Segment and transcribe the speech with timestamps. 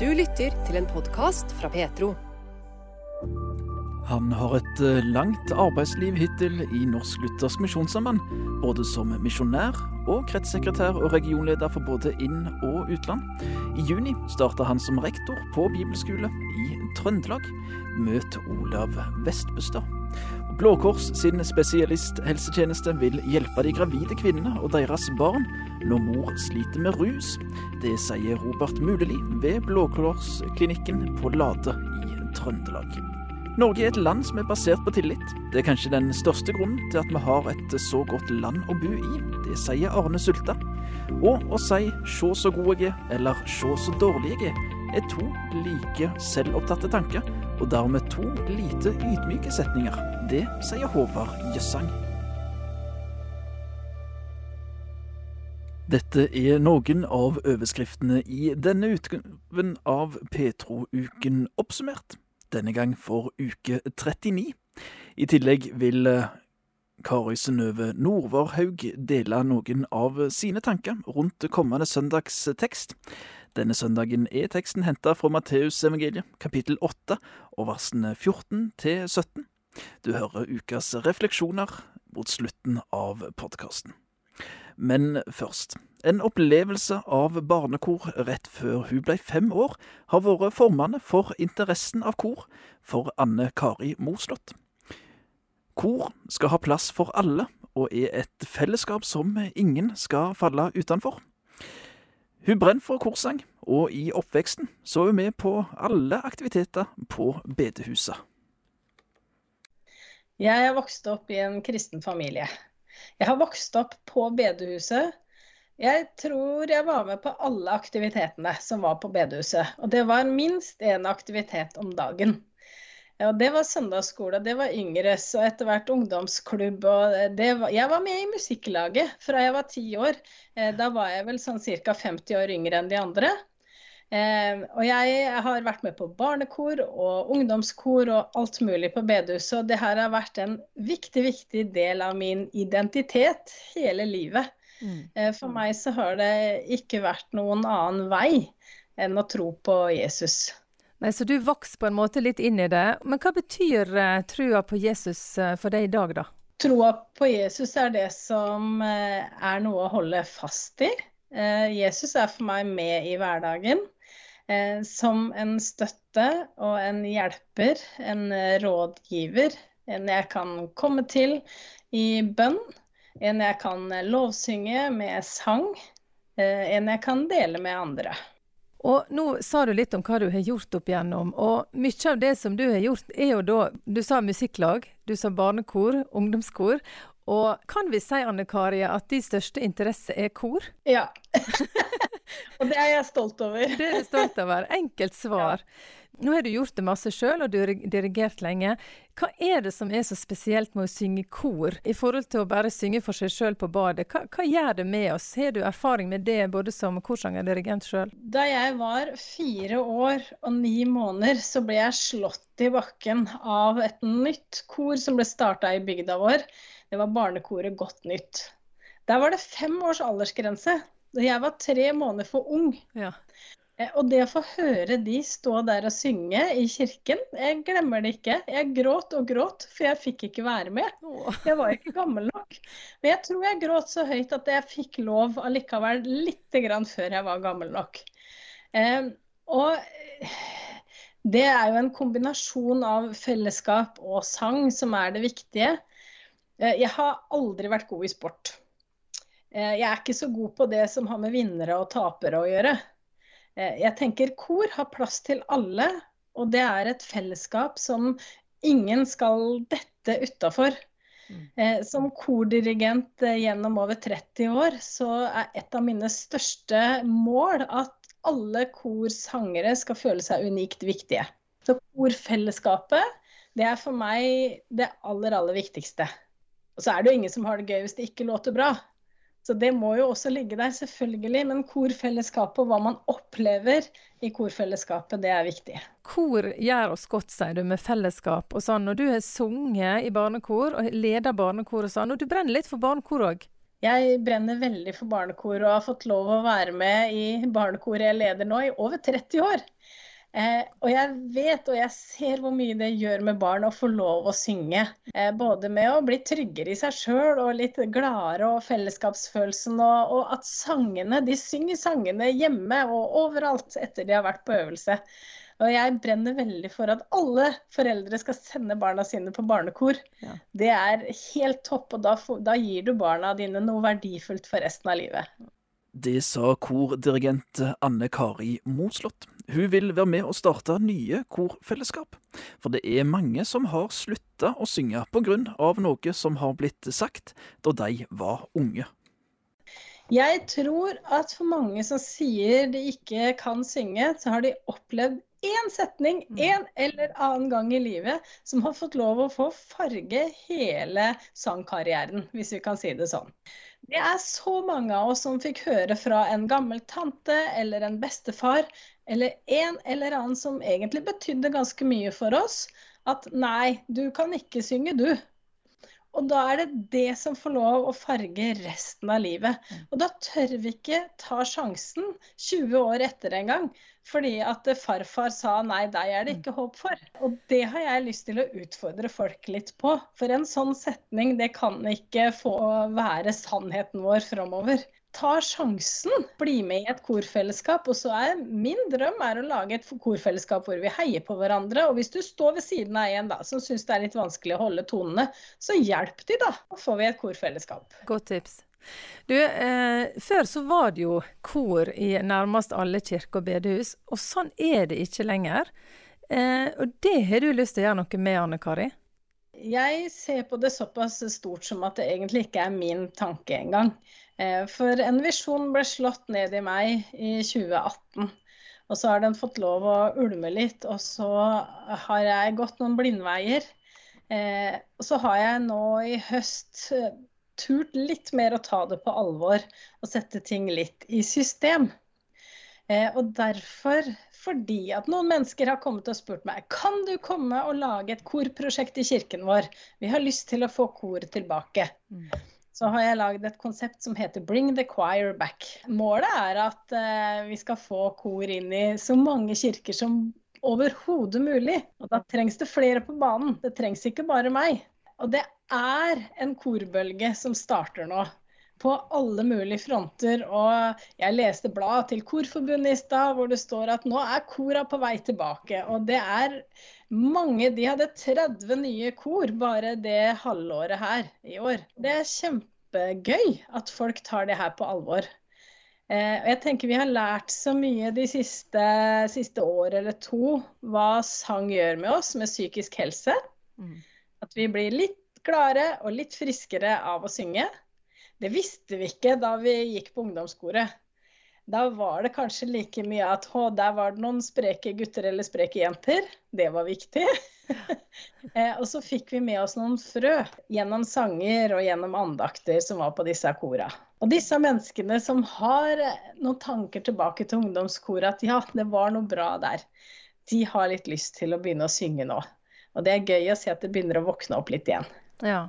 [0.00, 2.14] Du lytter til en podkast fra Petro.
[4.08, 8.22] Han har et eh, langt arbeidsliv hittil i Norsk Luthersk Misjonssamband,
[8.62, 9.76] både som misjonær
[10.08, 13.44] og kretssekretær og regionleder for både inn- og utland.
[13.76, 16.32] I juni starta han som rektor på bibelskole
[16.64, 17.44] i Trøndelag.
[18.00, 18.96] Møt Olav
[19.28, 19.99] Vestbustad.
[20.60, 25.46] Blå Kors sin spesialisthelsetjeneste vil hjelpe de gravide kvinnene og deres barn
[25.88, 27.30] når mor sliter med rus.
[27.80, 31.72] Det sier Robert Muleli ved Blå Kors-klinikken på Lade
[32.04, 32.92] i Trøndelag.
[33.56, 35.32] Norge er et land som er basert på tillit.
[35.54, 38.76] Det er kanskje den største grunnen til at vi har et så godt land å
[38.84, 39.24] bo i.
[39.48, 40.58] Det sier Arne Sulta.
[41.24, 44.60] Og å si 'sjå så god jeg er' eller 'sjå så dårlig jeg er',
[44.92, 45.24] er to
[45.64, 47.22] like selvopptatte tanker,
[47.60, 49.96] og dermed to lite ydmyke setninger.
[50.30, 51.88] Det sier Håvard Jøssang.
[55.90, 62.14] Dette er noen av overskriftene i denne utgaven av Petro-uken oppsummert.
[62.54, 64.52] Denne gang for uke 39.
[65.18, 66.30] I tillegg vil eh,
[67.04, 72.94] Kari Synnøve Nordvarhaug dele noen av sine tanker rundt kommende søndags tekst.
[73.56, 77.16] Denne søndagen er teksten henta fra Matteusevangeliet, kapittel 8,
[77.58, 79.46] og versene 14 til 17.
[80.06, 81.72] Du hører ukas refleksjoner
[82.14, 83.96] mot slutten av podkasten.
[84.76, 85.74] Men først.
[86.06, 89.74] En opplevelse av barnekor rett før hun ble fem år,
[90.14, 92.46] har vært formende for interessen av kor
[92.86, 94.54] for Anne Kari Moslott.
[95.74, 101.18] Kor skal ha plass for alle, og er et fellesskap som ingen skal falle utenfor.
[102.50, 107.28] Hun brenner for korsang, og i oppveksten så er hun med på alle aktiviteter på
[107.46, 108.16] bedehuset.
[110.42, 112.48] Jeg er vokst opp i en kristen familie.
[113.22, 115.14] Jeg har vokst opp på bedehuset.
[115.78, 119.70] Jeg tror jeg var med på alle aktivitetene som var på bedehuset.
[119.78, 122.40] Og det var minst én aktivitet om dagen.
[123.26, 126.84] Og det var søndagsskole, det var yngres og etter hvert ungdomsklubb.
[126.84, 130.18] var, Jeg var med i musikklaget fra jeg var ti år.
[130.56, 131.94] Eh, da var jeg vel sånn ca.
[131.94, 133.32] 50 år yngre enn de andre.
[134.10, 139.60] Eh, og jeg har vært med på barnekor og ungdomskor og alt mulig på bedehuset.
[139.60, 144.50] Og det her har vært en viktig, viktig del av min identitet hele livet.
[144.80, 145.02] Mm.
[145.14, 146.32] Eh, for meg så har det
[146.78, 148.48] ikke vært noen annen vei
[149.00, 150.50] enn å tro på Jesus.
[151.00, 153.00] Nei, Så du vokser på en måte litt inn i det.
[153.08, 156.26] Men hva betyr uh, trua på Jesus uh, for deg i dag, da?
[156.60, 160.92] Troa på Jesus er det som uh, er noe å holde fast i.
[161.30, 163.78] Jesus er for meg med i hverdagen.
[164.82, 166.24] Som en støtte
[166.58, 168.24] og en hjelper, en
[168.58, 169.54] rådgiver.
[169.86, 171.36] En jeg kan komme til
[171.94, 172.58] i bønn.
[173.22, 175.68] En jeg kan lovsynge med sang.
[176.34, 178.16] En jeg kan dele med andre.
[178.80, 181.34] Og Nå sa du litt om hva du har gjort opp igjennom.
[181.36, 185.16] og Mye av det som du har gjort, er jo da Du sa musikklag, du
[185.16, 186.80] sa barnekor, ungdomskor.
[187.30, 190.64] Og kan vi si Anne Kari, at din største interesse er kor?
[190.88, 191.06] Ja.
[192.58, 193.76] og det er jeg stolt over.
[193.78, 194.66] det er du stolt over.
[194.74, 195.62] Enkelt svar.
[195.62, 195.99] Ja.
[196.20, 198.74] Nå har du gjort det masse sjøl, og du har dirigert lenge.
[199.16, 202.48] Hva er det som er så spesielt med å synge kor, i forhold til å
[202.50, 204.08] bare synge for seg sjøl på badet?
[204.10, 205.30] Hva, hva, gjør det med oss?
[205.40, 208.12] Har du erfaring med det, både som korsanger og dirigent sjøl?
[208.12, 213.80] Da jeg var fire år og ni måneder, så ble jeg slått i bakken av
[213.84, 216.44] et nytt kor som ble starta i bygda vår.
[216.90, 218.50] Det var barnekoret Godt nytt.
[219.08, 220.80] Der var det fem års aldersgrense.
[221.16, 222.74] Jeg var tre måneder for ung.
[222.94, 223.10] Ja.
[223.80, 228.04] Eh, og det å få høre de stå der og synge i kirken, jeg glemmer
[228.04, 228.40] det ikke.
[228.50, 231.08] Jeg gråt og gråt, for jeg fikk ikke være med.
[231.48, 232.60] Jeg var ikke gammel nok.
[233.00, 237.18] Men jeg tror jeg gråt så høyt at jeg fikk lov allikevel litt grann før
[237.18, 238.02] jeg var gammel nok.
[238.76, 239.10] Eh,
[239.50, 240.30] og
[241.22, 245.74] det er jo en kombinasjon av fellesskap og sang som er det viktige.
[246.60, 248.54] Eh, jeg har aldri vært god i sport.
[249.50, 252.48] Eh, jeg er ikke så god på det som har med vinnere og tapere å
[252.48, 252.76] gjøre.
[253.60, 255.88] Eh, jeg tenker kor har plass til alle,
[256.38, 258.14] og det er et fellesskap som
[258.66, 260.76] ingen skal dette utafor.
[261.30, 261.84] Mm.
[261.86, 268.64] Som kordirigent gjennom over 30 år, så er et av mine største mål at alle
[268.74, 271.22] korsangere skal føle seg unikt viktige.
[271.62, 273.14] Så korfellesskapet,
[273.54, 276.08] det er for meg det aller, aller viktigste.
[276.74, 278.72] Og så er det jo ingen som har det gøy hvis det ikke låter bra.
[279.46, 281.44] Så det må jo også ligge der, selvfølgelig.
[281.48, 283.86] Men korfellesskapet og hva man opplever
[284.20, 285.78] i korfellesskapet, det er viktig.
[286.06, 288.90] Kor gjør oss godt, sier du, med fellesskap og sånn.
[288.92, 292.12] Og du har sunget i barnekor og leder barnekor og sånn.
[292.12, 293.48] Og du brenner litt for barnekor òg?
[293.80, 298.18] Jeg brenner veldig for barnekor og har fått lov å være med i barnekoret jeg
[298.18, 299.62] leder nå i over 30 år.
[300.30, 303.88] Eh, og jeg vet og jeg ser hvor mye det gjør med barn å få
[303.90, 304.84] lov å synge.
[305.10, 309.80] Eh, både med å bli tryggere i seg sjøl og litt gladere og fellesskapsfølelsen.
[309.82, 314.54] Og, og, at sangene, de synger sangene hjemme og overalt etter de har vært på
[314.60, 315.00] øvelse.
[315.60, 319.98] Og jeg brenner veldig for at alle foreldre skal sende barna sine på barnekor.
[320.24, 320.38] Ja.
[320.56, 324.94] Det er helt topp, og da, da gir du barna dine noe verdifullt for resten
[324.94, 325.50] av livet.
[325.92, 329.26] Det sa kordirigent Anne Kari Moslott.
[329.50, 332.14] Hun vil være med å starte nye korfellesskap.
[332.62, 335.38] For det er mange som har slutta å synge pga.
[335.80, 338.86] noe som har blitt sagt da de var unge.
[340.10, 345.20] Jeg tror at for mange som sier de ikke kan synge, så har de opplevd
[345.46, 346.40] én setning mm.
[346.44, 352.26] en eller annen gang i livet som har fått lov å få farge hele sangkarrieren,
[352.34, 353.30] hvis vi kan si det sånn.
[353.90, 358.00] Det er så mange av oss som fikk høre fra en gammel tante eller en
[358.02, 358.66] bestefar
[359.10, 362.62] eller en eller annen som egentlig betydde ganske mye for oss,
[363.10, 365.08] at nei, du kan ikke synge, du.
[366.18, 369.60] Og da er det det som får lov å farge resten av livet.
[369.70, 369.82] Mm.
[369.90, 373.70] Og da tør vi ikke ta sjansen 20 år etter en gang
[374.10, 377.02] fordi at farfar sa nei, deg er det ikke håp for.
[377.22, 379.92] Og det har jeg lyst til å utfordre folk litt på.
[380.18, 382.56] For en sånn setning, det kan ikke få
[382.96, 384.82] være sannheten vår framover.
[385.16, 387.88] Ta sjansen, bli med i et korfellesskap.
[387.90, 391.88] Og så er min drøm er å lage et korfellesskap hvor vi heier på hverandre.
[391.90, 394.56] Og hvis du står ved siden av en da, som syns det er litt vanskelig
[394.56, 395.28] å holde tonene,
[395.58, 396.52] så hjelp de, da.
[396.70, 398.02] Så får vi et korfellesskap.
[398.10, 398.60] Godt tips.
[399.26, 404.18] Du, eh, før så var det jo kor i nærmest alle kirker og bedehus, og
[404.18, 405.68] sånn er det ikke lenger.
[406.30, 408.88] Eh, og det har du lyst til å gjøre noe med, Anne Kari?
[409.60, 413.92] Jeg ser på det såpass stort som at det egentlig ikke er min tanke engang.
[414.40, 418.30] Eh, for en visjon ble slått ned i meg i 2018.
[418.90, 421.28] Og så har den fått lov å ulme litt, og så
[422.06, 423.66] har jeg gått noen blindveier.
[424.30, 426.88] Eh, og så har jeg nå i høst
[427.60, 431.90] turt litt mer å ta det på alvor og sette ting litt i system.
[432.90, 437.60] Eh, og derfor, fordi at noen mennesker har kommet og spurt meg kan du komme
[437.68, 439.68] og lage et korprosjekt i kirken vår,
[440.02, 441.86] vi har lyst til å få koret tilbake.
[442.10, 442.32] Mm.
[442.72, 445.66] Så har jeg lagd et konsept som heter Bring the choir back.
[445.90, 450.20] Målet er at eh, vi skal få kor inn i så mange kirker som
[450.62, 451.80] overhodet mulig.
[452.00, 453.56] Og da trengs det flere på banen.
[453.62, 454.84] Det trengs ikke bare meg.
[455.20, 455.42] Og det
[455.74, 458.24] er en korbølge som starter nå.
[458.80, 460.46] På alle mulige fronter.
[460.48, 464.86] Og jeg leste bladet til Korforbundet i stad hvor det står at nå er kora
[464.88, 465.82] på vei tilbake.
[465.84, 466.62] Og det er
[467.10, 471.82] mange De hadde 30 nye kor bare det halvåret her i år.
[471.98, 475.26] Det er kjempegøy at folk tar det her på alvor.
[476.10, 478.84] Eh, jeg tenker Vi har lært så mye de siste,
[479.30, 483.34] siste år eller to hva sang gjør med oss med psykisk helse.
[483.78, 483.98] Mm.
[484.42, 487.68] At vi blir litt gladere og litt friskere av å synge.
[488.40, 490.94] Det visste vi ikke da vi gikk på ungdomskoret.
[491.70, 495.46] Da var det kanskje like mye at å, der var det noen spreke gutter eller
[495.46, 496.26] spreke jenter.
[496.50, 497.26] Det var viktig.
[498.56, 500.40] Eh, og så fikk vi med oss noen frø
[500.74, 503.86] gjennom sanger og gjennom andakter som var på disse kora.
[504.18, 506.00] Og disse menneskene som har
[506.40, 509.84] noen tanker tilbake til ungdomskoret at ja, det var noe bra der,
[510.50, 512.40] de har litt lyst til å begynne å synge nå.
[512.96, 515.06] Og det er gøy å se at det begynner å våkne opp litt igjen.
[515.46, 515.68] Ja.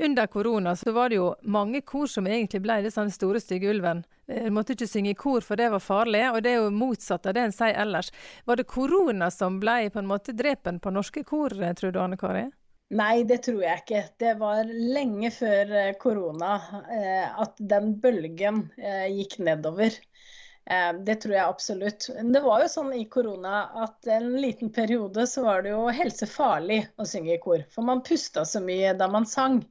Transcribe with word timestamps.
Under 0.00 0.26
korona 0.26 0.76
så 0.76 0.92
var 0.92 1.08
det 1.08 1.18
jo 1.18 1.34
mange 1.42 1.80
kor 1.80 2.06
som 2.08 2.26
egentlig 2.26 2.62
ble 2.64 2.78
litt 2.80 2.94
sånn 2.94 3.10
store 3.12 3.40
stygge 3.42 3.68
ulven. 3.68 4.02
Eh, 4.28 4.46
måtte 4.48 4.72
ikke 4.72 4.88
synge 4.88 5.12
i 5.12 5.18
kor, 5.18 5.44
for 5.44 5.60
det 5.60 5.68
var 5.74 5.82
farlig, 5.84 6.22
og 6.30 6.40
det 6.44 6.54
er 6.54 6.62
jo 6.62 6.70
motsatt 6.72 7.28
av 7.28 7.36
det 7.36 7.42
en 7.44 7.52
sier 7.52 7.76
ellers. 7.82 8.08
Var 8.48 8.60
det 8.60 8.68
korona 8.70 9.28
som 9.34 9.58
ble 9.60 9.90
på 9.92 10.00
en 10.00 10.08
måte 10.08 10.32
drepen 10.36 10.80
på 10.80 10.94
norske 10.94 11.24
kor, 11.28 11.52
eh, 11.52 11.74
tror 11.76 11.92
du 11.92 12.00
Anne 12.00 12.16
Kari? 12.20 12.46
Nei, 12.96 13.22
det 13.28 13.42
tror 13.46 13.60
jeg 13.62 13.84
ikke. 13.84 14.02
Det 14.18 14.34
var 14.40 14.72
lenge 14.96 15.30
før 15.36 15.76
eh, 15.82 15.92
korona 16.00 16.56
at 17.44 17.60
den 17.60 17.92
bølgen 18.00 18.64
gikk 19.14 19.36
nedover. 19.38 20.00
Eh, 20.70 20.92
det 21.04 21.14
tror 21.14 21.34
jeg 21.34 21.44
absolutt. 21.44 22.08
Det 22.34 22.40
var 22.44 22.62
jo 22.62 22.70
sånn 22.70 22.92
i 22.94 23.06
korona 23.10 23.64
at 23.84 24.06
en 24.06 24.30
liten 24.42 24.70
periode 24.72 25.26
så 25.26 25.44
var 25.46 25.64
det 25.64 25.72
jo 25.72 25.86
helsefarlig 25.94 26.82
å 27.00 27.06
synge 27.08 27.34
i 27.34 27.40
kor. 27.42 27.64
For 27.74 27.86
man 27.86 28.04
pusta 28.06 28.44
så 28.46 28.62
mye 28.62 28.94
da 28.98 29.08
man 29.10 29.26
sang. 29.26 29.62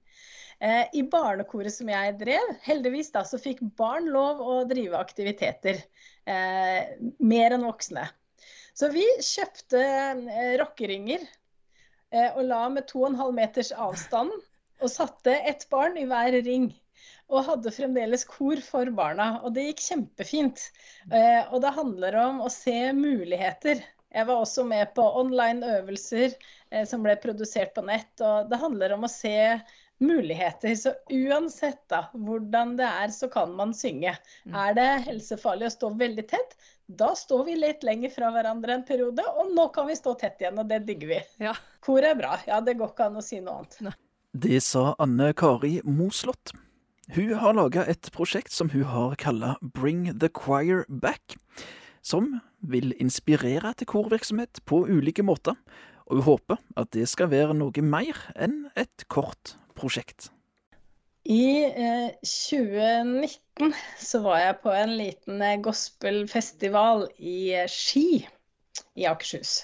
Eh, 0.59 0.87
I 0.93 1.03
barnekoret 1.07 1.71
som 1.71 1.87
jeg 1.87 2.15
drev, 2.19 2.49
heldigvis 2.65 3.13
da, 3.13 3.23
så 3.23 3.39
fikk 3.39 3.61
barn 3.79 4.09
lov 4.11 4.41
å 4.43 4.57
drive 4.67 4.99
aktiviteter. 4.99 5.79
Eh, 6.27 6.97
mer 7.23 7.55
enn 7.55 7.63
voksne. 7.63 8.03
Så 8.75 8.91
vi 8.91 9.05
kjøpte 9.23 9.79
eh, 9.79 10.55
rockeringer 10.59 11.23
og 12.09 12.39
la 12.41 12.63
med 12.73 12.87
2,5 12.89 13.35
meters 13.37 13.69
avstand. 13.71 14.33
Og 14.79 14.89
satte 14.89 15.35
ett 15.45 15.65
barn 15.69 15.97
i 15.99 16.07
hver 16.09 16.33
ring 16.41 16.69
og 17.29 17.43
hadde 17.45 17.73
fremdeles 17.75 18.23
kor 18.25 18.57
for 18.65 18.89
barna. 18.95 19.27
Og 19.43 19.53
det 19.53 19.67
gikk 19.67 19.83
kjempefint. 19.83 20.63
Og 21.51 21.57
det 21.61 21.73
handler 21.75 22.17
om 22.23 22.39
å 22.41 22.49
se 22.49 22.73
muligheter. 22.97 23.83
Jeg 24.09 24.25
var 24.25 24.41
også 24.41 24.65
med 24.65 24.95
på 24.97 25.05
online 25.19 25.75
øvelser 25.75 26.33
som 26.89 27.05
ble 27.05 27.13
produsert 27.21 27.75
på 27.75 27.83
nett. 27.85 28.09
Og 28.23 28.49
det 28.49 28.61
handler 28.63 28.95
om 28.95 29.05
å 29.05 29.11
se 29.11 29.59
muligheter. 29.99 30.75
Så 30.75 30.93
uansett 31.09 31.81
da, 31.91 32.05
hvordan 32.13 32.75
det 32.79 32.87
er, 32.87 33.13
så 33.13 33.29
kan 33.31 33.53
man 33.55 33.73
synge. 33.75 34.15
Mm. 34.45 34.57
Er 34.63 34.75
det 34.77 34.89
helsefarlig 35.09 35.69
å 35.69 35.75
stå 35.75 35.93
veldig 35.99 36.27
tett, 36.29 36.55
da 36.89 37.11
står 37.15 37.43
vi 37.45 37.55
litt 37.59 37.83
lenger 37.85 38.09
fra 38.09 38.31
hverandre 38.33 38.79
en 38.79 38.85
periode, 38.85 39.21
og 39.37 39.51
nå 39.53 39.67
kan 39.75 39.85
vi 39.89 39.97
stå 39.97 40.15
tett 40.17 40.41
igjen, 40.41 40.57
og 40.57 40.71
det 40.71 40.81
digger 40.87 41.11
vi. 41.11 41.19
Ja. 41.45 41.53
Kor 41.85 42.01
er 42.01 42.17
bra. 42.17 42.39
Ja, 42.49 42.57
det 42.65 42.79
går 42.79 42.95
ikke 42.95 43.11
an 43.11 43.19
å 43.19 43.25
si 43.25 43.41
noe 43.43 43.61
annet. 43.61 43.99
Det 44.33 44.57
sa 44.65 44.95
Anne 45.01 45.31
Kari 45.37 45.79
Moslott. 45.85 46.55
Hun 47.13 47.31
har 47.41 47.55
laga 47.57 47.85
et 47.89 48.09
prosjekt 48.13 48.53
som 48.53 48.69
hun 48.73 48.85
har 48.89 49.15
kalla 49.21 49.55
Bring 49.61 50.11
the 50.17 50.29
Choir 50.33 50.83
Back, 50.89 51.37
som 52.01 52.39
vil 52.61 52.93
inspirere 53.01 53.73
til 53.77 53.89
korvirksomhet 53.89 54.61
på 54.69 54.83
ulike 54.89 55.25
måter, 55.25 55.57
og 56.09 56.21
hun 56.21 56.27
håper 56.27 56.61
at 56.77 56.93
det 56.97 57.05
skal 57.09 57.29
være 57.29 57.57
noe 57.57 57.85
mer 57.85 58.17
enn 58.33 58.63
et 58.77 59.05
kort 59.13 59.58
prosjekt. 59.79 60.29
I 61.29 61.63
eh, 61.67 62.11
2019 62.25 63.73
så 63.99 64.21
var 64.23 64.39
jeg 64.41 64.59
på 64.63 64.73
en 64.73 64.95
liten 64.97 65.41
eh, 65.45 65.59
gospelfestival 65.61 67.09
i 67.19 67.51
eh, 67.59 67.67
Ski 67.69 68.23
i 68.97 69.05
Akershus. 69.09 69.59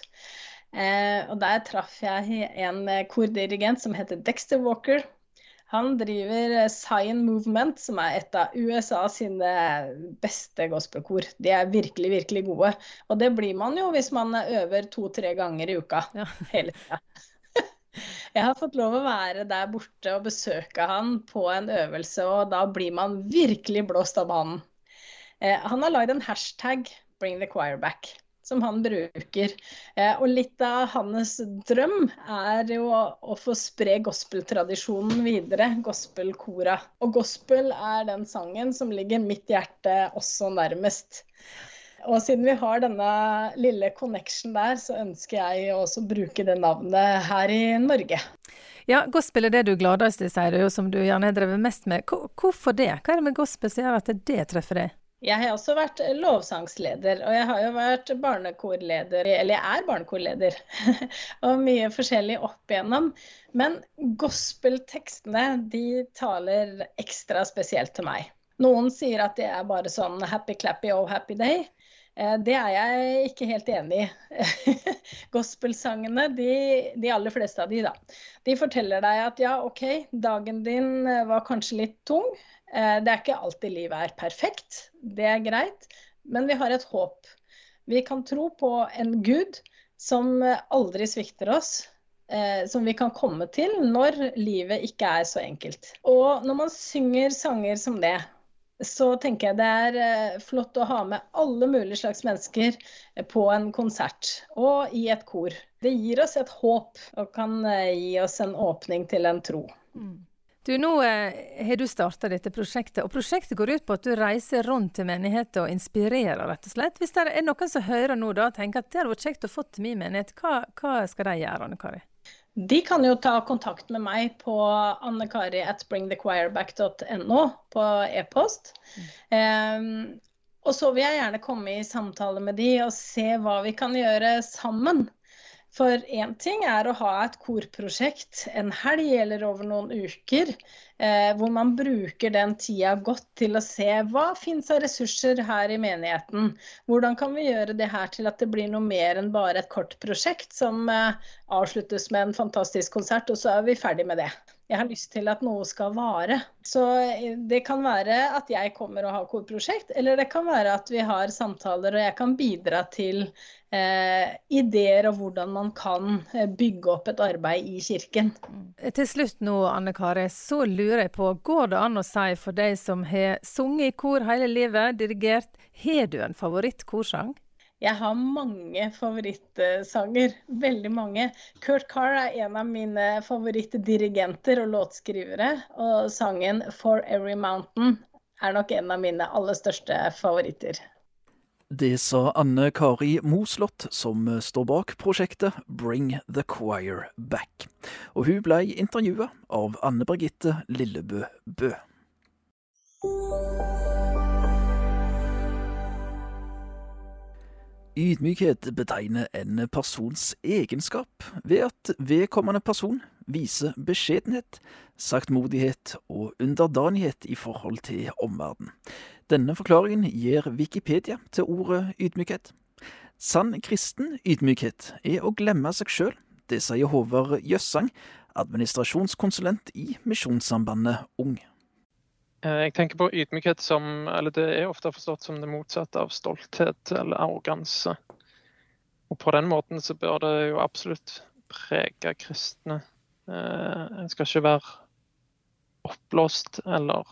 Eh, 0.76 1.24
og 1.32 1.40
der 1.40 1.64
traff 1.66 1.96
jeg 2.04 2.50
en 2.60 2.84
eh, 2.92 3.06
kordirigent 3.10 3.82
som 3.82 3.96
heter 3.96 4.20
Dexter 4.28 4.60
Walker. 4.62 5.06
Han 5.74 5.96
driver 5.98 6.68
Sign 6.70 7.24
Movement, 7.26 7.80
som 7.82 7.98
er 8.04 8.20
et 8.20 8.36
av 8.38 8.54
USA 8.54 9.08
sine 9.10 9.54
beste 10.24 10.68
gospelkor. 10.72 11.26
De 11.42 11.52
er 11.56 11.72
virkelig, 11.72 12.12
virkelig 12.20 12.44
gode. 12.52 12.76
Og 13.10 13.20
det 13.20 13.32
blir 13.36 13.58
man 13.58 13.80
jo 13.80 13.90
hvis 13.96 14.12
man 14.16 14.36
øver 14.38 14.92
to-tre 14.94 15.34
ganger 15.40 15.72
i 15.72 15.80
uka 15.82 16.06
ja. 16.16 16.28
hele 16.54 16.76
tida. 16.78 17.02
Jeg 18.36 18.44
har 18.48 18.58
fått 18.60 18.76
lov 18.80 18.98
å 18.98 19.06
være 19.06 19.46
der 19.50 19.70
borte 19.72 20.18
og 20.18 20.28
besøke 20.28 20.88
han 20.90 21.18
på 21.30 21.48
en 21.54 21.72
øvelse, 21.72 22.26
og 22.28 22.52
da 22.54 22.66
blir 22.68 22.96
man 22.96 23.22
virkelig 23.32 23.86
blåst 23.92 24.20
av 24.22 24.30
banen. 24.34 24.62
Eh, 25.40 25.60
han 25.60 25.84
har 25.84 25.94
lagd 25.94 26.16
en 26.16 26.24
hashtag 26.26 26.90
'bring 27.20 27.40
the 27.40 27.48
choir 27.48 27.78
back' 27.78 28.16
som 28.46 28.62
han 28.62 28.82
bruker. 28.84 29.54
Eh, 29.96 30.22
og 30.22 30.28
litt 30.30 30.62
av 30.62 30.90
hans 30.94 31.38
drøm 31.68 32.10
er 32.30 32.70
jo 32.76 32.90
å, 32.94 33.38
få 33.40 33.56
spre 33.58 33.98
gospeltradisjonen 34.06 35.24
videre, 35.26 35.72
gospelkora. 35.86 36.78
Og 37.02 37.16
gospel 37.18 37.72
er 37.74 38.06
den 38.12 38.28
sangen 38.30 38.74
som 38.78 38.94
ligger 38.94 39.24
mitt 39.24 39.50
hjerte 39.50 39.96
også 40.14 40.52
nærmest. 40.54 41.24
Og 42.06 42.22
siden 42.22 42.46
vi 42.46 42.56
har 42.60 42.84
denne 42.84 43.12
lille 43.60 43.90
connection 43.98 44.54
der, 44.56 44.78
så 44.82 45.00
ønsker 45.02 45.40
jeg 45.40 45.76
også 45.76 46.04
å 46.04 46.10
bruke 46.10 46.46
det 46.48 46.58
navnet 46.62 47.26
her 47.30 47.54
i 47.54 47.64
Norge. 47.82 48.20
Ja, 48.86 49.06
gospel 49.10 49.48
er 49.48 49.56
det 49.56 49.64
du 49.66 49.72
er 49.74 49.82
gladest 49.82 50.22
i, 50.22 50.30
sier 50.30 50.54
du, 50.54 50.60
og 50.68 50.74
som 50.74 50.92
du 50.94 51.00
gjerne 51.02 51.32
har 51.32 51.34
drevet 51.34 51.62
mest 51.62 51.88
med. 51.90 52.06
Hvorfor 52.06 52.76
det? 52.78 52.92
Hva 53.02 53.16
er 53.16 53.22
det 53.22 53.32
med 53.32 53.40
gospel 53.40 53.74
som 53.74 53.88
gjør 53.88 53.98
at 53.98 54.14
det 54.30 54.44
treffer 54.52 54.82
deg? 54.84 54.94
Jeg 55.26 55.42
har 55.42 55.56
også 55.56 55.74
vært 55.74 56.02
lovsangsleder, 56.20 57.24
og 57.26 57.34
jeg 57.34 57.46
har 57.50 57.62
jo 57.64 57.70
vært 57.74 58.12
barnekorleder, 58.22 59.26
eller 59.26 59.56
jeg 59.56 59.78
er 59.80 59.88
barnekorleder, 59.88 60.58
og 61.48 61.64
mye 61.64 61.88
forskjellig 61.96 62.38
opp 62.46 62.70
igjennom. 62.70 63.10
Men 63.58 63.80
gospeltekstene, 64.22 65.48
de 65.72 66.04
taler 66.20 66.84
ekstra 67.02 67.42
spesielt 67.48 67.96
til 67.98 68.06
meg. 68.06 68.30
Noen 68.62 68.92
sier 68.94 69.24
at 69.26 69.40
det 69.40 69.48
er 69.50 69.66
bare 69.68 69.90
sånn 69.92 70.22
happy 70.30 70.56
clappy 70.62 70.94
oh 70.94 71.10
happy 71.10 71.36
day. 71.40 71.66
Eh, 72.16 72.36
det 72.48 72.56
er 72.56 72.72
jeg 72.72 73.30
ikke 73.30 73.48
helt 73.50 73.70
enig 73.72 74.04
i. 74.06 74.76
Gospelsangene, 75.36 76.30
de, 76.36 76.50
de, 76.96 77.12
aller 77.12 77.34
fleste 77.34 77.64
av 77.64 77.72
de, 77.72 77.82
da, 77.86 77.94
de 78.48 78.58
forteller 78.60 79.04
deg 79.04 79.24
at 79.26 79.42
ja, 79.44 79.56
OK, 79.66 79.84
dagen 80.12 80.64
din 80.66 81.08
var 81.30 81.46
kanskje 81.48 81.82
litt 81.84 81.98
tung. 82.08 82.28
Eh, 82.72 82.98
det 83.04 83.12
er 83.12 83.24
ikke 83.24 83.40
alltid 83.40 83.76
livet 83.76 83.98
er 84.08 84.20
perfekt, 84.20 84.86
det 85.02 85.28
er 85.30 85.44
greit, 85.44 85.90
men 86.24 86.48
vi 86.50 86.58
har 86.60 86.74
et 86.74 86.88
håp. 86.92 87.28
Vi 87.86 88.02
kan 88.06 88.24
tro 88.26 88.50
på 88.58 88.72
en 88.98 89.20
Gud 89.24 89.60
som 90.02 90.40
aldri 90.74 91.06
svikter 91.08 91.52
oss, 91.54 91.86
eh, 92.32 92.66
som 92.68 92.88
vi 92.88 92.96
kan 92.98 93.12
komme 93.16 93.48
til 93.54 93.76
når 93.84 94.18
livet 94.40 94.88
ikke 94.88 95.12
er 95.20 95.28
så 95.30 95.44
enkelt. 95.44 95.92
Og 96.08 96.48
når 96.48 96.60
man 96.64 96.74
synger 96.74 97.36
sanger 97.36 97.78
som 97.80 98.00
det, 98.02 98.18
så 98.84 99.14
tenker 99.22 99.52
jeg 99.52 99.60
det 99.60 99.72
er 99.88 99.98
eh, 100.04 100.38
flott 100.44 100.78
å 100.78 100.88
ha 100.90 101.02
med 101.08 101.26
alle 101.38 101.70
mulige 101.72 102.02
slags 102.04 102.26
mennesker 102.28 102.76
på 103.32 103.48
en 103.54 103.72
konsert 103.76 104.32
og 104.60 104.92
i 104.96 105.08
et 105.14 105.24
kor. 105.30 105.56
Det 105.80 105.94
gir 105.94 106.24
oss 106.24 106.36
et 106.40 106.52
håp 106.62 107.00
og 107.16 107.34
kan 107.36 107.62
gi 107.64 108.16
oss 108.20 108.40
en 108.44 108.56
åpning 108.56 109.06
til 109.12 109.30
en 109.30 109.44
tro. 109.46 109.64
Mm. 109.96 110.16
Du, 110.66 110.78
Nå 110.78 111.04
eh, 111.04 111.34
har 111.68 111.76
du 111.76 111.88
starta 111.88 112.26
dette 112.30 112.50
prosjektet, 112.50 113.04
og 113.04 113.12
prosjektet 113.14 113.58
går 113.58 113.70
ut 113.70 113.84
på 113.86 113.94
at 113.94 114.08
du 114.08 114.16
reiser 114.18 114.66
rundt 114.66 114.96
til 114.98 115.06
menigheter 115.06 115.62
og 115.62 115.70
inspirerer, 115.70 116.42
rett 116.50 116.66
og 116.66 116.74
slett. 116.74 116.98
Hvis 116.98 117.14
det 117.14 117.28
er 117.30 117.46
noen 117.46 117.70
som 117.70 117.86
hører 117.86 118.18
nå 118.18 118.32
da, 118.34 118.48
og 118.50 118.58
tenker 118.58 118.82
at 118.82 118.90
det 118.90 119.04
hadde 119.04 119.12
vært 119.12 119.28
kjekt 119.28 119.46
å 119.46 119.52
få 119.52 119.68
til 119.70 119.86
min 119.86 120.02
menighet, 120.02 120.34
hva, 120.42 120.64
hva 120.82 121.04
skal 121.12 121.30
de 121.30 121.36
gjøre, 121.44 121.68
Anne 121.70 121.78
Kari? 121.78 122.02
De 122.56 122.80
kan 122.82 123.04
jo 123.04 123.16
ta 123.20 123.42
kontakt 123.44 123.90
med 123.92 124.04
meg 124.06 124.38
på 124.40 124.56
annekari 124.64 125.60
at 125.68 125.84
bringthechoirback.no 125.92 127.42
på 127.76 127.88
e-post. 128.08 128.72
Mm. 128.96 129.10
Um, 129.36 129.90
og 130.66 130.74
så 130.74 130.94
vil 130.96 131.04
jeg 131.04 131.20
gjerne 131.20 131.42
komme 131.44 131.74
i 131.76 131.84
samtale 131.86 132.42
med 132.42 132.56
de 132.58 132.70
og 132.86 132.94
se 132.96 133.36
hva 133.44 133.60
vi 133.66 133.76
kan 133.78 133.94
gjøre 133.98 134.38
sammen. 134.48 135.04
For 135.76 136.04
én 136.08 136.32
ting 136.40 136.62
er 136.72 136.88
å 136.88 136.94
ha 136.96 137.12
et 137.26 137.34
korprosjekt 137.44 138.46
en 138.62 138.70
helg 138.84 139.10
eller 139.20 139.42
over 139.44 139.68
noen 139.68 139.90
uker, 139.92 140.54
eh, 141.04 141.32
hvor 141.36 141.52
man 141.52 141.74
bruker 141.76 142.32
den 142.32 142.54
tida 142.62 142.94
godt 143.10 143.26
til 143.42 143.60
å 143.60 143.64
se 143.66 143.90
hva 144.14 144.30
finnes 144.40 144.72
av 144.72 144.80
ressurser 144.86 145.42
her 145.50 145.74
i 145.76 145.80
menigheten. 145.88 146.54
Hvordan 146.88 147.20
kan 147.20 147.36
vi 147.36 147.50
gjøre 147.50 147.76
det 147.76 147.92
her 147.92 148.08
til 148.16 148.32
at 148.32 148.40
det 148.40 148.48
blir 148.56 148.72
noe 148.72 148.88
mer 148.88 149.20
enn 149.20 149.34
bare 149.36 149.66
et 149.66 149.72
kort 149.74 149.98
prosjekt 150.06 150.56
som 150.56 150.88
eh, 150.88 151.32
avsluttes 151.60 152.08
med 152.16 152.30
en 152.30 152.38
fantastisk 152.40 152.96
konsert, 152.96 153.36
og 153.36 153.44
så 153.44 153.58
er 153.58 153.68
vi 153.68 153.76
ferdig 153.84 154.08
med 154.08 154.24
det. 154.24 154.32
Jeg 154.66 154.80
har 154.80 154.88
lyst 154.90 155.12
til 155.14 155.28
at 155.30 155.44
noe 155.46 155.66
skal 155.68 155.94
vare. 155.94 156.40
Så 156.66 156.82
eh, 156.98 157.36
det 157.38 157.62
kan 157.68 157.84
være 157.86 158.18
at 158.40 158.50
jeg 158.50 158.74
kommer 158.74 159.06
og 159.06 159.14
har 159.14 159.28
korprosjekt, 159.30 159.94
eller 159.94 160.18
det 160.18 160.26
kan 160.32 160.48
være 160.48 160.74
at 160.80 160.90
vi 160.90 161.04
har 161.06 161.34
samtaler 161.34 161.94
og 161.94 162.02
jeg 162.02 162.16
kan 162.18 162.34
bidra 162.40 162.82
til 162.90 163.28
eh, 163.70 164.34
ideer 164.50 165.12
og 165.12 165.20
hvordan 165.20 165.54
man 165.54 165.70
kan 165.78 166.18
eh, 166.34 166.50
bygge 166.50 166.96
opp 166.96 167.14
et 167.14 167.22
arbeid 167.22 167.70
i 167.70 167.84
kirken. 167.86 168.34
Til 168.82 169.10
slutt 169.10 169.38
nå, 169.46 169.60
Anne 169.70 169.94
Kari, 169.94 170.26
så 170.34 170.64
lurer 170.66 171.06
jeg 171.06 171.16
på, 171.20 171.30
går 171.46 171.74
det 171.76 171.82
an 171.86 172.02
å 172.02 172.08
si 172.08 172.34
for 172.42 172.58
deg 172.58 172.74
som 172.82 173.06
har 173.06 173.38
sunget 173.46 173.94
i 173.94 173.98
kor 174.02 174.26
hele 174.26 174.50
livet, 174.50 174.98
dirigert, 174.98 175.54
har 175.86 176.10
du 176.10 176.24
en 176.26 176.34
favorittkorsang? 176.34 177.36
Jeg 177.86 178.00
har 178.00 178.16
mange 178.18 178.88
favorittsanger. 178.96 180.34
Veldig 180.62 180.90
mange. 180.90 181.28
Kurt 181.62 181.86
Carr 181.92 182.18
er 182.18 182.40
en 182.42 182.58
av 182.58 182.66
mine 182.66 183.06
favorittdirigenter 183.28 184.64
og 184.64 184.72
låtskrivere. 184.74 185.52
Og 185.78 186.10
sangen 186.10 186.64
'For 186.72 187.04
Every 187.06 187.38
Mountain' 187.38 188.00
er 188.42 188.58
nok 188.58 188.72
en 188.72 188.92
av 188.92 189.00
mine 189.00 189.30
aller 189.30 189.54
største 189.54 190.00
favoritter. 190.18 190.82
Det 191.70 191.98
sa 192.02 192.32
Anne 192.36 192.72
Kari 192.72 193.20
Moslott, 193.24 193.88
som 193.92 194.42
står 194.42 194.66
bak 194.66 194.98
prosjektet 194.98 195.54
Bring 195.68 196.18
the 196.28 196.44
Choir 196.44 197.10
Back. 197.18 197.68
Og 198.16 198.26
hun 198.26 198.42
ble 198.42 198.64
intervjua 198.66 199.30
av 199.50 199.78
Anne 199.84 200.06
Birgitte 200.06 200.64
Lillebø 200.70 201.26
Bø. 201.46 201.74
Ydmykhet 207.96 208.76
betegner 208.76 209.28
en 209.32 209.70
persons 209.72 210.36
egenskap 210.44 211.24
ved 211.46 211.62
at 211.70 211.92
vedkommende 212.00 212.60
person 212.60 212.98
viser 213.28 213.72
beskjedenhet, 213.86 214.60
saktmodighet 214.98 215.96
og 216.10 216.34
underdanighet 216.40 217.24
i 217.24 217.36
forhold 217.36 217.78
til 217.88 218.10
omverdenen. 218.20 218.74
Denne 219.30 219.56
forklaringen 219.56 220.12
gir 220.12 220.44
Wikipedia 220.50 221.18
til 221.32 221.48
ordet 221.48 221.94
ydmykhet. 222.00 222.52
Sann 223.18 223.62
kristen 223.64 224.20
ydmykhet 224.28 224.92
er 225.06 225.24
å 225.24 225.32
glemme 225.32 225.72
seg 225.72 225.88
sjøl. 225.88 226.14
Det 226.52 226.60
sier 226.68 226.92
Håvard 226.92 227.40
Jøssang, 227.48 227.88
administrasjonskonsulent 228.36 229.72
i 229.72 229.96
Misjonssambandet 230.04 231.08
Ung. 231.18 231.40
Eh, 232.46 232.62
jeg 232.68 232.76
tenker 232.78 233.02
på 233.02 233.10
ydmykhet 233.10 233.64
som 233.64 234.08
eller 234.08 234.32
Det 234.32 234.46
er 234.60 234.70
ofte 234.70 234.94
forstått 234.94 235.26
som 235.26 235.42
det 235.42 235.50
motsatte 235.50 236.00
av 236.00 236.14
stolthet 236.14 236.92
eller 236.92 237.18
arroganse. 237.18 237.96
Og 239.10 239.20
På 239.20 239.32
den 239.32 239.50
måten 239.50 239.82
så 239.82 239.94
bør 239.94 240.20
det 240.22 240.34
jo 240.50 240.62
absolutt 240.62 241.20
prege 241.50 242.14
kristne. 242.14 242.82
Eh, 243.28 243.84
en 244.00 244.10
skal 244.10 244.26
ikke 244.30 244.48
være 244.48 244.80
oppblåst 245.86 246.64
eller 246.66 247.06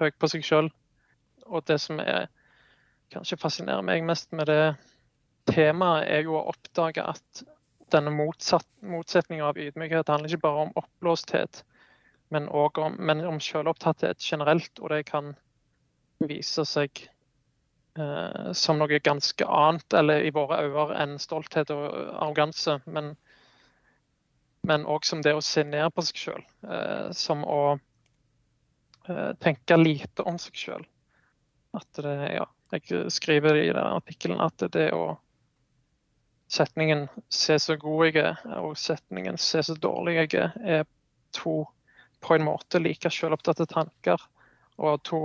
høy 0.00 0.10
på 0.10 0.28
seg 0.28 0.42
sjøl 0.44 0.70
og 1.48 1.66
det 1.66 1.78
som 1.82 2.00
er, 2.02 2.28
kanskje 3.12 3.38
fascinerer 3.40 3.84
meg 3.86 4.04
mest 4.06 4.32
med 4.34 4.50
det 4.50 4.76
temaet, 5.50 6.08
er 6.10 6.26
jo 6.26 6.36
å 6.38 6.48
oppdage 6.50 7.04
at 7.06 7.42
denne 7.94 8.10
motsetninga 8.10 9.46
av 9.46 9.60
ydmykhet 9.62 10.10
handler 10.10 10.32
ikke 10.32 10.42
bare 10.42 10.64
om 10.66 10.72
oppblåsthet, 10.80 11.62
men 12.34 12.48
òg 12.48 12.78
om, 12.82 12.96
om 13.28 13.40
selvopptatthet 13.42 14.22
generelt. 14.22 14.78
Og 14.80 14.90
det 14.90 15.04
kan 15.10 15.34
vise 16.18 16.64
seg 16.66 17.02
eh, 17.98 18.52
som 18.56 18.80
noe 18.80 19.00
ganske 19.04 19.46
annet, 19.46 19.86
eller 19.94 20.26
i 20.26 20.32
våre 20.34 20.62
øyne, 20.66 20.88
enn 21.02 21.18
stolthet 21.22 21.70
og 21.74 21.86
arroganse. 21.92 22.78
Men, 22.86 23.14
òg 24.66 25.06
som 25.06 25.22
det 25.22 25.36
å 25.36 25.44
se 25.44 25.64
ned 25.64 25.92
på 25.94 26.06
seg 26.08 26.24
sjøl. 26.24 26.48
Eh, 26.66 27.12
som 27.16 27.44
å 27.44 27.60
eh, 29.08 29.32
tenke 29.42 29.78
lite 29.80 30.26
om 30.26 30.40
seg 30.42 30.58
sjøl. 30.66 30.88
Ja, 31.76 32.46
jeg 32.72 33.10
skriver 33.12 33.58
i 33.60 33.68
den 33.68 33.84
artikkelen 33.84 34.40
at 34.40 34.62
det 34.72 34.88
å 34.96 35.18
setningen 36.48 37.08
'se 37.28 37.58
så 37.58 37.76
god 37.76 38.06
jeg 38.06 38.16
er' 38.24 38.60
og 38.62 38.76
setningen 38.78 39.36
'se 39.36 39.62
så 39.62 39.74
dårlig 39.74 40.14
jeg 40.14 40.34
er' 40.34 40.52
er 40.64 40.84
to 41.32 41.66
på 42.24 42.36
en 42.36 42.46
måte 42.46 42.80
like 42.82 43.10
selvopptatte 43.12 43.66
tanker. 43.70 44.22
Og 44.76 45.02
to 45.08 45.20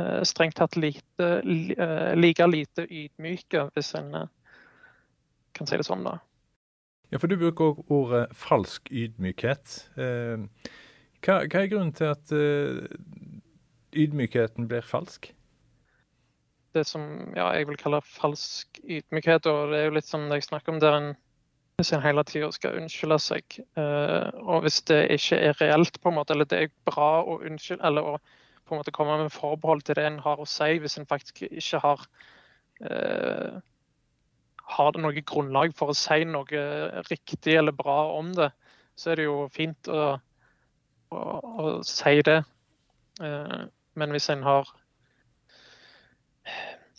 eh, 0.00 0.22
strengt 0.26 0.58
tatt 0.58 0.76
lite, 0.78 1.28
li, 1.46 1.74
eh, 1.78 2.14
like 2.18 2.46
lite 2.50 2.86
ydmyke, 2.86 3.68
hvis 3.74 3.94
en 3.98 4.14
eh, 4.14 4.28
kan 5.58 5.70
si 5.70 5.78
det 5.78 5.86
sånn, 5.86 6.06
da. 6.06 6.18
Ja, 7.08 7.20
for 7.20 7.30
du 7.30 7.38
bruker 7.40 7.72
også 7.72 7.86
ordet 7.94 8.24
falsk 8.36 8.90
ydmykhet. 8.92 9.78
Hva, 9.96 11.38
hva, 11.48 11.62
er 11.62 11.70
grunnen 11.72 11.94
til 11.96 12.10
at 12.12 12.34
ydmykheten 13.96 14.68
blir 14.68 14.84
falsk? 14.84 15.30
det 16.78 16.84
som 16.88 17.04
ja, 17.36 17.48
jeg 17.56 17.68
vil 17.68 17.78
kalle 17.80 18.00
falsk 18.04 18.80
ydmykhet. 18.84 19.48
Og 19.50 19.72
det 19.72 19.80
er 19.80 19.88
jo 19.88 19.96
litt 19.96 20.08
som 20.08 20.26
jeg 20.32 20.46
snakker 20.46 20.74
om, 20.74 20.82
der 20.82 20.98
en 20.98 21.10
en 21.78 22.02
hele 22.02 22.24
tida 22.26 22.50
skal 22.50 22.80
unnskylde 22.80 23.18
seg. 23.22 23.60
Uh, 23.78 24.34
og 24.42 24.64
hvis 24.64 24.80
det 24.90 24.98
ikke 25.14 25.38
er 25.38 25.60
reelt, 25.60 26.00
på 26.02 26.10
en 26.10 26.16
måte, 26.18 26.34
eller 26.34 26.48
det 26.50 26.62
er 26.64 26.72
bra 26.88 27.22
å 27.22 27.38
unnskylde, 27.38 27.84
eller 27.86 28.14
å 28.14 28.18
på 28.68 28.74
en 28.74 28.82
måte 28.82 28.92
komme 28.92 29.14
med 29.22 29.32
forbehold 29.32 29.86
til 29.86 29.96
det 29.96 30.04
en 30.04 30.18
har 30.20 30.42
å 30.42 30.46
si, 30.48 30.74
hvis 30.82 30.98
en 30.98 31.06
faktisk 31.08 31.44
ikke 31.46 31.80
har 31.84 32.02
uh, 32.82 33.60
har 34.68 34.90
det 34.92 35.00
noe 35.00 35.22
grunnlag 35.24 35.72
for 35.78 35.92
å 35.92 35.96
si 35.96 36.26
noe 36.28 36.64
riktig 37.08 37.54
eller 37.56 37.72
bra 37.72 38.00
om 38.18 38.34
det, 38.36 38.50
så 38.98 39.12
er 39.12 39.22
det 39.22 39.28
jo 39.28 39.38
fint 39.54 39.88
å, 39.88 40.18
å, 41.14 41.22
å 41.62 41.70
si 41.86 42.18
det. 42.26 42.42
Uh, 43.22 43.70
men 43.98 44.12
hvis 44.12 44.28
en 44.34 44.44
har 44.44 44.68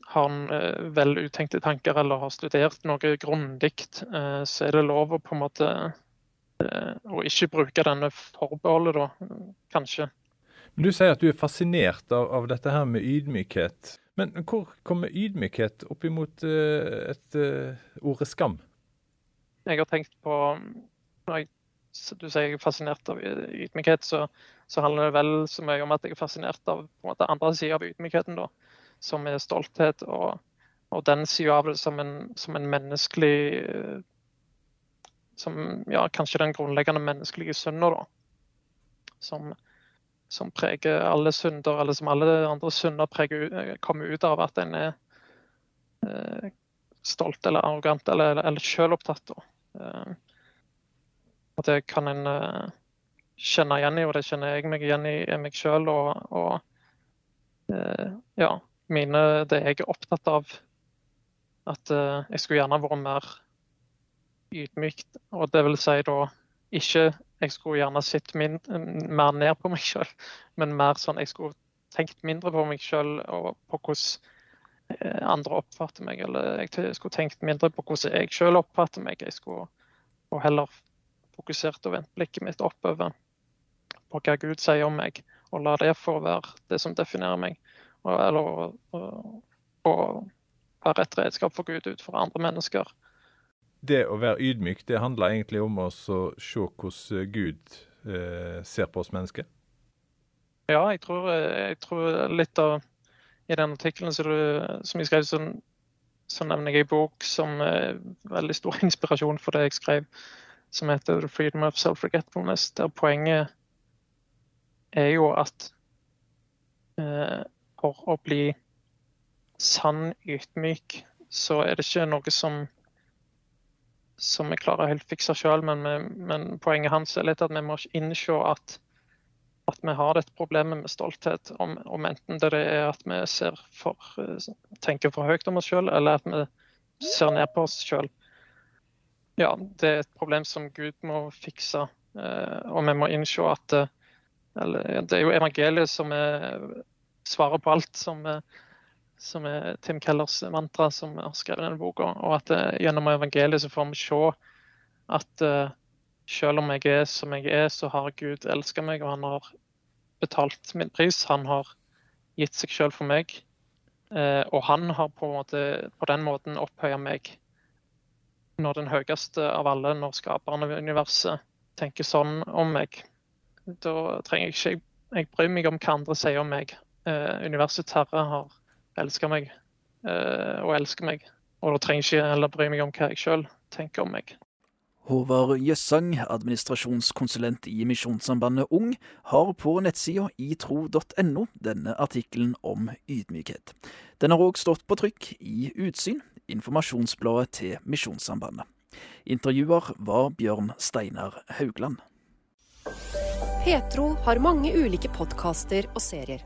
har 0.10 0.30
en 0.30 0.50
eh, 0.50 0.82
vel 0.96 1.18
uttenkte 1.18 1.60
tanker 1.62 1.98
eller 2.02 2.18
har 2.24 2.32
studert 2.34 2.82
noe 2.90 3.16
grundig, 3.22 3.74
eh, 4.10 4.44
så 4.44 4.66
er 4.66 4.80
det 4.80 4.88
lov 4.88 5.14
å 5.14 5.20
på 5.22 5.36
en 5.36 5.42
måte 5.44 5.68
eh, 5.70 6.96
å 7.06 7.22
ikke 7.30 7.50
bruke 7.54 7.86
denne 7.86 8.10
forbeholdet, 8.16 8.98
da, 8.98 9.30
kanskje. 9.76 10.10
Men 10.74 10.88
Du 10.88 10.92
sier 10.96 11.14
at 11.14 11.22
du 11.22 11.30
er 11.30 11.38
fascinert 11.38 12.10
av, 12.16 12.26
av 12.40 12.48
dette 12.50 12.74
her 12.74 12.88
med 12.90 13.06
ydmykhet. 13.06 14.00
Men 14.18 14.34
hvor 14.50 14.74
kommer 14.84 15.14
ydmykhet 15.14 15.86
opp 15.94 16.04
imot 16.04 16.42
uh, 16.44 17.14
et 17.14 17.38
uh, 17.40 17.78
ordet 18.04 18.28
skam? 18.28 18.58
Jeg 19.64 19.80
har 19.80 19.88
tenkt 19.88 20.12
på 20.26 20.34
Når 20.60 21.38
jeg, 21.38 21.48
du 22.20 22.26
sier 22.26 22.50
jeg 22.50 22.58
er 22.58 22.64
fascinert 22.64 23.14
av 23.14 23.22
ydmykhet, 23.24 24.04
så, 24.04 24.26
så 24.68 24.84
handler 24.84 25.08
det 25.08 25.16
vel 25.16 25.32
så 25.48 25.64
mye 25.64 25.86
om 25.86 25.96
at 25.96 26.04
jeg 26.04 26.18
er 26.18 26.20
fascinert 26.20 26.74
av 26.74 26.84
måte 27.06 27.30
andre 27.32 27.54
sida 27.56 27.80
av 27.80 27.88
ydmykheten. 27.88 28.36
da 28.42 28.50
som 29.00 29.28
er 29.28 29.40
stolthet, 29.40 30.04
og, 30.04 30.40
og 30.92 31.04
den 31.08 31.26
sida 31.30 31.60
av 31.60 31.70
det 31.72 31.78
som 31.80 32.00
en, 32.02 32.14
som 32.40 32.58
en 32.60 32.70
menneskelig 32.70 33.36
som, 35.40 35.84
ja, 35.88 36.10
Kanskje 36.10 36.38
den 36.38 36.54
grunnleggende 36.54 37.00
menneskelige 37.00 37.54
synda, 37.54 37.90
da. 37.90 38.06
Som, 39.20 39.54
som, 40.28 40.52
preger 40.52 41.02
alle 41.02 41.32
synder, 41.32 41.82
eller 41.82 41.94
som 41.94 42.08
alle 42.08 42.48
andre 42.48 42.72
synder 42.72 43.78
kommer 43.80 44.06
ut 44.06 44.24
av 44.24 44.40
at 44.44 44.58
en 44.60 44.76
er 44.76 44.90
eh, 46.08 46.52
stolt 47.04 47.46
eller 47.46 47.66
arrogant 47.66 48.10
eller, 48.10 48.32
eller, 48.32 48.44
eller 48.44 48.64
selvopptatt. 48.64 49.32
Eh, 49.80 50.12
og 51.56 51.68
det 51.68 51.82
kan 51.88 52.08
en 52.08 52.28
eh, 52.28 52.72
kjenne 53.40 53.80
igjen 53.80 54.00
i, 54.00 54.08
og 54.08 54.16
det 54.16 54.26
kjenner 54.28 54.56
jeg 54.56 54.72
meg 54.72 54.84
igjen 54.84 55.08
i, 55.08 55.18
i 55.24 55.40
meg 55.40 55.56
sjøl. 55.56 55.88
Og, 55.92 56.36
og 56.36 57.76
eh, 57.76 58.12
ja, 58.40 58.54
mine, 58.94 59.22
det 59.50 59.62
jeg 59.64 59.80
er 59.80 59.92
opptatt 59.92 60.28
av. 60.32 60.52
At 61.70 61.94
uh, 61.94 62.26
jeg 62.32 62.42
skulle 62.42 62.62
gjerne 62.62 62.82
vært 62.82 63.02
mer 63.04 63.30
ydmykt. 64.56 65.20
Og 65.36 65.52
det 65.54 65.64
vil 65.68 65.78
si 65.80 66.00
da 66.08 66.20
ikke 66.76 67.10
jeg 67.40 67.54
skulle 67.56 67.80
gjerne 67.80 68.02
sett 68.04 68.34
mer 68.36 69.32
ned 69.38 69.54
på 69.62 69.72
meg 69.72 69.80
sjøl, 69.80 70.10
men 70.60 70.76
mer 70.76 71.00
sånn 71.00 71.22
jeg 71.22 71.32
skulle 71.32 71.56
tenkt 71.96 72.20
mindre 72.28 72.52
på 72.52 72.66
meg 72.68 72.84
sjøl 72.84 73.22
og 73.32 73.54
på 73.72 73.80
hvordan 73.80 74.98
eh, 74.98 75.22
andre 75.24 75.62
oppfatter 75.62 76.06
meg. 76.06 76.20
Eller 76.26 76.60
jeg 76.66 76.98
skulle 76.98 77.16
tenkt 77.16 77.46
mindre 77.46 77.72
på 77.74 77.86
hvordan 77.86 78.18
jeg 78.18 78.34
sjøl 78.36 78.60
oppfatter 78.60 79.06
meg. 79.06 79.24
Jeg 79.24 79.38
skulle 79.38 79.70
og 80.30 80.44
heller 80.44 80.70
fokusert 81.38 81.86
og 81.88 81.96
vendt 81.96 82.12
blikket 82.18 82.46
mitt 82.46 82.62
oppover 82.62 83.16
på 84.10 84.22
hva 84.26 84.36
Gud 84.42 84.62
sier 84.62 84.86
om 84.86 84.98
meg, 84.98 85.22
og 85.54 85.64
la 85.66 85.76
det 85.82 85.96
få 85.98 86.18
være 86.22 86.54
det 86.70 86.80
som 86.82 86.96
definerer 86.98 87.40
meg 87.42 87.58
eller 88.08 88.74
å 89.88 89.94
være 90.86 91.04
et 91.04 91.18
redskap 91.18 91.56
for 91.56 91.68
Gud 91.68 91.88
ut 91.88 92.02
for 92.02 92.18
andre 92.20 92.42
mennesker. 92.50 92.88
Det 93.82 94.04
å 94.08 94.18
være 94.20 94.42
ydmyk, 94.44 94.84
det 94.88 95.00
handler 95.00 95.36
egentlig 95.36 95.62
om 95.64 95.78
å 95.80 95.88
se 95.92 96.66
hvordan 96.66 97.32
Gud 97.32 97.80
eh, 98.06 98.60
ser 98.64 98.90
på 98.92 99.04
oss 99.04 99.12
mennesker? 99.16 99.48
Ja, 100.70 100.84
jeg 100.92 101.02
tror, 101.02 101.30
jeg 101.32 101.80
tror 101.82 102.28
litt 102.30 102.60
av 102.62 102.82
I 103.50 103.56
den 103.58 103.72
artikkelen 103.74 104.14
som, 104.14 104.28
som 104.86 105.02
jeg 105.02 105.08
skrev, 105.10 105.24
så, 105.26 105.40
så, 106.30 106.46
nevner 106.46 106.76
jeg 106.76 106.86
en 106.86 106.92
bok 106.92 107.26
som 107.26 107.56
er 107.66 107.98
veldig 108.30 108.56
stor 108.56 108.78
inspirasjon 108.86 109.40
for 109.42 109.56
det 109.56 109.64
jeg 109.66 109.80
skrev, 109.80 110.10
som 110.70 110.92
heter 110.94 111.22
'The 111.22 111.28
Freedom 111.28 111.64
of 111.64 111.80
Self-Forgetfulness', 111.80 112.74
der 112.78 112.88
poenget 112.88 113.56
er 114.94 115.10
jo 115.16 115.32
at 115.34 115.72
eh, 117.00 117.42
for 117.80 118.04
å 118.08 118.18
bli 118.24 118.50
sann 119.60 120.12
ydmyk, 120.28 121.02
så 121.30 121.64
er 121.66 121.80
det 121.80 121.88
ikke 121.88 122.08
noe 122.10 122.34
som 122.34 122.66
som 124.20 124.50
vi 124.52 124.58
klarer 124.60 124.84
å 124.84 124.92
helt 124.92 125.08
fikse 125.08 125.34
sjøl, 125.38 125.64
men, 125.64 125.86
men, 126.28 126.46
poenget 126.60 126.92
hans 126.92 127.16
er 127.18 127.28
litt 127.30 127.44
at 127.44 127.54
vi 127.56 127.62
må 127.64 127.78
innse 127.96 128.36
at, 128.44 128.76
at 129.72 129.80
vi 129.86 129.96
har 129.96 130.18
dette 130.18 130.36
problemet 130.38 130.82
med 130.82 130.92
stolthet. 130.92 131.54
Om, 131.60 131.78
om 131.88 132.08
enten 132.10 132.42
det 132.42 132.52
er 132.58 132.90
at 132.90 133.06
vi 133.08 133.22
for, 133.80 134.10
tenker 134.84 135.14
for 135.16 135.30
høyt 135.30 135.48
om 135.48 135.62
oss 135.62 135.70
sjøl, 135.72 135.88
eller 135.88 136.20
at 136.20 136.28
vi 136.28 136.44
ser 137.08 137.32
ned 137.36 137.48
på 137.56 137.64
oss 137.64 137.80
sjøl. 137.86 138.10
Ja, 139.40 139.54
det 139.80 139.90
er 139.90 140.04
et 140.04 140.20
problem 140.20 140.44
som 140.44 140.68
Gud 140.76 140.98
må 141.08 141.30
fikse. 141.32 141.88
Eh, 142.20 142.60
og 142.68 142.84
vi 142.90 142.96
må 143.00 143.08
innse 143.14 143.46
at 143.48 143.76
eller, 144.60 145.06
Det 145.08 145.16
er 145.16 145.22
jo 145.24 145.32
evangeliet 145.32 145.88
som 145.88 146.12
er 146.12 146.82
svaret 147.30 147.64
på 147.64 147.72
alt, 147.72 147.96
som, 147.96 148.26
eh, 148.26 148.40
som, 149.18 149.46
er 149.46 149.76
Tim 149.82 150.00
Kellers 150.00 150.42
mantra, 150.52 150.92
som 150.92 151.18
har 151.18 151.34
skrevet 151.38 151.64
denne 151.66 151.80
boka. 151.80 152.14
Og 152.24 152.38
at 152.40 152.54
uh, 152.54 152.78
gjennom 152.80 153.10
evangeliet 153.12 153.62
så 153.64 153.70
får 153.72 153.90
vi 153.92 154.00
se 154.00 154.22
at 155.20 155.44
uh, 155.44 155.74
selv 156.30 156.62
om 156.62 156.72
jeg 156.76 156.86
er 156.88 157.06
som 157.10 157.34
jeg 157.36 157.52
er, 157.52 157.68
så 157.74 157.90
har 157.92 158.16
Gud 158.18 158.46
elska 158.46 158.86
meg, 158.86 159.04
og 159.04 159.18
han 159.18 159.28
har 159.28 159.52
betalt 160.24 160.74
min 160.76 160.92
pris. 160.94 161.24
Han 161.30 161.46
har 161.50 161.70
gitt 162.40 162.56
seg 162.56 162.74
selv 162.74 162.96
for 162.96 163.10
meg. 163.10 163.34
Og 164.10 164.64
han 164.66 164.90
har 164.98 165.12
på, 165.14 165.28
måte, 165.30 165.60
på 166.02 166.08
den 166.10 166.24
måten 166.26 166.58
opphøya 166.58 166.98
meg 166.98 167.28
når 168.58 168.80
den 168.80 168.88
høyeste 168.90 169.44
av 169.46 169.70
alle, 169.70 169.92
når 169.94 170.16
skaperen 170.18 170.66
av 170.66 170.74
universet 170.74 171.44
tenker 171.78 172.08
sånn 172.08 172.42
om 172.50 172.74
meg. 172.74 173.04
Da 173.86 174.18
trenger 174.26 174.50
jeg 174.50 174.56
ikke 174.56 174.74
jeg 175.16 175.30
bryr 175.34 175.50
meg 175.54 175.68
om 175.70 175.78
hva 175.82 175.96
andre 175.98 176.16
sier 176.18 176.42
om 176.42 176.50
meg 176.52 176.74
eh, 177.06 177.46
universets 177.46 177.96
herre 177.96 178.26
har 178.34 178.52
elska 179.00 179.30
meg 179.32 179.50
eh, 179.50 180.60
og 180.64 180.76
elsker 180.76 181.08
meg. 181.08 181.26
Og 181.64 181.76
da 181.76 181.82
trenger 181.84 182.06
jeg 182.06 182.22
ikke 182.22 182.30
heller 182.34 182.52
bry 182.54 182.70
meg 182.72 182.84
om 182.84 182.94
hva 182.96 183.12
jeg 183.12 183.20
sjøl 183.20 183.48
tenker 183.74 184.06
om 184.06 184.14
meg. 184.16 184.36
Håvard 185.10 185.58
Jøssang, 185.58 186.12
administrasjonskonsulent 186.30 187.66
i 187.68 187.82
Misjonssambandet 187.90 188.70
Ung, 188.70 188.92
har 189.32 189.54
på 189.58 189.80
nettsida 189.82 190.28
itro.no 190.38 191.48
denne 191.58 191.96
artikkelen 191.98 192.52
om 192.62 192.92
ydmykhet. 193.10 193.74
Den 194.22 194.36
har 194.36 194.44
òg 194.46 194.60
stått 194.62 194.86
på 194.86 195.00
trykk 195.00 195.32
i 195.40 195.72
Utsyn, 195.74 196.22
informasjonsbladet 196.46 197.50
til 197.58 197.90
Misjonssambandet. 197.90 198.70
Intervjuer 199.26 199.96
var 199.98 200.30
Bjørn 200.38 200.76
Steinar 200.78 201.42
Haugland. 201.58 201.98
Petro 203.66 204.12
har 204.26 204.40
mange 204.46 204.72
ulike 204.78 205.10
podkaster 205.14 205.90
og 205.96 206.02
serier. 206.06 206.46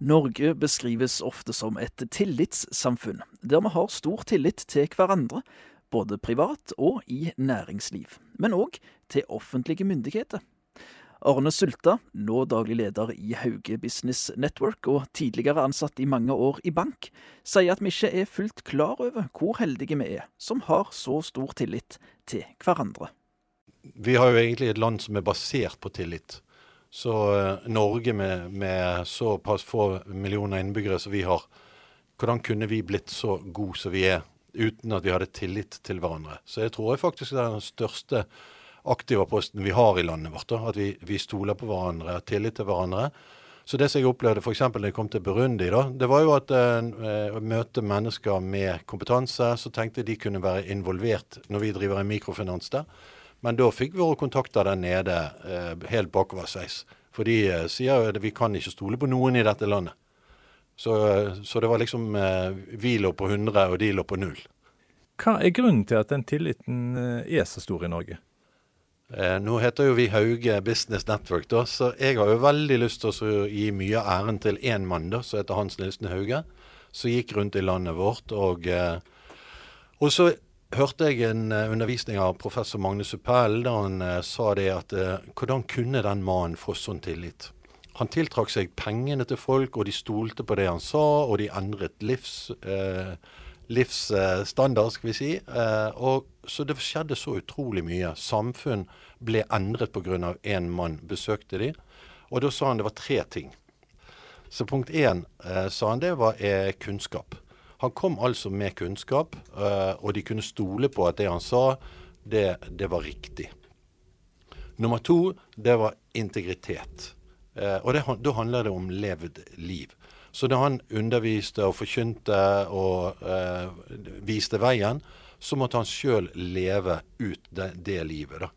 Norge 0.00 0.54
beskrives 0.56 1.18
ofte 1.20 1.52
som 1.52 1.76
et 1.76 2.06
tillitssamfunn, 2.08 3.20
der 3.44 3.60
vi 3.60 3.72
har 3.74 3.90
stor 3.92 4.22
tillit 4.24 4.64
til 4.64 4.88
hverandre, 4.96 5.42
både 5.92 6.16
privat 6.16 6.72
og 6.78 7.02
i 7.04 7.34
næringsliv, 7.36 8.16
men 8.40 8.56
òg 8.56 8.78
til 9.12 9.26
offentlige 9.28 9.84
myndigheter. 9.84 10.40
Arne 11.20 11.52
Sulta, 11.52 11.98
nå 12.16 12.46
daglig 12.48 12.78
leder 12.80 13.12
i 13.12 13.34
Hauge 13.36 13.76
Business 13.76 14.30
Network 14.40 14.88
og 14.88 15.04
tidligere 15.12 15.66
ansatt 15.68 16.00
i 16.00 16.08
mange 16.08 16.32
år 16.32 16.62
i 16.64 16.72
bank, 16.72 17.10
sier 17.44 17.74
at 17.74 17.82
vi 17.84 17.92
ikke 17.92 18.14
er 18.22 18.30
fullt 18.30 18.64
klar 18.64 18.96
over 18.96 19.28
hvor 19.36 19.60
heldige 19.60 20.00
vi 20.00 20.14
er 20.16 20.30
som 20.40 20.64
har 20.64 20.88
så 20.96 21.20
stor 21.20 21.52
tillit 21.60 22.00
til 22.24 22.46
hverandre. 22.64 23.12
Vi 24.00 24.16
har 24.16 24.32
jo 24.32 24.40
egentlig 24.40 24.72
et 24.72 24.80
land 24.80 25.00
som 25.04 25.20
er 25.20 25.26
basert 25.28 25.76
på 25.80 25.92
tillit. 25.92 26.40
Så 26.90 27.14
eh, 27.38 27.70
Norge 27.70 28.12
med, 28.12 28.50
med 28.52 29.06
såpass 29.06 29.62
få 29.62 30.00
millioner 30.06 30.58
innbyggere 30.58 30.98
som 30.98 31.12
vi 31.12 31.22
har, 31.22 31.42
hvordan 32.18 32.40
kunne 32.44 32.66
vi 32.66 32.82
blitt 32.82 33.10
så 33.10 33.38
gode 33.38 33.78
som 33.78 33.94
vi 33.94 34.04
er 34.10 34.24
uten 34.52 34.92
at 34.92 35.04
vi 35.06 35.12
hadde 35.14 35.30
tillit 35.32 35.78
til 35.86 36.02
hverandre? 36.02 36.40
Så 36.44 36.66
jeg 36.66 36.74
tror 36.74 36.92
jeg 36.92 37.04
faktisk 37.04 37.36
det 37.36 37.44
er 37.44 37.54
den 37.54 37.64
største 37.64 38.24
aktive 38.90 39.26
posten 39.30 39.62
vi 39.64 39.74
har 39.76 39.98
i 40.00 40.02
landet 40.02 40.32
vårt. 40.34 40.48
Da, 40.50 40.64
at 40.68 40.76
vi, 40.76 40.94
vi, 41.06 41.20
stoler 41.20 41.54
på 41.54 41.68
hverandre, 41.70 42.18
har 42.18 42.26
tillit 42.26 42.58
til 42.58 42.66
hverandre. 42.68 43.10
Så 43.64 43.78
det 43.78 43.90
som 43.92 44.00
jeg 44.00 44.10
opplevde 44.10 44.42
f.eks. 44.42 44.64
da 44.74 44.82
jeg 44.88 44.96
kom 44.96 45.08
til 45.12 45.22
Burundi, 45.22 45.68
da, 45.70 45.84
det 45.94 46.08
var 46.10 46.24
jo 46.24 46.34
at 46.34 46.50
eh, 46.50 47.30
å 47.36 47.42
møte 47.44 47.84
mennesker 47.86 48.42
med 48.42 48.82
kompetanse, 48.90 49.52
så 49.60 49.70
tenkte 49.70 50.02
jeg 50.02 50.10
de 50.10 50.18
kunne 50.24 50.42
være 50.42 50.66
involvert 50.74 51.38
når 51.48 51.64
vi 51.64 51.72
driver 51.76 52.02
en 52.02 52.10
mikrofinans 52.10 52.72
der. 52.74 52.88
Men 53.40 53.56
da 53.56 53.70
fikk 53.72 53.94
våre 53.96 54.18
kontakter 54.20 54.68
der 54.68 54.76
nede 54.76 55.16
eh, 55.48 55.72
helt 55.92 56.12
bakoversveis. 56.12 56.82
For 57.14 57.26
de 57.26 57.38
eh, 57.48 57.66
sier 57.72 58.10
at 58.10 58.20
vi 58.20 58.32
kan 58.36 58.54
ikke 58.56 58.72
stole 58.74 59.00
på 59.00 59.08
noen 59.10 59.38
i 59.40 59.44
dette 59.46 59.68
landet. 59.68 59.96
Så, 60.80 60.96
eh, 61.08 61.42
så 61.44 61.60
det 61.60 61.70
var 61.72 61.80
liksom 61.80 62.14
eh, 62.16 62.50
vi 62.80 62.98
lå 63.00 63.12
på 63.16 63.30
100, 63.30 63.68
og 63.72 63.78
de 63.80 63.92
lå 63.96 64.04
på 64.04 64.20
null. 64.20 64.38
Hva 65.20 65.38
er 65.44 65.52
grunnen 65.56 65.86
til 65.88 66.00
at 66.00 66.12
den 66.12 66.24
tilliten 66.28 66.82
eh, 66.96 67.38
er 67.40 67.48
så 67.48 67.64
stor 67.64 67.84
i 67.84 67.92
Norge? 67.92 68.20
Eh, 69.10 69.38
nå 69.42 69.58
heter 69.60 69.88
jo 69.88 69.96
vi 69.98 70.10
Hauge 70.12 70.60
Business 70.64 71.08
Network, 71.08 71.48
da, 71.50 71.64
så 71.66 71.90
jeg 71.98 72.20
har 72.20 72.30
jo 72.30 72.44
veldig 72.44 72.78
lyst 72.84 73.02
til 73.02 73.12
å 73.12 73.42
gi 73.48 73.70
mye 73.74 73.98
av 74.00 74.12
æren 74.20 74.38
til 74.40 74.60
én 74.60 74.84
mann 74.88 75.08
da, 75.12 75.24
som 75.26 75.40
heter 75.40 75.58
Hans 75.58 75.80
Nilsen 75.80 76.12
Hauge, 76.12 76.44
som 76.92 77.10
gikk 77.10 77.34
rundt 77.36 77.56
i 77.56 77.64
landet 77.64 77.96
vårt. 77.98 78.32
Og, 78.36 78.68
og 80.00 80.14
så 80.14 80.30
hørte 80.76 81.10
jeg 81.10 81.24
en 81.26 81.50
uh, 81.52 81.70
undervisning 81.72 82.18
av 82.22 82.36
professor 82.38 82.80
Magnus 82.82 83.10
Suppell 83.14 83.62
da 83.66 83.72
han 83.82 84.02
uh, 84.02 84.20
sa 84.22 84.52
det 84.54 84.68
at 84.70 84.92
uh, 84.94 85.16
hvordan 85.34 85.64
kunne 85.70 86.02
den 86.06 86.22
mannen 86.26 86.58
få 86.58 86.76
sånn 86.78 87.02
tillit? 87.02 87.50
Han 87.98 88.10
tiltrakk 88.12 88.52
seg 88.52 88.70
pengene 88.78 89.26
til 89.28 89.40
folk, 89.40 89.76
og 89.76 89.88
de 89.88 89.92
stolte 89.92 90.46
på 90.46 90.56
det 90.56 90.68
han 90.70 90.80
sa, 90.80 91.02
og 91.26 91.36
de 91.40 91.50
endret 91.52 91.98
livs, 92.00 92.48
livsstandard, 93.68 94.94
skal 94.94 95.10
vi 95.10 95.14
si. 95.18 95.28
og 96.00 96.30
Så 96.48 96.64
det 96.64 96.78
skjedde 96.80 97.18
så 97.18 97.34
utrolig 97.42 97.82
mye. 97.84 98.14
Samfunn 98.16 98.86
ble 99.18 99.42
endret 99.52 99.92
pga. 99.92 100.32
én 100.40 100.70
mann 100.70 100.96
besøkte 101.02 101.58
de. 101.58 101.74
Og 102.30 102.40
da 102.40 102.50
sa 102.50 102.70
han 102.70 102.80
det 102.80 102.88
var 102.88 102.96
tre 102.96 103.20
ting. 103.28 103.52
Så 104.48 104.64
punkt 104.64 104.88
én, 104.88 105.26
sa 105.68 105.90
han, 105.90 106.00
det 106.00 106.16
var 106.16 106.40
kunnskap. 106.80 107.36
Han 107.80 107.90
kom 107.96 108.18
altså 108.20 108.50
med 108.52 108.74
kunnskap, 108.76 109.36
uh, 109.56 109.96
og 110.04 110.12
de 110.12 110.22
kunne 110.26 110.44
stole 110.44 110.90
på 110.92 111.06
at 111.08 111.16
det 111.16 111.30
han 111.30 111.40
sa, 111.40 111.78
det, 112.28 112.58
det 112.76 112.90
var 112.92 113.06
riktig. 113.06 113.46
Nummer 114.76 115.00
to, 115.00 115.32
det 115.56 115.78
var 115.80 115.96
integritet. 116.12 117.14
Uh, 117.56 117.80
og 117.80 117.96
det, 117.96 118.04
da 118.20 118.34
handler 118.36 118.68
det 118.68 118.74
om 118.76 118.90
levd 118.92 119.40
liv. 119.56 119.96
Så 120.30 120.46
da 120.52 120.60
han 120.60 120.78
underviste 120.92 121.64
og 121.66 121.78
forkynte 121.80 122.42
og 122.68 123.24
uh, 123.24 123.72
viste 124.28 124.60
veien, 124.60 125.00
så 125.40 125.56
måtte 125.56 125.80
han 125.80 125.88
sjøl 125.88 126.28
leve 126.36 127.00
ut 127.16 127.48
det, 127.48 127.72
det 127.80 128.00
livet. 128.04 128.44
da. 128.44 128.52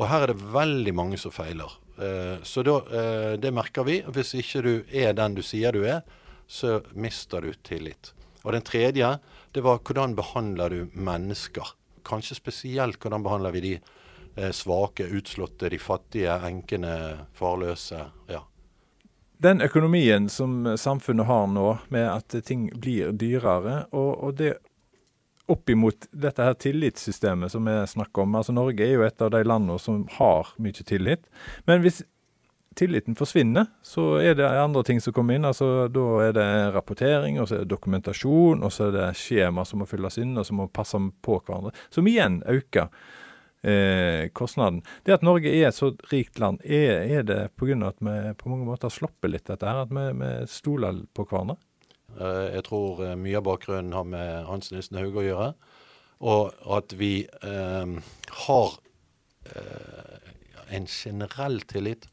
Og 0.00 0.08
her 0.08 0.24
er 0.24 0.32
det 0.32 0.52
veldig 0.56 0.96
mange 0.96 1.20
som 1.20 1.36
feiler. 1.36 1.76
Uh, 2.00 2.40
så 2.40 2.64
da, 2.64 2.80
det 3.36 3.52
merker 3.52 3.84
vi. 3.84 4.00
Hvis 4.08 4.32
ikke 4.40 4.64
du 4.64 4.74
er 4.88 5.12
den 5.12 5.36
du 5.36 5.44
sier 5.44 5.76
du 5.76 5.84
er, 5.84 6.00
så 6.48 6.80
mister 6.96 7.44
du 7.44 7.52
tillit. 7.60 8.14
Og 8.44 8.52
den 8.52 8.64
tredje, 8.64 9.16
det 9.52 9.64
var 9.64 9.80
hvordan 9.80 10.16
behandler 10.18 10.70
du 10.70 10.80
mennesker? 10.92 11.74
Kanskje 12.04 12.36
spesielt 12.38 13.00
hvordan 13.00 13.24
behandler 13.24 13.54
vi 13.54 13.62
de 13.64 13.74
eh, 14.36 14.52
svake, 14.52 15.08
utslåtte, 15.08 15.70
de 15.72 15.80
fattige, 15.80 16.36
enkene, 16.44 17.26
farløse. 17.32 18.04
ja. 18.28 18.44
Den 19.44 19.60
økonomien 19.60 20.28
som 20.30 20.76
samfunnet 20.78 21.26
har 21.26 21.48
nå, 21.50 21.66
med 21.92 22.06
at 22.08 22.36
ting 22.46 22.68
blir 22.80 23.12
dyrere, 23.12 23.84
og, 23.92 24.12
og 24.24 24.38
det 24.38 24.54
opp 25.50 25.70
imot 25.70 26.06
dette 26.10 26.44
her 26.44 26.54
tillitssystemet 26.56 27.52
som 27.52 27.66
vi 27.68 27.74
snakker 27.88 28.24
om. 28.24 28.36
Altså 28.38 28.54
Norge 28.56 28.86
er 28.86 28.94
jo 28.94 29.04
et 29.04 29.20
av 29.22 29.32
de 29.34 29.42
landene 29.44 29.76
som 29.82 30.06
har 30.16 30.54
mye 30.62 30.86
tillit. 30.86 31.26
Men 31.68 31.82
hvis 31.84 32.00
tilliten 32.76 33.16
forsvinner, 33.18 33.66
så 33.82 34.18
er 34.20 34.36
det 34.38 34.46
andre 34.48 34.82
ting 34.86 35.00
som 35.00 35.14
kommer 35.16 35.36
inn. 35.36 35.46
altså 35.48 35.88
Da 35.92 36.06
er 36.26 36.32
det 36.36 36.46
rapportering, 36.74 37.40
og 37.40 37.48
så 37.48 37.58
er 37.58 37.64
det 37.64 37.72
dokumentasjon, 37.72 38.62
og 38.62 38.72
så 38.72 38.88
er 38.88 38.96
det 38.98 39.10
skjema 39.18 39.64
som 39.64 39.82
må 39.82 39.88
fylles 39.90 40.18
inn, 40.22 40.36
og 40.38 40.46
som 40.46 40.60
må 40.62 40.68
passe 40.68 40.98
på 41.24 41.38
hverandre. 41.40 41.74
Som 41.94 42.08
igjen 42.10 42.42
øker 42.50 42.90
eh, 43.64 44.28
kostnaden. 44.32 44.82
Det 45.04 45.16
at 45.16 45.26
Norge 45.26 45.52
er 45.52 45.68
et 45.68 45.76
så 45.76 45.92
rikt 46.12 46.38
land, 46.42 46.60
er, 46.64 47.04
er 47.18 47.22
det 47.26 47.40
pga. 47.56 47.78
at 47.88 48.00
vi 48.00 48.16
på 48.38 48.50
mange 48.52 48.68
måter 48.68 48.92
slipper 48.92 49.32
litt 49.32 49.46
dette 49.46 49.66
her? 49.66 49.84
At 49.86 49.94
vi, 49.94 50.08
vi 50.20 50.32
stoler 50.50 51.04
på 51.14 51.26
hverandre? 51.30 51.56
Eh, 52.18 52.54
jeg 52.56 52.66
tror 52.68 53.04
eh, 53.04 53.16
mye 53.18 53.40
av 53.40 53.46
bakgrunnen 53.48 53.96
har 53.96 54.04
med 54.04 54.44
Hans 54.48 54.72
Nilsen 54.72 55.00
Hauge 55.00 55.22
å 55.22 55.28
gjøre. 55.28 55.52
Og 56.24 56.74
at 56.76 56.94
vi 56.96 57.14
eh, 57.26 57.94
har 58.46 58.76
eh, 59.50 60.30
en 60.74 60.86
generell 60.88 61.60
tillit 61.68 62.08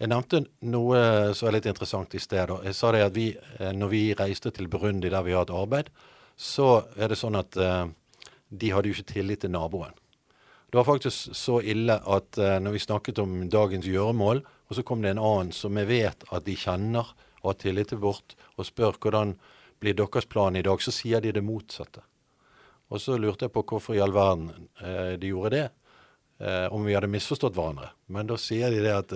jeg 0.00 0.08
nevnte 0.08 0.46
noe 0.72 0.98
som 1.36 1.50
er 1.50 1.58
litt 1.58 1.66
interessant 1.68 2.14
i 2.16 2.20
sted. 2.22 2.48
Jeg 2.64 2.76
sa 2.76 2.90
det 2.94 3.02
at 3.04 3.12
vi, 3.12 3.34
eh, 3.36 3.72
når 3.76 3.88
vi 3.92 4.04
reiste 4.16 4.48
til 4.56 4.68
Burundi 4.72 5.10
der 5.12 5.26
vi 5.26 5.34
har 5.36 5.44
et 5.44 5.52
arbeid, 5.52 5.90
så 6.40 6.86
er 6.96 7.12
det 7.12 7.18
sånn 7.20 7.36
at 7.36 7.56
uh, 7.60 7.84
de 8.48 8.70
hadde 8.72 8.88
jo 8.88 8.96
ikke 8.96 9.12
tillit 9.12 9.42
til 9.44 9.52
naboen. 9.52 9.92
Det 10.72 10.78
var 10.78 10.86
faktisk 10.88 11.34
så 11.36 11.58
ille 11.60 11.98
at 12.00 12.38
uh, 12.40 12.56
når 12.64 12.78
vi 12.78 12.80
snakket 12.80 13.20
om 13.20 13.42
dagens 13.52 13.84
gjøremål, 13.84 14.40
og 14.40 14.78
så 14.78 14.84
kom 14.88 15.04
det 15.04 15.12
en 15.12 15.20
annen 15.20 15.52
som 15.52 15.76
vi 15.76 15.84
vet 15.90 16.24
at 16.32 16.46
de 16.48 16.56
kjenner 16.56 17.12
og 17.42 17.50
har 17.50 17.60
tillit 17.60 17.92
til 17.92 18.00
vårt, 18.00 18.38
og 18.56 18.70
spør 18.70 18.96
hvordan 18.96 19.36
blir 19.84 19.98
deres 20.00 20.24
plan 20.24 20.56
i 20.56 20.64
dag, 20.64 20.80
så 20.80 20.94
sier 20.96 21.20
de 21.20 21.34
det 21.36 21.44
motsatte. 21.44 22.00
Og 22.88 23.04
så 23.04 23.20
lurte 23.20 23.50
jeg 23.50 23.52
på 23.52 23.66
hvorfor 23.68 23.98
i 23.98 24.00
all 24.00 24.16
verden 24.16 24.48
de 25.20 25.28
gjorde 25.28 25.50
det. 25.54 25.68
om 26.72 26.84
vi 26.84 26.94
hadde 26.96 27.08
misforstått 27.08 27.54
hverandre. 27.54 27.92
Men 28.08 28.26
da 28.26 28.36
sier 28.40 28.72
de 28.72 28.80
det 28.82 28.92
at 28.92 29.12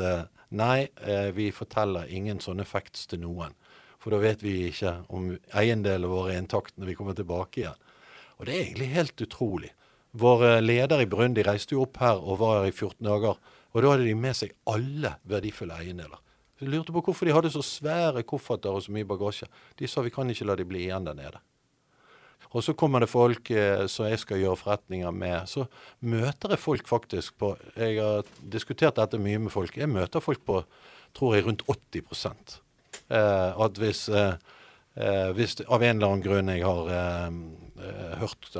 Nei, 0.55 0.89
eh, 1.03 1.31
vi 1.35 1.49
forteller 1.53 2.11
ingen 2.15 2.39
sånne 2.43 2.67
facts 2.69 3.09
til 3.11 3.25
noen. 3.25 3.57
For 3.99 4.15
da 4.15 4.21
vet 4.23 4.43
vi 4.45 4.69
ikke 4.69 5.01
om 5.17 5.33
eiendelene 5.57 6.11
våre 6.11 6.35
er 6.35 6.43
intakt 6.43 6.77
når 6.79 6.93
vi 6.93 6.97
kommer 6.99 7.17
tilbake 7.19 7.63
igjen. 7.63 7.81
Og 8.39 8.47
det 8.47 8.55
er 8.55 8.67
egentlig 8.67 8.91
helt 8.93 9.25
utrolig. 9.25 9.73
Vår 10.15 10.45
leder 10.63 11.03
i 11.03 11.09
Brundi 11.11 11.43
reiste 11.43 11.75
jo 11.75 11.83
opp 11.87 11.99
her 11.99 12.21
og 12.21 12.39
var 12.43 12.61
her 12.61 12.69
i 12.69 12.75
14 12.75 13.01
dager. 13.07 13.41
Og 13.75 13.83
da 13.83 13.91
hadde 13.91 14.07
de 14.07 14.15
med 14.15 14.37
seg 14.39 14.53
alle 14.71 15.17
verdifulle 15.27 15.75
eiendeler. 15.81 16.21
Så 16.55 16.67
de 16.67 16.71
lurte 16.71 16.95
på 16.95 17.03
hvorfor 17.03 17.27
de 17.27 17.35
hadde 17.35 17.51
så 17.51 17.65
svære 17.67 18.23
kofferter 18.23 18.71
og 18.71 18.85
så 18.85 18.95
mye 18.95 19.09
bagasje. 19.09 19.49
De 19.79 19.91
sa 19.91 20.05
vi 20.07 20.13
kan 20.15 20.31
ikke 20.31 20.47
la 20.47 20.55
de 20.59 20.67
bli 20.69 20.85
igjen 20.87 21.09
der 21.09 21.19
nede. 21.19 21.43
Og 22.55 22.63
så 22.63 22.75
kommer 22.79 23.03
det 23.03 23.11
folk 23.11 23.51
eh, 23.51 23.85
som 23.91 24.07
jeg 24.07 24.21
skal 24.23 24.39
gjøre 24.39 24.61
forretninger 24.61 25.15
med. 25.15 25.51
Så 25.51 25.67
møter 26.07 26.55
jeg 26.55 26.63
folk 26.63 26.89
faktisk 26.89 27.39
på 27.43 27.55
Jeg 27.75 27.99
har 27.99 28.29
diskutert 28.39 29.01
dette 29.01 29.19
mye 29.19 29.43
med 29.43 29.53
folk. 29.55 29.75
Jeg 29.77 29.91
møter 29.91 30.23
folk 30.23 30.45
på 30.47 30.61
tror 31.15 31.35
jeg 31.37 31.47
rundt 31.47 31.65
80 31.67 32.61
eh, 33.11 33.51
At 33.67 33.79
hvis, 33.79 34.09
eh, 34.09 34.35
eh, 34.99 35.31
hvis 35.35 35.61
av 35.67 35.83
en 35.83 35.97
eller 35.97 36.11
annen 36.11 36.25
grunn 36.25 36.51
jeg 36.53 36.65
har 36.67 36.91
eh, 36.95 37.29
eh, 37.83 38.17
hørt 38.23 38.51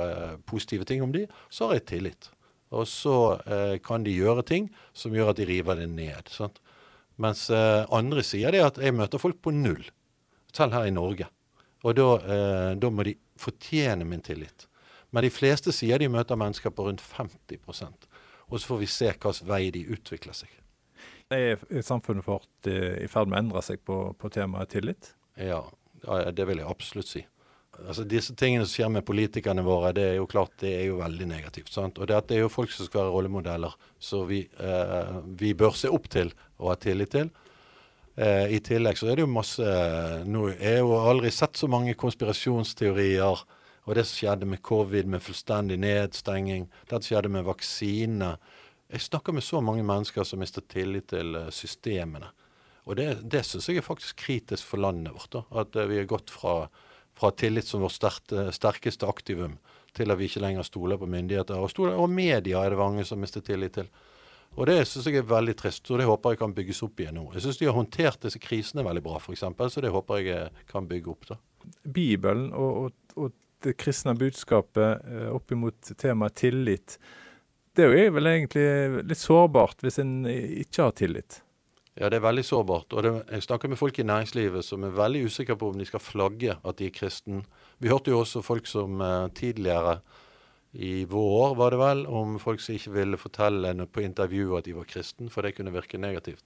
positive 0.47 0.85
ting 0.85 1.03
om 1.03 1.15
de, 1.15 1.27
så 1.51 1.69
har 1.69 1.79
jeg 1.79 1.87
tillit. 1.95 2.31
Og 2.75 2.89
så 2.91 3.39
kan 3.87 4.03
de 4.03 4.11
gjøre 4.11 4.43
ting 4.43 4.65
som 4.99 5.13
gjør 5.15 5.29
at 5.31 5.39
de 5.39 5.45
river 5.47 5.77
det 5.79 5.87
ned. 5.93 6.27
Sant? 6.33 6.57
Mens 7.23 7.45
andre 7.55 8.25
sier 8.27 8.51
det 8.51 8.65
at 8.65 8.81
jeg 8.83 8.97
møter 8.99 9.23
folk 9.23 9.39
på 9.45 9.53
null, 9.55 9.85
selv 10.51 10.75
her 10.75 10.89
i 10.89 10.91
Norge. 10.91 11.29
Og 11.87 11.95
da, 11.95 12.09
da 12.75 12.91
må 12.91 13.07
de 13.07 13.15
fortjener 13.41 14.05
min 14.09 14.23
tillit. 14.25 14.69
Men 15.15 15.27
de 15.27 15.31
fleste 15.31 15.73
sier 15.75 16.01
de 16.03 16.11
møter 16.11 16.39
mennesker 16.39 16.75
på 16.75 16.89
rundt 16.89 17.03
50% 17.03 18.09
Og 18.49 18.59
så 18.59 18.67
får 18.67 18.81
vi 18.81 18.91
se 18.91 19.11
hvilken 19.13 19.49
vei 19.49 19.69
de 19.75 19.85
utvikler 19.95 20.37
seg. 20.37 20.51
Er 21.33 21.61
samfunnet 21.83 22.27
vårt 22.27 22.69
eh, 22.69 23.05
i 23.05 23.09
ferd 23.11 23.31
med 23.31 23.39
å 23.39 23.43
endre 23.45 23.63
seg 23.65 23.81
på, 23.87 23.99
på 24.19 24.31
temaet 24.35 24.75
tillit? 24.75 25.15
Ja, 25.41 25.63
det 26.05 26.45
vil 26.47 26.61
jeg 26.61 26.69
absolutt 26.69 27.09
si. 27.11 27.25
Altså 27.83 28.05
Disse 28.07 28.35
tingene 28.39 28.67
som 28.67 28.75
skjer 28.75 28.91
med 28.93 29.07
politikerne 29.07 29.65
våre, 29.67 29.93
det 29.97 30.05
er 30.13 30.19
jo 30.21 30.29
klart 30.31 30.53
det 30.63 30.75
er 30.77 30.85
jo 30.91 31.01
veldig 31.01 31.27
negativt. 31.31 31.73
sant? 31.75 31.99
Og 31.99 32.11
det, 32.11 32.21
det 32.29 32.37
er 32.37 32.45
jo 32.45 32.53
folk 32.53 32.71
som 32.75 32.87
skal 32.87 33.05
være 33.05 33.15
rollemodeller, 33.17 33.75
så 33.99 34.23
vi, 34.29 34.45
eh, 34.61 35.17
vi 35.41 35.55
bør 35.59 35.75
se 35.79 35.91
opp 35.91 36.11
til 36.13 36.31
og 36.61 36.71
ha 36.71 36.77
tillit 36.81 37.15
til. 37.17 37.33
Eh, 38.17 38.55
I 38.55 38.61
tillegg 38.63 38.99
så 38.99 39.09
er 39.11 39.19
det 39.19 39.25
jo 39.25 39.31
masse 39.31 39.65
Nå 40.31 40.47
er 40.55 40.79
jo 40.85 40.95
aldri 41.01 41.33
sett 41.35 41.59
så 41.59 41.69
mange 41.71 41.97
konspirasjonsteorier. 41.99 43.43
Og 43.85 43.99
det 43.99 44.07
som 44.09 44.21
skjedde 44.21 44.49
med 44.49 44.63
covid, 44.65 45.09
med 45.11 45.23
fullstendig 45.23 45.77
nedstenging, 45.83 46.69
det 46.89 47.01
som 47.01 47.09
skjedde 47.11 47.33
med 47.35 47.45
vaksine 47.45 48.37
Jeg 48.89 49.01
snakker 49.01 49.35
med 49.35 49.43
så 49.45 49.61
mange 49.65 49.83
mennesker 49.83 50.25
som 50.25 50.39
mister 50.39 50.63
tillit 50.63 51.09
til 51.11 51.35
eh, 51.35 51.51
systemene. 51.51 52.31
Og 52.85 52.99
det, 53.01 53.25
det 53.33 53.43
syns 53.49 53.69
jeg 53.69 53.81
er 53.81 53.87
faktisk 53.87 54.19
kritisk 54.21 54.67
for 54.69 54.83
landet 54.85 55.15
vårt. 55.15 55.33
da, 55.33 55.45
At 55.61 55.77
eh, 55.77 55.89
vi 55.91 55.99
har 55.99 56.11
gått 56.11 56.31
fra, 56.31 56.69
fra 57.17 57.33
tillit 57.33 57.67
som 57.67 57.83
vårt 57.83 57.97
sterke, 57.97 58.51
sterkeste 58.53 59.09
aktivum 59.09 59.59
til 59.95 60.11
at 60.11 60.19
vi 60.19 60.29
ikke 60.29 60.43
lenger 60.43 60.67
stoler 60.67 60.99
på 61.01 61.09
myndigheter. 61.11 61.59
Og, 61.59 61.71
stoler, 61.71 61.97
og 61.99 62.11
media 62.11 62.63
er 62.63 62.75
det 62.75 62.81
mange 62.81 63.05
som 63.09 63.21
mister 63.23 63.43
tillit 63.45 63.75
til. 63.79 63.91
Og 64.55 64.69
det 64.71 64.77
synes 64.87 65.09
jeg 65.09 65.19
er 65.19 65.27
veldig 65.27 65.57
trist, 65.59 65.89
og 65.91 65.99
det 65.99 66.07
håper 66.07 66.35
jeg 66.35 66.41
kan 66.45 66.55
bygges 66.55 66.83
opp 66.87 67.01
igjen 67.03 67.17
nå. 67.19 67.25
Jeg 67.35 67.43
synes 67.43 67.59
de 67.59 67.67
har 67.67 67.75
håndtert 67.75 68.23
disse 68.23 68.39
krisene 68.43 68.85
veldig 68.87 69.03
bra, 69.03 69.19
f.eks., 69.19 69.43
så 69.75 69.83
det 69.83 69.91
håper 69.95 70.21
jeg 70.21 70.37
eh, 70.37 70.63
kan 70.71 70.87
bygge 70.91 71.11
opp. 71.11 71.27
da. 71.33 71.39
Bibelen 71.83 72.53
og, 72.53 72.85
og, 72.85 73.17
og 73.19 73.33
det 73.65 73.75
kristne 73.81 74.15
budskapet 74.19 75.07
eh, 75.11 75.31
opp 75.35 75.55
imot 75.55 75.95
temaet 75.99 76.39
tillit, 76.39 76.99
det 77.75 77.89
er 77.89 78.05
jo 78.05 78.15
vel 78.15 78.31
egentlig 78.31 78.67
litt 79.11 79.19
sårbart 79.19 79.83
hvis 79.83 79.99
en 79.99 80.21
ikke 80.31 80.85
har 80.85 80.95
tillit. 80.95 81.41
Ja, 81.95 82.09
det 82.11 82.19
er 82.19 82.25
veldig 82.27 82.43
sårbart. 82.47 82.95
Og 82.95 83.05
det, 83.07 83.13
jeg 83.31 83.47
snakker 83.47 83.71
med 83.71 83.79
folk 83.79 83.99
i 83.99 84.07
næringslivet 84.07 84.67
som 84.67 84.83
er 84.87 84.95
veldig 84.95 85.29
usikre 85.31 85.55
på 85.59 85.71
om 85.71 85.79
de 85.79 85.87
skal 85.87 86.03
flagge 86.03 86.57
at 86.59 86.79
de 86.79 86.89
er 86.89 86.95
kristen. 86.95 87.45
Vi 87.83 87.91
hørte 87.91 88.11
jo 88.11 88.21
også 88.23 88.43
folk 88.43 88.67
som 88.71 89.03
eh, 89.03 89.27
tidligere 89.39 90.01
i 90.75 91.05
vår, 91.05 91.55
var 91.55 91.71
det 91.71 91.79
vel, 91.79 92.07
om 92.07 92.39
folk 92.43 92.61
som 92.61 92.75
ikke 92.75 92.95
ville 92.97 93.19
fortelle 93.21 93.75
på 93.87 94.03
intervju 94.03 94.57
at 94.59 94.67
de 94.67 94.75
var 94.75 94.89
kristen, 94.91 95.31
for 95.31 95.47
det 95.47 95.55
kunne 95.55 95.75
virke 95.75 96.01
negativt. 96.03 96.45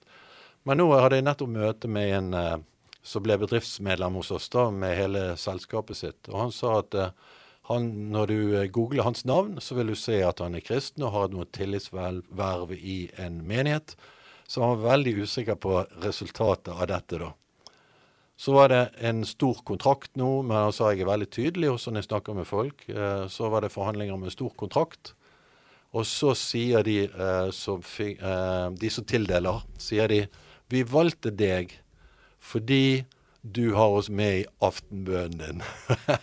Men 0.67 0.81
nå 0.81 0.89
hadde 0.93 1.17
jeg 1.17 1.25
nettopp 1.25 1.49
møte 1.49 1.89
med 1.89 2.13
en 2.13 2.33
eh, 2.37 2.59
som 3.01 3.23
ble 3.25 3.39
bedriftsmedlem 3.41 4.19
hos 4.19 4.31
oss, 4.35 4.49
da, 4.53 4.67
med 4.69 4.97
hele 4.97 5.23
selskapet 5.39 5.97
sitt. 5.97 6.29
Og 6.29 6.37
han 6.43 6.53
sa 6.53 6.79
at 6.81 6.97
eh, 6.99 7.13
han, 7.71 7.89
når 8.13 8.31
du 8.31 8.39
eh, 8.59 8.69
googler 8.73 9.07
hans 9.07 9.25
navn, 9.25 9.57
så 9.63 9.77
vil 9.79 9.93
du 9.93 9.97
se 9.97 10.19
at 10.25 10.43
han 10.43 10.57
er 10.57 10.65
kristen 10.65 11.05
og 11.07 11.15
har 11.15 11.33
noe 11.33 11.49
tillitsverv 11.55 12.73
i 12.75 12.99
en 13.21 13.41
menighet. 13.47 13.95
Så 14.49 14.61
han 14.65 14.77
var 14.77 14.95
veldig 14.97 15.15
usikker 15.23 15.57
på 15.61 15.83
resultatet 16.03 16.73
av 16.73 16.87
dette, 16.89 17.21
da. 17.21 17.33
Så 18.39 18.53
var 18.55 18.69
det 18.71 18.83
en 19.03 19.25
stor 19.27 19.57
kontrakt 19.67 20.13
nå, 20.15 20.29
men 20.47 20.55
han 20.55 20.71
sa 20.75 20.93
jeg 20.93 21.03
er 21.03 21.09
veldig 21.09 21.27
tydelig 21.35 21.73
også 21.73 21.91
når 21.91 22.05
jeg 22.05 22.07
snakker 22.07 22.37
med 22.37 22.47
folk. 22.47 22.85
Eh, 22.87 23.25
så 23.27 23.49
var 23.51 23.65
det 23.65 23.73
forhandlinger 23.73 24.15
om 24.15 24.23
en 24.23 24.31
stor 24.31 24.53
kontrakt. 24.55 25.11
Og 25.91 26.05
så 26.07 26.31
sier 26.39 26.85
de 26.87 27.01
eh, 27.09 27.49
som, 27.51 27.83
eh, 27.83 28.67
de 28.79 28.91
som 28.95 29.07
tildeler, 29.09 29.65
sier 29.81 30.07
de 30.07 30.21
vi 30.71 30.85
valgte 30.87 31.33
deg 31.35 31.73
fordi 32.39 33.03
du 33.43 33.73
har 33.75 33.91
oss 33.97 34.07
med 34.07 34.45
i 34.45 34.47
aftenbønnen 34.63 35.59
din. 35.59 35.63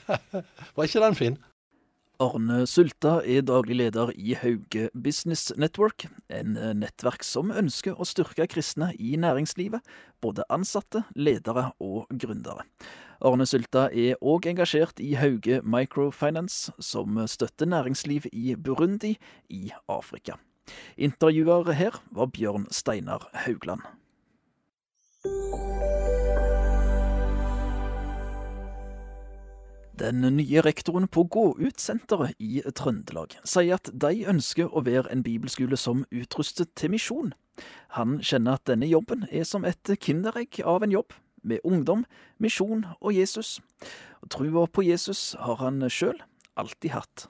var 0.77 0.89
ikke 0.89 1.05
den 1.05 1.19
fin? 1.19 1.39
Arne 2.17 2.63
Sulta 2.65 3.19
er 3.29 3.43
daglig 3.45 3.75
leder 3.77 4.09
i 4.17 4.33
Hauge 4.41 4.87
Business 4.97 5.51
Network, 5.61 6.07
en 6.33 6.55
nettverk 6.81 7.25
som 7.27 7.51
ønsker 7.53 7.99
å 8.01 8.07
styrke 8.09 8.47
kristne 8.49 8.89
i 8.97 9.19
næringslivet, 9.21 9.85
både 10.25 10.47
ansatte, 10.49 11.03
ledere 11.13 11.67
og 11.77 12.09
gründere. 12.09 12.65
Arne 13.21 13.45
Sulta 13.49 13.91
er 13.93 14.17
òg 14.25 14.49
engasjert 14.49 15.03
i 15.05 15.13
Hauge 15.21 15.61
Microfinance, 15.61 16.73
som 16.81 17.21
støtter 17.29 17.69
næringsliv 17.69 18.31
i 18.33 18.57
Burundi 18.57 19.19
i 19.53 19.69
Afrika. 19.85 20.41
Intervjuer 20.97 21.69
her 21.77 22.01
var 22.17 22.33
Bjørn 22.33 22.65
Steinar 22.73 23.29
Haugland. 23.45 23.85
Den 29.97 30.21
nye 30.37 30.61
rektoren 30.61 31.07
på 31.09 31.23
Gå-ut-senteret 31.33 32.37
i 32.37 32.59
Trøndelag 32.77 33.33
sier 33.49 33.79
at 33.79 33.89
de 33.97 34.27
ønsker 34.29 34.69
å 34.69 34.83
være 34.85 35.09
en 35.09 35.23
bibelskole 35.25 35.79
som 35.81 36.03
utrustet 36.13 36.75
til 36.77 36.93
misjon. 36.93 37.31
Han 37.97 38.19
kjenner 38.21 38.59
at 38.59 38.67
denne 38.69 38.85
jobben 38.91 39.25
er 39.33 39.47
som 39.49 39.65
et 39.65 39.89
kinderegg 40.05 40.61
av 40.69 40.85
en 40.85 40.93
jobb, 40.93 41.17
med 41.47 41.65
ungdom, 41.65 42.03
misjon 42.37 42.85
og 43.01 43.15
Jesus. 43.17 43.55
Trua 44.29 44.67
på 44.69 44.85
Jesus 44.85 45.31
har 45.41 45.63
han 45.63 45.81
sjøl 45.89 46.21
alltid 46.61 46.93
hatt. 46.93 47.27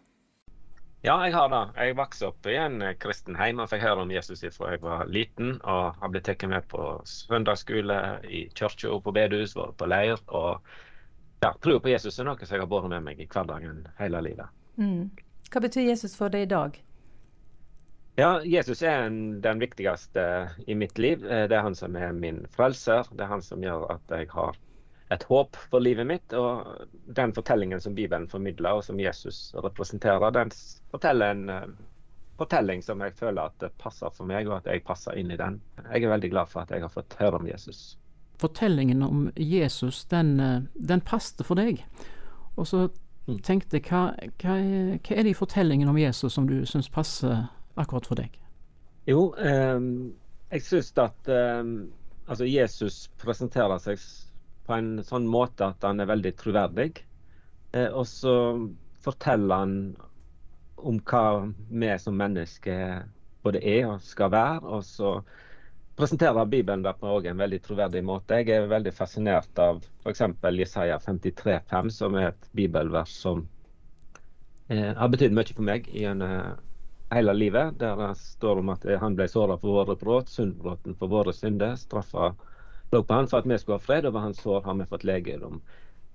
Ja, 1.07 1.21
jeg 1.23 1.37
har 1.37 1.53
det. 1.53 1.63
Jeg 1.79 1.95
vokste 2.01 2.33
opp 2.33 2.51
i 2.51 2.57
en 2.59 2.83
kristen 2.99 3.39
heim 3.39 3.61
og 3.63 3.71
fikk 3.71 3.85
høre 3.85 4.03
om 4.03 4.11
Jesus 4.11 4.43
fra 4.57 4.73
jeg 4.73 4.83
var 4.83 5.07
liten. 5.07 5.61
Og 5.63 6.01
har 6.01 6.11
blitt 6.11 6.27
tatt 6.27 6.43
med 6.51 6.67
på 6.73 6.97
søndagsskole, 7.07 8.01
i 8.27 8.49
kirka, 8.59 8.91
på 8.91 9.15
bedehus, 9.15 9.55
vært 9.55 9.79
på 9.79 9.87
leir. 9.93 10.19
og 10.27 10.67
ja, 11.47 11.55
troa 11.63 11.81
på 11.81 11.93
Jesus 11.93 12.19
er 12.19 12.27
noe 12.27 12.43
som 12.43 12.57
jeg 12.57 12.65
har 12.65 12.71
båret 12.71 12.91
med 12.91 13.05
meg 13.07 13.23
i 13.23 13.29
hverdagen 13.31 13.85
hele 14.01 14.23
livet. 14.27 14.51
Mm. 14.81 15.09
Hva 15.53 15.63
betyr 15.63 15.87
Jesus 15.87 16.17
for 16.19 16.33
deg 16.33 16.49
i 16.49 16.51
dag? 16.51 16.77
Ja, 18.19 18.31
Jesus 18.43 18.81
er 18.83 19.05
en, 19.07 19.41
den 19.45 19.61
viktigste 19.61 20.23
i 20.67 20.75
mitt 20.75 20.99
liv. 20.99 21.25
Eh, 21.25 21.45
det 21.51 21.59
er 21.59 21.67
han 21.67 21.77
som 21.77 21.97
er 22.01 22.17
min 22.17 22.47
frelser. 22.57 23.07
Det 23.13 23.27
er 23.27 23.31
han 23.31 23.45
som 23.45 23.63
gjør 23.63 23.85
at 23.93 24.15
jeg 24.17 24.31
har 24.33 24.57
et 25.15 25.27
håp 25.29 25.59
for 25.71 25.85
livet 25.85 26.09
mitt. 26.09 26.35
Og 26.35 26.89
den 27.21 27.35
fortellingen 27.37 27.83
som 27.85 27.95
Bibelen 27.95 28.27
formidler, 28.29 28.81
og 28.81 28.87
som 28.89 29.01
Jesus 29.01 29.53
representerer, 29.55 30.33
den 30.35 30.51
forteller 30.91 31.37
en 31.37 31.53
uh, 31.53 31.69
fortelling 32.41 32.83
som 32.83 33.05
jeg 33.05 33.15
føler 33.21 33.45
at 33.45 33.61
det 33.61 33.71
passer 33.79 34.11
for 34.17 34.27
meg, 34.27 34.49
og 34.49 34.59
at 34.63 34.73
jeg 34.73 34.87
passer 34.89 35.21
inn 35.21 35.31
i 35.31 35.39
den. 35.39 35.61
Jeg 35.85 36.03
er 36.03 36.17
veldig 36.17 36.33
glad 36.33 36.51
for 36.51 36.65
at 36.65 36.73
jeg 36.75 36.83
har 36.83 36.93
fått 36.97 37.21
høre 37.21 37.39
om 37.39 37.47
Jesus 37.53 37.95
fortellingen 38.41 39.03
om 39.03 39.31
Jesus, 39.37 40.05
den, 40.05 40.41
eh, 40.41 40.63
den 40.75 41.01
passet 41.01 41.47
for 41.47 41.59
deg. 41.59 41.85
Og 42.57 42.67
så 42.67 42.87
mm. 43.27 43.39
tenkte 43.45 43.79
jeg, 43.79 43.87
hva, 43.91 44.11
hva, 44.43 44.57
hva, 45.01 45.17
er 45.17 45.27
det 45.27 45.35
i 45.35 45.39
fortellingen 45.39 45.89
om 45.89 45.99
Jesus 46.01 46.37
som 46.37 46.49
du 46.49 46.61
syns 46.69 46.91
passer 46.93 47.47
akkurat 47.77 48.09
for 48.09 48.21
deg? 48.21 48.37
Jo, 49.07 49.31
um, 49.39 50.15
jeg 50.51 50.65
syns 50.67 50.93
at 50.99 51.31
um, 51.31 51.93
altså 52.27 52.49
Jesus 52.49 53.07
presenterer 53.23 53.79
seg 53.83 54.03
på 54.67 54.75
en 54.75 54.97
sånn 55.07 55.29
måte 55.31 55.69
at 55.69 55.85
han 55.87 56.03
er 56.03 56.11
veldig 56.11 56.33
troverdig. 56.41 56.91
Uh, 57.77 57.91
og 57.93 58.07
så 58.11 58.37
forteller 59.05 59.63
han 59.63 59.77
om 60.77 60.99
hva 61.07 61.47
vi 61.71 61.93
som 62.03 62.17
mennesker 62.19 63.07
både 63.47 63.63
er 63.63 63.87
og 63.93 64.03
skal 64.03 64.33
være. 64.35 64.65
og 64.65 64.85
så 64.85 65.21
presenterer 65.97 66.47
Bibelen 66.47 66.83
der 66.85 66.93
på 66.93 67.19
en 67.25 67.39
veldig 67.41 67.61
troverdig 67.65 68.03
måte. 68.05 68.41
Jeg 68.43 68.53
er 68.53 68.71
veldig 68.71 68.93
fascinert 68.95 69.59
av 69.59 69.83
f.eks. 70.05 70.23
Jesaja 70.59 70.99
53,5, 70.99 71.91
som 71.91 72.15
er 72.15 72.31
et 72.31 72.49
bibelvers 72.53 73.15
som 73.17 73.47
eh, 74.69 74.93
har 74.93 75.13
betydd 75.13 75.37
mye 75.37 75.55
for 75.57 75.65
meg 75.65 75.89
en, 76.05 76.23
eh, 76.23 76.53
hele 77.15 77.33
livet. 77.33 77.79
Der 77.81 77.97
det 77.97 78.13
står 78.21 78.61
om 78.63 78.75
at 78.75 78.85
han 79.01 79.17
ble 79.17 79.29
såra 79.31 79.57
for 79.63 79.81
våre 79.81 79.97
brudd, 79.97 80.29
syndbrudd 80.29 80.93
for 80.99 81.13
våre 81.13 81.35
synder. 81.37 81.77
Straffa 81.81 82.35
lå 82.93 83.03
på 83.03 83.15
han 83.15 83.29
for 83.31 83.41
at 83.41 83.49
vi 83.51 83.59
skulle 83.59 83.81
ha 83.81 83.87
fred, 83.87 84.07
og 84.07 84.15
ved 84.15 84.29
hans 84.29 84.43
sår 84.45 84.65
har 84.67 84.79
vi 84.81 84.91
fått 84.91 85.07
legedom. 85.09 85.63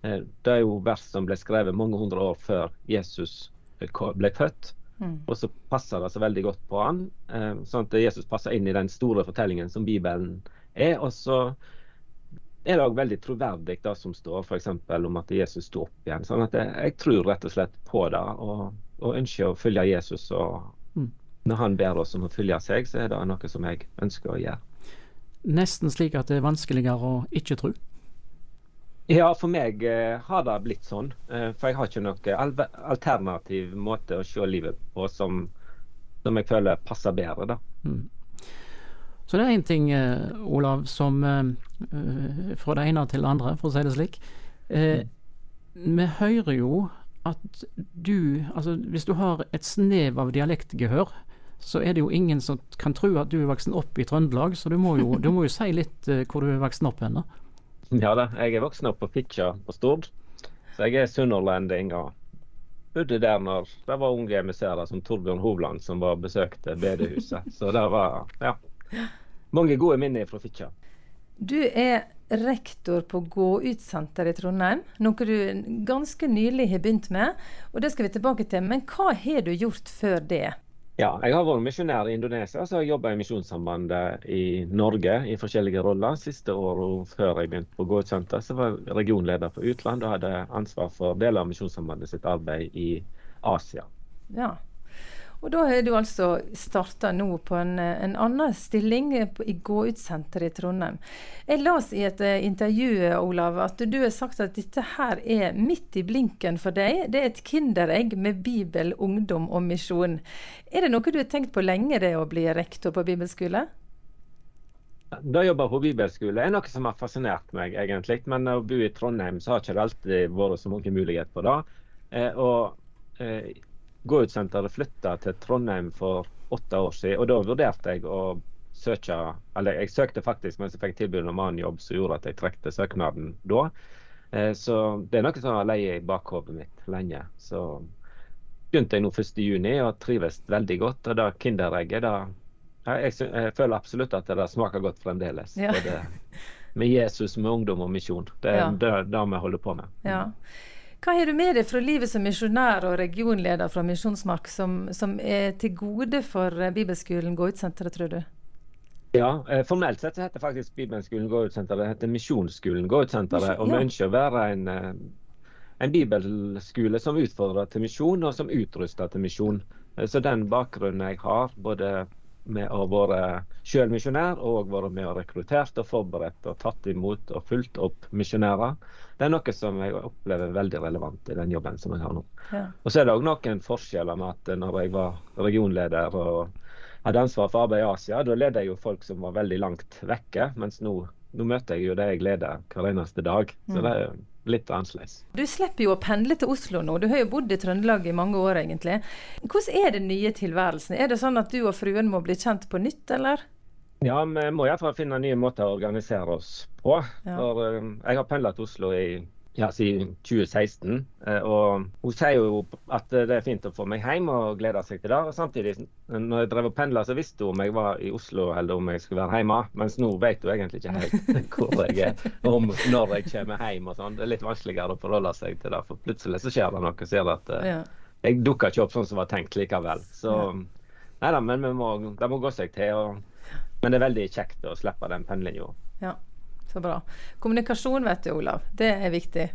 Eh, 0.04 0.22
det 0.46 0.54
er 0.54 0.62
jo 0.64 0.78
vers 0.86 1.04
som 1.14 1.26
ble 1.26 1.38
skrevet 1.40 1.78
mange 1.78 2.00
hundre 2.00 2.22
år 2.32 2.38
før 2.42 2.70
Jesus 2.90 3.52
eh, 3.80 3.90
ble 3.90 4.34
født. 4.38 4.76
Mm. 5.02 5.18
Og 5.26 5.38
så 5.38 5.50
passer 5.70 6.00
det 6.04 6.12
så 6.14 6.22
veldig 6.22 6.44
godt 6.46 6.60
på 6.70 6.82
han, 6.82 7.04
eh, 7.34 7.54
sånn 7.66 7.88
at 7.88 7.96
Jesus 7.98 8.28
passer 8.30 8.54
inn 8.54 8.68
i 8.70 8.76
den 8.76 8.90
store 8.90 9.26
fortellingen 9.26 9.70
som 9.70 9.86
Bibelen 9.86 10.36
er. 10.74 11.00
Og 11.02 11.10
så 11.14 11.40
er 12.64 12.78
det 12.78 12.86
òg 12.86 12.98
veldig 13.00 13.18
troverdig 13.24 13.80
det 13.82 13.96
som 13.98 14.14
står 14.14 14.46
f.eks. 14.46 14.68
om 14.94 15.18
at 15.18 15.34
Jesus 15.34 15.66
sto 15.66 15.88
opp 15.88 16.08
igjen. 16.08 16.26
sånn 16.28 16.46
at 16.46 16.54
jeg, 16.54 16.70
jeg, 16.78 16.98
tror 17.02 17.26
rett 17.26 17.48
og 17.50 17.56
slett 17.56 17.74
på 17.90 18.06
det 18.14 18.22
og, 18.22 18.68
og 19.02 19.18
ønsker 19.18 19.50
å 19.50 19.58
følge 19.58 19.88
Jesus. 19.90 20.30
og 20.32 20.62
mm. 20.94 21.10
Når 21.50 21.64
han 21.64 21.78
ber 21.78 22.04
oss 22.04 22.14
om 22.16 22.28
å 22.28 22.34
følge 22.34 22.60
seg, 22.62 22.86
så 22.88 23.02
er 23.02 23.10
det 23.10 23.24
noe 23.26 23.50
som 23.50 23.66
jeg 23.66 23.88
ønsker 24.06 24.36
å 24.36 24.42
gjøre. 24.44 24.62
Nesten 25.42 25.90
slik 25.90 26.14
at 26.14 26.30
det 26.30 26.38
er 26.38 26.46
vanskeligere 26.46 27.02
å 27.02 27.24
ikke 27.34 27.58
tro? 27.58 27.74
Ja, 29.12 29.34
for 29.36 29.52
meg 29.52 29.84
eh, 29.84 30.20
har 30.24 30.44
det 30.48 30.58
blitt 30.64 30.88
sånn. 30.88 31.12
Eh, 31.28 31.52
for 31.58 31.72
jeg 31.72 31.78
har 31.78 31.90
ikke 31.90 32.04
noen 32.06 32.62
alternativ 32.94 33.74
måte 33.76 34.22
å 34.22 34.26
se 34.28 34.46
livet 34.48 34.80
på 34.96 35.08
som, 35.12 35.44
som 36.24 36.40
jeg 36.40 36.48
føler 36.48 36.80
passer 36.88 37.16
bedre. 37.18 37.50
da. 37.54 37.58
Mm. 37.84 38.06
Så 39.28 39.40
det 39.40 39.48
er 39.48 39.56
én 39.56 39.66
ting, 39.68 39.90
eh, 39.96 40.32
Olav, 40.44 40.86
som 40.92 41.22
Fra 42.62 42.76
det 42.78 42.88
ene 42.88 43.06
til 43.08 43.24
det 43.24 43.30
andre, 43.30 43.56
for 43.58 43.70
å 43.70 43.74
si 43.74 43.84
det 43.84 43.96
slik. 43.96 44.20
Eh, 44.70 45.04
mm. 45.76 45.98
Vi 45.98 46.08
hører 46.20 46.54
jo 46.54 46.88
at 47.26 47.64
du 47.94 48.46
Altså, 48.56 48.76
hvis 48.76 49.06
du 49.06 49.14
har 49.14 49.44
et 49.54 49.66
snev 49.66 50.20
av 50.20 50.32
dialektgehør, 50.32 51.12
så 51.62 51.82
er 51.82 51.94
det 51.94 52.02
jo 52.02 52.10
ingen 52.10 52.42
som 52.42 52.60
kan 52.78 52.94
tro 52.98 53.12
at 53.22 53.30
du 53.30 53.42
er 53.42 53.50
voksen 53.50 53.74
opp 53.78 54.00
i 54.00 54.06
Trøndelag, 54.06 54.56
så 54.58 54.70
du 54.70 54.78
må 54.82 54.96
jo, 54.98 55.20
du 55.22 55.30
må 55.32 55.44
jo 55.46 55.52
si 55.54 55.70
litt 55.72 56.10
hvor 56.32 56.42
du 56.42 56.50
er 56.50 56.64
voksen 56.64 56.90
opp 56.90 57.04
hen. 57.06 57.22
Ja 57.92 58.14
da, 58.16 58.30
jeg 58.40 58.56
er 58.56 58.64
voksen 58.64 58.88
opp 58.88 59.02
på 59.02 59.10
Fitjar 59.12 59.58
på 59.68 59.74
Stord. 59.76 60.06
Så 60.78 60.88
jeg 60.88 61.02
er 61.02 61.10
sunnhordlending 61.12 61.90
og 61.92 62.14
bodde 62.96 63.18
der 63.20 63.42
når 63.44 63.68
det 63.88 63.98
var 64.00 64.16
unge 64.16 64.38
emissærer 64.40 64.88
som 64.88 65.02
Torbjørn 65.04 65.42
Hovland 65.44 65.84
som 65.84 66.00
var 66.00 66.16
besøkte 66.24 66.78
bedehuset. 66.80 67.50
Så 67.52 67.74
det 67.76 67.84
var 67.92 68.32
ja, 68.40 68.56
mange 69.52 69.76
gode 69.76 70.00
minner 70.00 70.30
fra 70.30 70.40
Fitjar. 70.40 70.72
Du 71.36 71.60
er 71.60 72.06
rektor 72.32 73.04
på 73.12 73.26
Gå 73.28 73.50
ut-senteret 73.66 74.38
i 74.38 74.40
Trondheim, 74.40 74.86
noe 75.04 75.28
du 75.28 75.36
ganske 75.84 76.32
nylig 76.32 76.70
har 76.72 76.80
begynt 76.80 77.10
med. 77.12 77.36
og 77.74 77.84
Det 77.84 77.92
skal 77.92 78.08
vi 78.08 78.16
tilbake 78.16 78.48
til, 78.48 78.64
men 78.64 78.86
hva 78.88 79.12
har 79.12 79.44
du 79.44 79.52
gjort 79.52 79.92
før 79.92 80.24
det? 80.24 80.54
Ja, 81.02 81.16
jeg 81.26 81.34
har 81.34 81.46
vært 81.48 81.64
misjonær 81.66 82.06
i 82.12 82.14
Indonesia, 82.14 82.62
så 82.62 82.76
har 82.76 82.84
jeg 82.84 82.92
jobba 82.92 83.16
i 83.16 83.18
Misjonssambandet 83.18 84.26
i 84.30 84.42
Norge 84.70 85.16
i 85.32 85.38
forskjellige 85.42 85.82
roller. 85.82 86.18
Siste 86.20 86.54
året 86.54 87.16
før 87.16 87.40
jeg 87.42 87.50
begynte 87.50 87.80
på 87.80 87.88
Gå 87.90 88.02
ut-senter, 88.04 88.44
så 88.46 88.54
var 88.60 88.76
jeg 88.76 88.98
regionleder 89.00 89.50
for 89.56 89.66
utland 89.66 90.06
og 90.06 90.14
hadde 90.14 90.44
ansvar 90.60 90.92
for 90.94 91.18
deler 91.18 91.42
av 91.42 91.50
Misjonssambandet 91.50 92.12
sitt 92.12 92.28
arbeid 92.30 92.78
i 92.78 92.90
Asia. 93.50 93.88
Ja, 94.38 94.52
og 95.42 95.50
da 95.50 95.64
har 95.66 95.82
du 95.82 95.92
altså 95.98 96.28
starta 96.54 97.10
nå 97.16 97.28
på 97.46 97.56
en, 97.58 97.74
en, 97.82 98.14
annen 98.14 98.54
stilling 98.54 99.10
i 99.18 99.56
Gåutsenteret 99.66 100.52
i 100.52 100.56
Trondheim. 100.62 101.00
Jeg 101.48 101.64
las 101.64 101.90
i 101.98 102.04
et 102.06 102.22
eh, 102.22 102.46
intervju 102.46 103.10
Olav, 103.18 103.58
at 103.66 103.82
du 103.90 103.98
har 104.04 104.14
sagt 104.14 104.44
at 104.44 104.54
dette 104.58 104.86
her 104.96 105.22
er 105.26 105.58
midt 105.58 105.98
i 105.98 106.06
blinken 106.06 106.62
for 106.62 106.78
deg. 106.78 107.08
Det 107.10 107.22
er 107.22 107.32
et 107.32 107.42
kinderegg 107.48 108.14
med 108.22 108.44
Bibel, 108.46 108.94
ungdom 109.02 109.50
og 109.50 109.66
misjon. 109.66 110.20
Er 110.70 110.86
det 110.86 110.94
noe 110.94 111.10
du 111.10 111.18
har 111.18 111.30
tenkt 111.32 111.56
på 111.56 111.66
lenge, 111.66 111.98
det 112.04 112.14
å 112.20 112.28
bli 112.30 112.46
rektor 112.54 112.94
på 112.94 113.06
bibelskole? 113.10 113.66
Da 115.12 115.42
jeg 115.42 115.50
jobber 115.50 115.74
på 115.74 115.82
bibelskole 115.84 116.46
er 116.46 116.54
noe 116.54 116.70
som 116.72 116.86
har 116.88 117.02
fascinert 117.02 117.50
meg, 117.58 117.74
egentlig. 117.76 118.22
Men 118.32 118.46
å 118.48 118.62
bo 118.62 118.78
i 118.78 118.94
Trondheim 118.94 119.42
så 119.42 119.56
har 119.56 119.66
ikke 119.66 119.74
det 119.76 119.84
alltid 119.88 120.38
vært 120.38 120.62
så 120.62 120.72
mange 120.72 120.94
muligheter 120.94 121.34
på 121.34 121.44
det. 121.50 121.58
Eh, 122.14 122.40
og 122.40 122.78
eh, 123.24 123.50
Gå-ut-senteret 124.10 124.74
flytta 124.74 125.16
til 125.22 125.36
Trondheim 125.44 125.92
for 125.94 126.28
åtte 126.50 126.80
år 126.88 126.96
siden. 126.98 127.20
og 127.20 127.28
Da 127.30 127.40
vurderte 127.46 127.96
jeg 127.96 128.06
å 128.06 128.42
søke 128.74 129.18
Eller 129.60 129.82
jeg 129.82 129.92
søkte 129.92 130.24
faktisk, 130.26 130.60
mens 130.60 130.74
jeg 130.74 130.82
fikk 130.82 130.98
tilbud 130.98 131.28
om 131.28 131.40
annen 131.40 131.60
jobb 131.62 131.82
som 131.84 131.98
gjorde 131.98 132.18
at 132.22 132.30
jeg 132.30 132.40
trekte 132.40 132.72
søknaden 132.72 133.36
da. 133.44 133.70
Eh, 134.32 134.54
så 134.58 134.76
det 135.12 135.20
er 135.20 135.26
noe 135.28 135.42
som 135.44 135.58
har 135.58 135.68
ligget 135.68 136.02
i 136.02 136.06
bakhodet 136.08 136.56
mitt 136.56 136.86
lenge. 136.88 137.26
Så 137.38 137.82
begynte 138.72 138.98
jeg 138.98 139.04
nå 139.04 139.12
1.6 139.12 139.84
og 139.84 140.00
trives 140.00 140.42
veldig 140.48 140.80
godt. 140.80 141.12
Og 141.12 141.20
det 141.20 141.28
Kinderegget, 141.44 142.08
det 142.08 142.16
jeg, 142.88 143.14
jeg, 143.20 143.54
føler 143.54 143.78
absolutt 143.78 144.16
at 144.18 144.30
det 144.32 144.50
smaker 144.50 144.82
godt 144.82 145.02
fremdeles. 145.04 145.54
Ja. 145.60 145.76
Både 145.76 146.00
med 146.74 146.88
Jesus, 146.88 147.38
med 147.38 147.52
ungdom 147.52 147.84
og 147.86 147.92
misjon. 147.92 148.30
Det 148.42 148.50
er 148.56 148.62
ja. 148.64 148.70
det, 148.72 148.92
det 149.12 149.24
vi 149.34 149.42
holder 149.44 149.62
på 149.62 149.76
med. 149.78 149.92
Ja. 150.08 150.24
Hva 151.02 151.16
har 151.18 151.26
du 151.26 151.34
med 151.34 151.56
deg 151.58 151.66
fra 151.66 151.80
livet 151.82 152.12
som 152.12 152.22
misjonær 152.22 152.84
og 152.86 153.00
regionleder 153.00 153.72
fra 153.74 153.82
Misjonsmark 153.82 154.46
som, 154.54 154.84
som, 154.94 155.16
er 155.18 155.56
til 155.58 155.72
gode 155.80 156.20
for 156.22 156.54
eh, 156.62 156.70
Bibelskolen 156.76 157.34
Gå 157.34 157.48
ut-senteret, 157.50 157.96
tror 157.96 158.12
du? 158.12 158.20
Ja, 159.18 159.32
eh, 159.50 159.64
formelt 159.66 160.04
sett 160.04 160.20
heter 160.22 160.44
faktisk 160.44 160.76
Bibelskolen 160.78 161.26
Gå 161.32 161.48
ut-senteret 161.48 161.82
det 161.82 161.90
heter 161.96 162.12
Misjonsskolen 162.14 162.86
Gå 162.86 163.02
ut-senteret. 163.08 163.58
Og 163.58 163.72
vi 163.72 163.80
ønsker 163.80 164.12
å 164.12 164.14
være 164.14 164.46
en, 164.54 164.70
eh, 164.70 164.94
en 165.82 165.98
bibelskole 165.98 167.02
som 167.02 167.18
utfordrer 167.18 167.74
til 167.74 167.82
misjon, 167.82 168.30
og 168.30 168.38
som 168.38 168.54
utruster 168.54 169.10
til 169.10 169.26
misjon. 169.26 169.58
Så 170.06 170.22
den 170.22 170.46
bakgrunnen 170.54 171.02
jeg 171.10 171.18
har, 171.26 171.50
både 171.58 172.06
med 172.46 172.70
å 172.70 172.86
være 172.90 173.42
sjøl 173.66 173.90
misjonær 173.90 174.38
og 174.38 174.70
vært 174.70 174.94
med 174.94 175.10
og 175.10 175.18
rekruttert 175.18 175.82
og 175.82 175.90
forberedt 175.90 176.46
og 176.50 176.62
tatt 176.62 176.94
imot 176.94 177.34
og 177.34 177.50
fulgt 177.50 177.82
opp 177.82 178.06
misjonærer, 178.14 178.78
det 179.22 179.28
er 179.28 179.34
noe 179.36 179.54
som 179.54 179.76
jeg 179.78 179.94
opplever 179.94 180.50
veldig 180.56 180.80
relevant 180.82 181.30
i 181.30 181.36
den 181.38 181.52
jobben 181.54 181.76
som 181.78 181.94
jeg 181.94 182.02
har 182.02 182.14
nå. 182.18 182.24
Ja. 182.50 182.62
Og 182.82 182.90
så 182.90 183.04
er 183.04 183.06
det 183.06 183.14
òg 183.14 183.26
noen 183.28 183.60
forskjeller 183.62 184.18
med 184.18 184.32
at 184.34 184.50
når 184.58 184.78
jeg 184.82 184.94
var 184.96 185.20
regionleder 185.38 186.18
og 186.18 186.56
hadde 187.06 187.22
ansvar 187.28 187.52
for 187.54 187.68
arbeid 187.68 187.84
i 187.84 187.86
Asia, 187.86 188.24
da 188.26 188.34
leder 188.34 188.66
jeg 188.66 188.72
jo 188.72 188.80
folk 188.82 189.06
som 189.06 189.22
var 189.22 189.36
veldig 189.38 189.62
langt 189.62 190.00
vekke, 190.02 190.50
mens 190.58 190.82
nå, 190.82 190.96
nå 191.38 191.48
møter 191.54 191.78
jeg 191.78 191.92
jo 191.92 192.00
det 192.02 192.10
jeg 192.16 192.26
leder 192.26 192.66
hver 192.74 192.90
eneste 192.90 193.22
dag. 193.30 193.54
Så 193.70 193.78
mm. 193.78 193.86
det 193.86 193.94
er 193.94 194.18
litt 194.56 194.74
annerledes. 194.74 195.16
Du 195.38 195.46
slipper 195.46 195.86
jo 195.86 195.94
å 195.94 196.02
pendle 196.02 196.42
til 196.42 196.50
Oslo 196.58 196.82
nå, 196.82 196.98
du 196.98 197.06
har 197.14 197.22
jo 197.22 197.30
bodd 197.38 197.54
i 197.54 197.62
Trøndelag 197.62 198.10
i 198.10 198.18
mange 198.18 198.42
år 198.42 198.64
egentlig. 198.64 199.04
Hvordan 199.46 199.86
er 199.86 199.98
den 200.00 200.10
nye 200.10 200.34
tilværelsen? 200.34 200.98
Er 200.98 201.14
det 201.14 201.22
sånn 201.22 201.38
at 201.38 201.54
du 201.54 201.62
og 201.62 201.76
fruen 201.78 202.10
må 202.10 202.26
bli 202.26 202.42
kjent 202.42 202.66
på 202.74 202.82
nytt, 202.82 203.06
eller? 203.14 203.46
Ja, 204.02 204.24
vi 204.26 204.48
må 204.50 204.66
iallfall 204.66 204.96
finne 204.98 205.20
nye 205.22 205.38
måter 205.38 205.68
å 205.68 205.76
organisere 205.76 206.40
oss 206.40 206.66
på. 206.82 206.96
Ja. 207.22 207.36
For, 207.38 207.60
uh, 207.62 207.92
jeg 208.02 208.18
har 208.18 208.26
pendla 208.26 208.50
til 208.58 208.66
Oslo 208.66 208.90
i, 208.98 209.20
ja, 209.60 209.68
siden 209.70 210.16
2016. 210.26 211.04
Uh, 211.22 211.30
eh, 211.30 211.46
og 211.46 211.86
hun 212.02 212.16
sier 212.18 212.40
jo 212.40 212.64
at 212.98 213.14
det 213.14 213.36
er 213.36 213.46
fint 213.46 213.68
å 213.70 213.74
få 213.78 213.86
meg 213.86 214.02
hjem 214.02 214.32
og 214.34 214.58
gleder 214.58 214.82
seg 214.88 215.04
til 215.04 215.14
det. 215.14 215.20
Og 215.30 215.38
samtidig, 215.38 215.76
når 216.10 216.48
jeg 216.48 216.52
drev 216.56 216.72
og 216.72 216.76
pendla, 216.82 217.06
så 217.06 217.14
visste 217.20 217.46
hun 217.46 217.54
om 217.54 217.62
jeg 217.62 217.78
var 217.78 218.02
i 218.02 218.10
Oslo 218.18 218.50
eller 218.58 218.82
om 218.82 218.90
jeg 218.90 219.06
skulle 219.06 219.22
være 219.22 219.44
hjemme. 219.44 219.62
Mens 219.84 220.02
nå 220.02 220.14
vet 220.26 220.42
hun 220.42 220.56
egentlig 220.58 220.82
ikke 220.82 220.98
helt 220.98 221.58
hvor 221.60 221.86
jeg 221.86 222.10
er, 222.10 222.28
om 222.50 222.74
når 222.74 223.18
jeg 223.20 223.30
kommer 223.30 223.66
hjem 223.70 223.94
og 223.94 224.02
sånn. 224.02 224.18
Det 224.18 224.26
er 224.26 224.34
litt 224.34 224.50
vanskeligere 224.50 224.98
å 224.98 225.02
forholde 225.06 225.38
seg 225.38 225.62
til 225.62 225.78
det, 225.78 225.86
for 225.86 226.06
plutselig 226.10 226.42
så 226.42 226.58
skjer 226.58 226.74
det 226.74 226.88
noe. 226.88 226.98
Så 227.06 227.22
gjør 227.22 227.30
det 227.30 227.42
at 227.44 227.58
ja. 227.70 227.82
jeg 228.26 228.42
dukker 228.50 228.74
ikke 228.74 228.88
opp 228.88 228.98
sånn 228.98 229.12
som 229.14 229.22
var 229.22 229.30
tenkt 229.30 229.62
likevel. 229.62 230.02
Så 230.10 230.40
nei 230.58 231.36
da, 231.38 231.50
men 231.54 231.70
må, 231.78 232.00
det 232.18 232.34
må 232.34 232.42
gå 232.42 232.50
seg 232.50 232.74
til. 232.74 232.98
og 232.98 233.28
men 233.82 233.92
det 233.92 233.98
er 233.98 234.06
veldig 234.06 234.28
kjekt 234.32 234.68
å 234.70 234.76
slippe 234.78 235.10
den 235.12 235.26
pendlinga. 235.28 235.72
Ja, 236.02 236.16
så 236.74 236.80
bra. 236.84 237.02
Kommunikasjon, 237.40 238.06
vet 238.06 238.24
du, 238.24 238.32
Olav. 238.38 238.64
Det 238.78 238.92
er 238.94 239.14
viktig. 239.14 239.48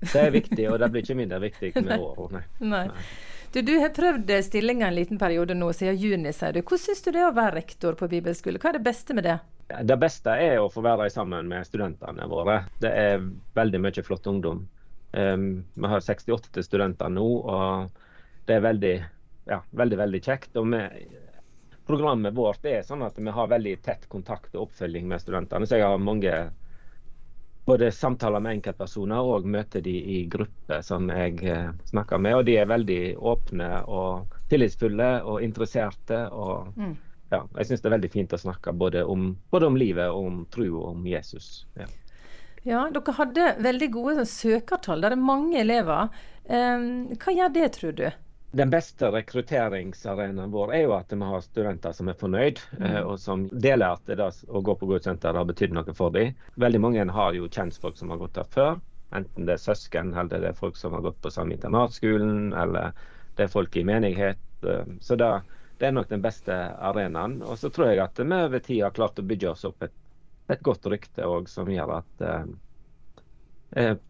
Det 0.00 0.20
er 0.20 0.32
viktig, 0.32 0.64
og 0.70 0.78
det 0.80 0.88
blir 0.92 1.04
ikke 1.04 1.18
mindre 1.18 1.40
viktig 1.42 1.72
med 1.84 1.96
året. 1.98 2.48
Nei. 2.60 2.86
nei. 2.88 3.04
Du, 3.52 3.62
du, 3.66 3.72
har 3.82 3.90
prøvd 3.90 4.30
stillinga 4.46 4.86
en 4.86 4.94
liten 4.94 5.18
periode 5.18 5.56
nå, 5.58 5.72
siden 5.74 5.96
juni, 5.98 6.32
sier 6.32 6.54
du. 6.54 6.60
Hvordan 6.62 6.84
syns 6.84 7.02
du 7.02 7.10
det 7.10 7.22
er 7.24 7.32
å 7.32 7.34
være 7.34 7.56
rektor 7.56 7.96
på 7.98 8.06
bibelskole? 8.12 8.60
Hva 8.62 8.70
er 8.70 8.78
det 8.78 8.84
beste 8.86 9.16
med 9.16 9.26
det? 9.26 9.40
Det 9.70 9.96
beste 10.02 10.34
er 10.38 10.58
å 10.62 10.68
få 10.70 10.82
være 10.86 11.08
sammen 11.10 11.48
med 11.50 11.66
studentene 11.66 12.28
våre. 12.30 12.60
Det 12.82 12.90
er 12.90 13.24
veldig 13.58 13.80
mye 13.82 14.04
flott 14.06 14.28
ungdom. 14.30 14.62
Um, 15.10 15.48
vi 15.74 15.90
har 15.90 16.04
68 16.06 16.62
studenter 16.62 17.10
nå, 17.10 17.26
og 17.26 18.46
det 18.46 18.56
er 18.56 18.64
veldig, 18.68 18.94
ja, 19.50 19.58
veldig, 19.82 19.98
veldig 20.04 20.22
kjekt. 20.26 20.54
Og 20.62 20.70
vi 20.70 20.84
programmet 21.90 22.34
vårt 22.36 22.64
er 22.70 22.84
sånn 22.86 23.02
at 23.02 23.18
vi 23.18 23.32
har 23.34 23.50
veldig 23.50 23.76
tett 23.84 24.08
kontakt 24.12 24.54
og 24.54 24.68
oppfølging 24.68 25.08
med 25.10 25.22
studentene. 25.22 25.66
Så 25.66 25.80
jeg 25.80 25.88
har 25.90 26.02
mange 26.02 26.34
både 27.70 27.90
samtaler 27.92 28.42
med 28.42 28.58
enkeltpersoner 28.58 29.28
og 29.30 29.46
møter 29.46 29.82
de 29.84 29.92
i 29.94 30.22
grupper 30.30 30.80
som 30.82 31.10
jeg 31.12 31.38
eh, 31.46 31.68
snakker 31.90 32.18
med. 32.22 32.38
Og 32.40 32.48
de 32.48 32.56
er 32.58 32.70
veldig 32.70 33.02
åpne 33.30 33.68
og 33.86 34.38
tillitsfulle 34.50 35.10
og 35.22 35.44
interesserte. 35.44 36.24
og 36.30 36.72
mm. 36.76 36.94
ja, 37.30 37.44
Jeg 37.58 37.68
syns 37.68 37.84
det 37.84 37.90
er 37.90 37.96
veldig 37.96 38.12
fint 38.16 38.34
å 38.34 38.40
snakke 38.42 38.74
både 38.74 39.04
om, 39.04 39.34
både 39.52 39.70
om 39.70 39.78
livet 39.78 40.10
og 40.10 40.30
om 40.32 40.40
tro 40.50 40.66
og 40.70 40.88
om 40.94 41.06
Jesus. 41.06 41.50
Ja. 41.78 41.86
ja. 42.64 42.86
dere 42.96 43.16
hadde 43.20 43.52
veldig 43.68 43.90
gode 43.98 44.26
søkertall. 44.26 45.04
Det 45.04 45.12
er 45.12 45.22
mange 45.30 45.60
elever. 45.62 46.10
Um, 46.50 47.12
hva 47.22 47.36
gjør 47.36 47.54
det, 47.54 47.70
tror 47.76 47.94
du? 47.98 48.08
Den 48.52 48.70
beste 48.70 49.10
rekrutteringsarenaen 49.14 50.50
vår 50.50 50.72
er 50.74 50.82
jo 50.82 50.94
at 50.96 51.12
vi 51.14 51.22
har 51.22 51.42
studenter 51.44 51.94
som 51.94 52.08
er 52.10 52.16
fornøyd, 52.18 52.58
mm. 52.80 52.86
Eh, 52.88 53.00
og 53.06 53.20
som 53.22 53.44
deler 53.52 53.94
at 53.94 54.10
det 54.10 54.26
å 54.48 54.62
gå 54.66 54.74
på 54.80 54.88
Godsenter 54.90 55.38
har 55.38 55.46
betydd 55.46 55.76
noe 55.76 55.94
for 55.94 56.10
dem. 56.14 56.34
Veldig 56.58 56.80
mange 56.82 57.06
har 57.14 57.36
jo 57.38 57.46
kjentfolk 57.46 58.00
som 58.00 58.10
har 58.10 58.18
gått 58.22 58.34
der 58.40 58.48
før. 58.50 58.80
Enten 59.14 59.46
det 59.46 59.54
er 59.54 59.62
søsken, 59.62 60.10
eller 60.14 60.42
det 60.42 60.50
er 60.50 60.58
folk 60.58 60.78
som 60.78 60.96
har 60.98 61.04
gått 61.06 61.20
på 61.22 61.30
samme 61.30 61.54
internatskolen, 61.54 62.50
eller 62.58 62.90
det 63.38 63.46
er 63.46 63.54
folk 63.54 63.78
i 63.78 63.86
menighet. 63.86 64.42
Eh, 64.66 64.96
så 65.00 65.18
da, 65.20 65.30
det 65.78 65.90
er 65.90 65.94
nok 65.94 66.10
den 66.10 66.26
beste 66.26 66.56
arenaen. 66.90 67.38
Og 67.46 67.54
så 67.58 67.70
tror 67.70 67.92
jeg 67.92 68.02
at 68.02 68.18
vi 68.18 68.26
over 68.34 68.66
tid 68.66 68.82
har 68.82 68.98
klart 68.98 69.22
å 69.22 69.26
bygge 69.30 69.54
oss 69.54 69.62
opp 69.70 69.86
et, 69.86 69.94
et 70.50 70.66
godt 70.66 70.90
rykte 70.90 71.22
òg, 71.26 71.46
som 71.48 71.70
gjør 71.70 72.00
at 72.00 72.26
Eh, 72.26 72.44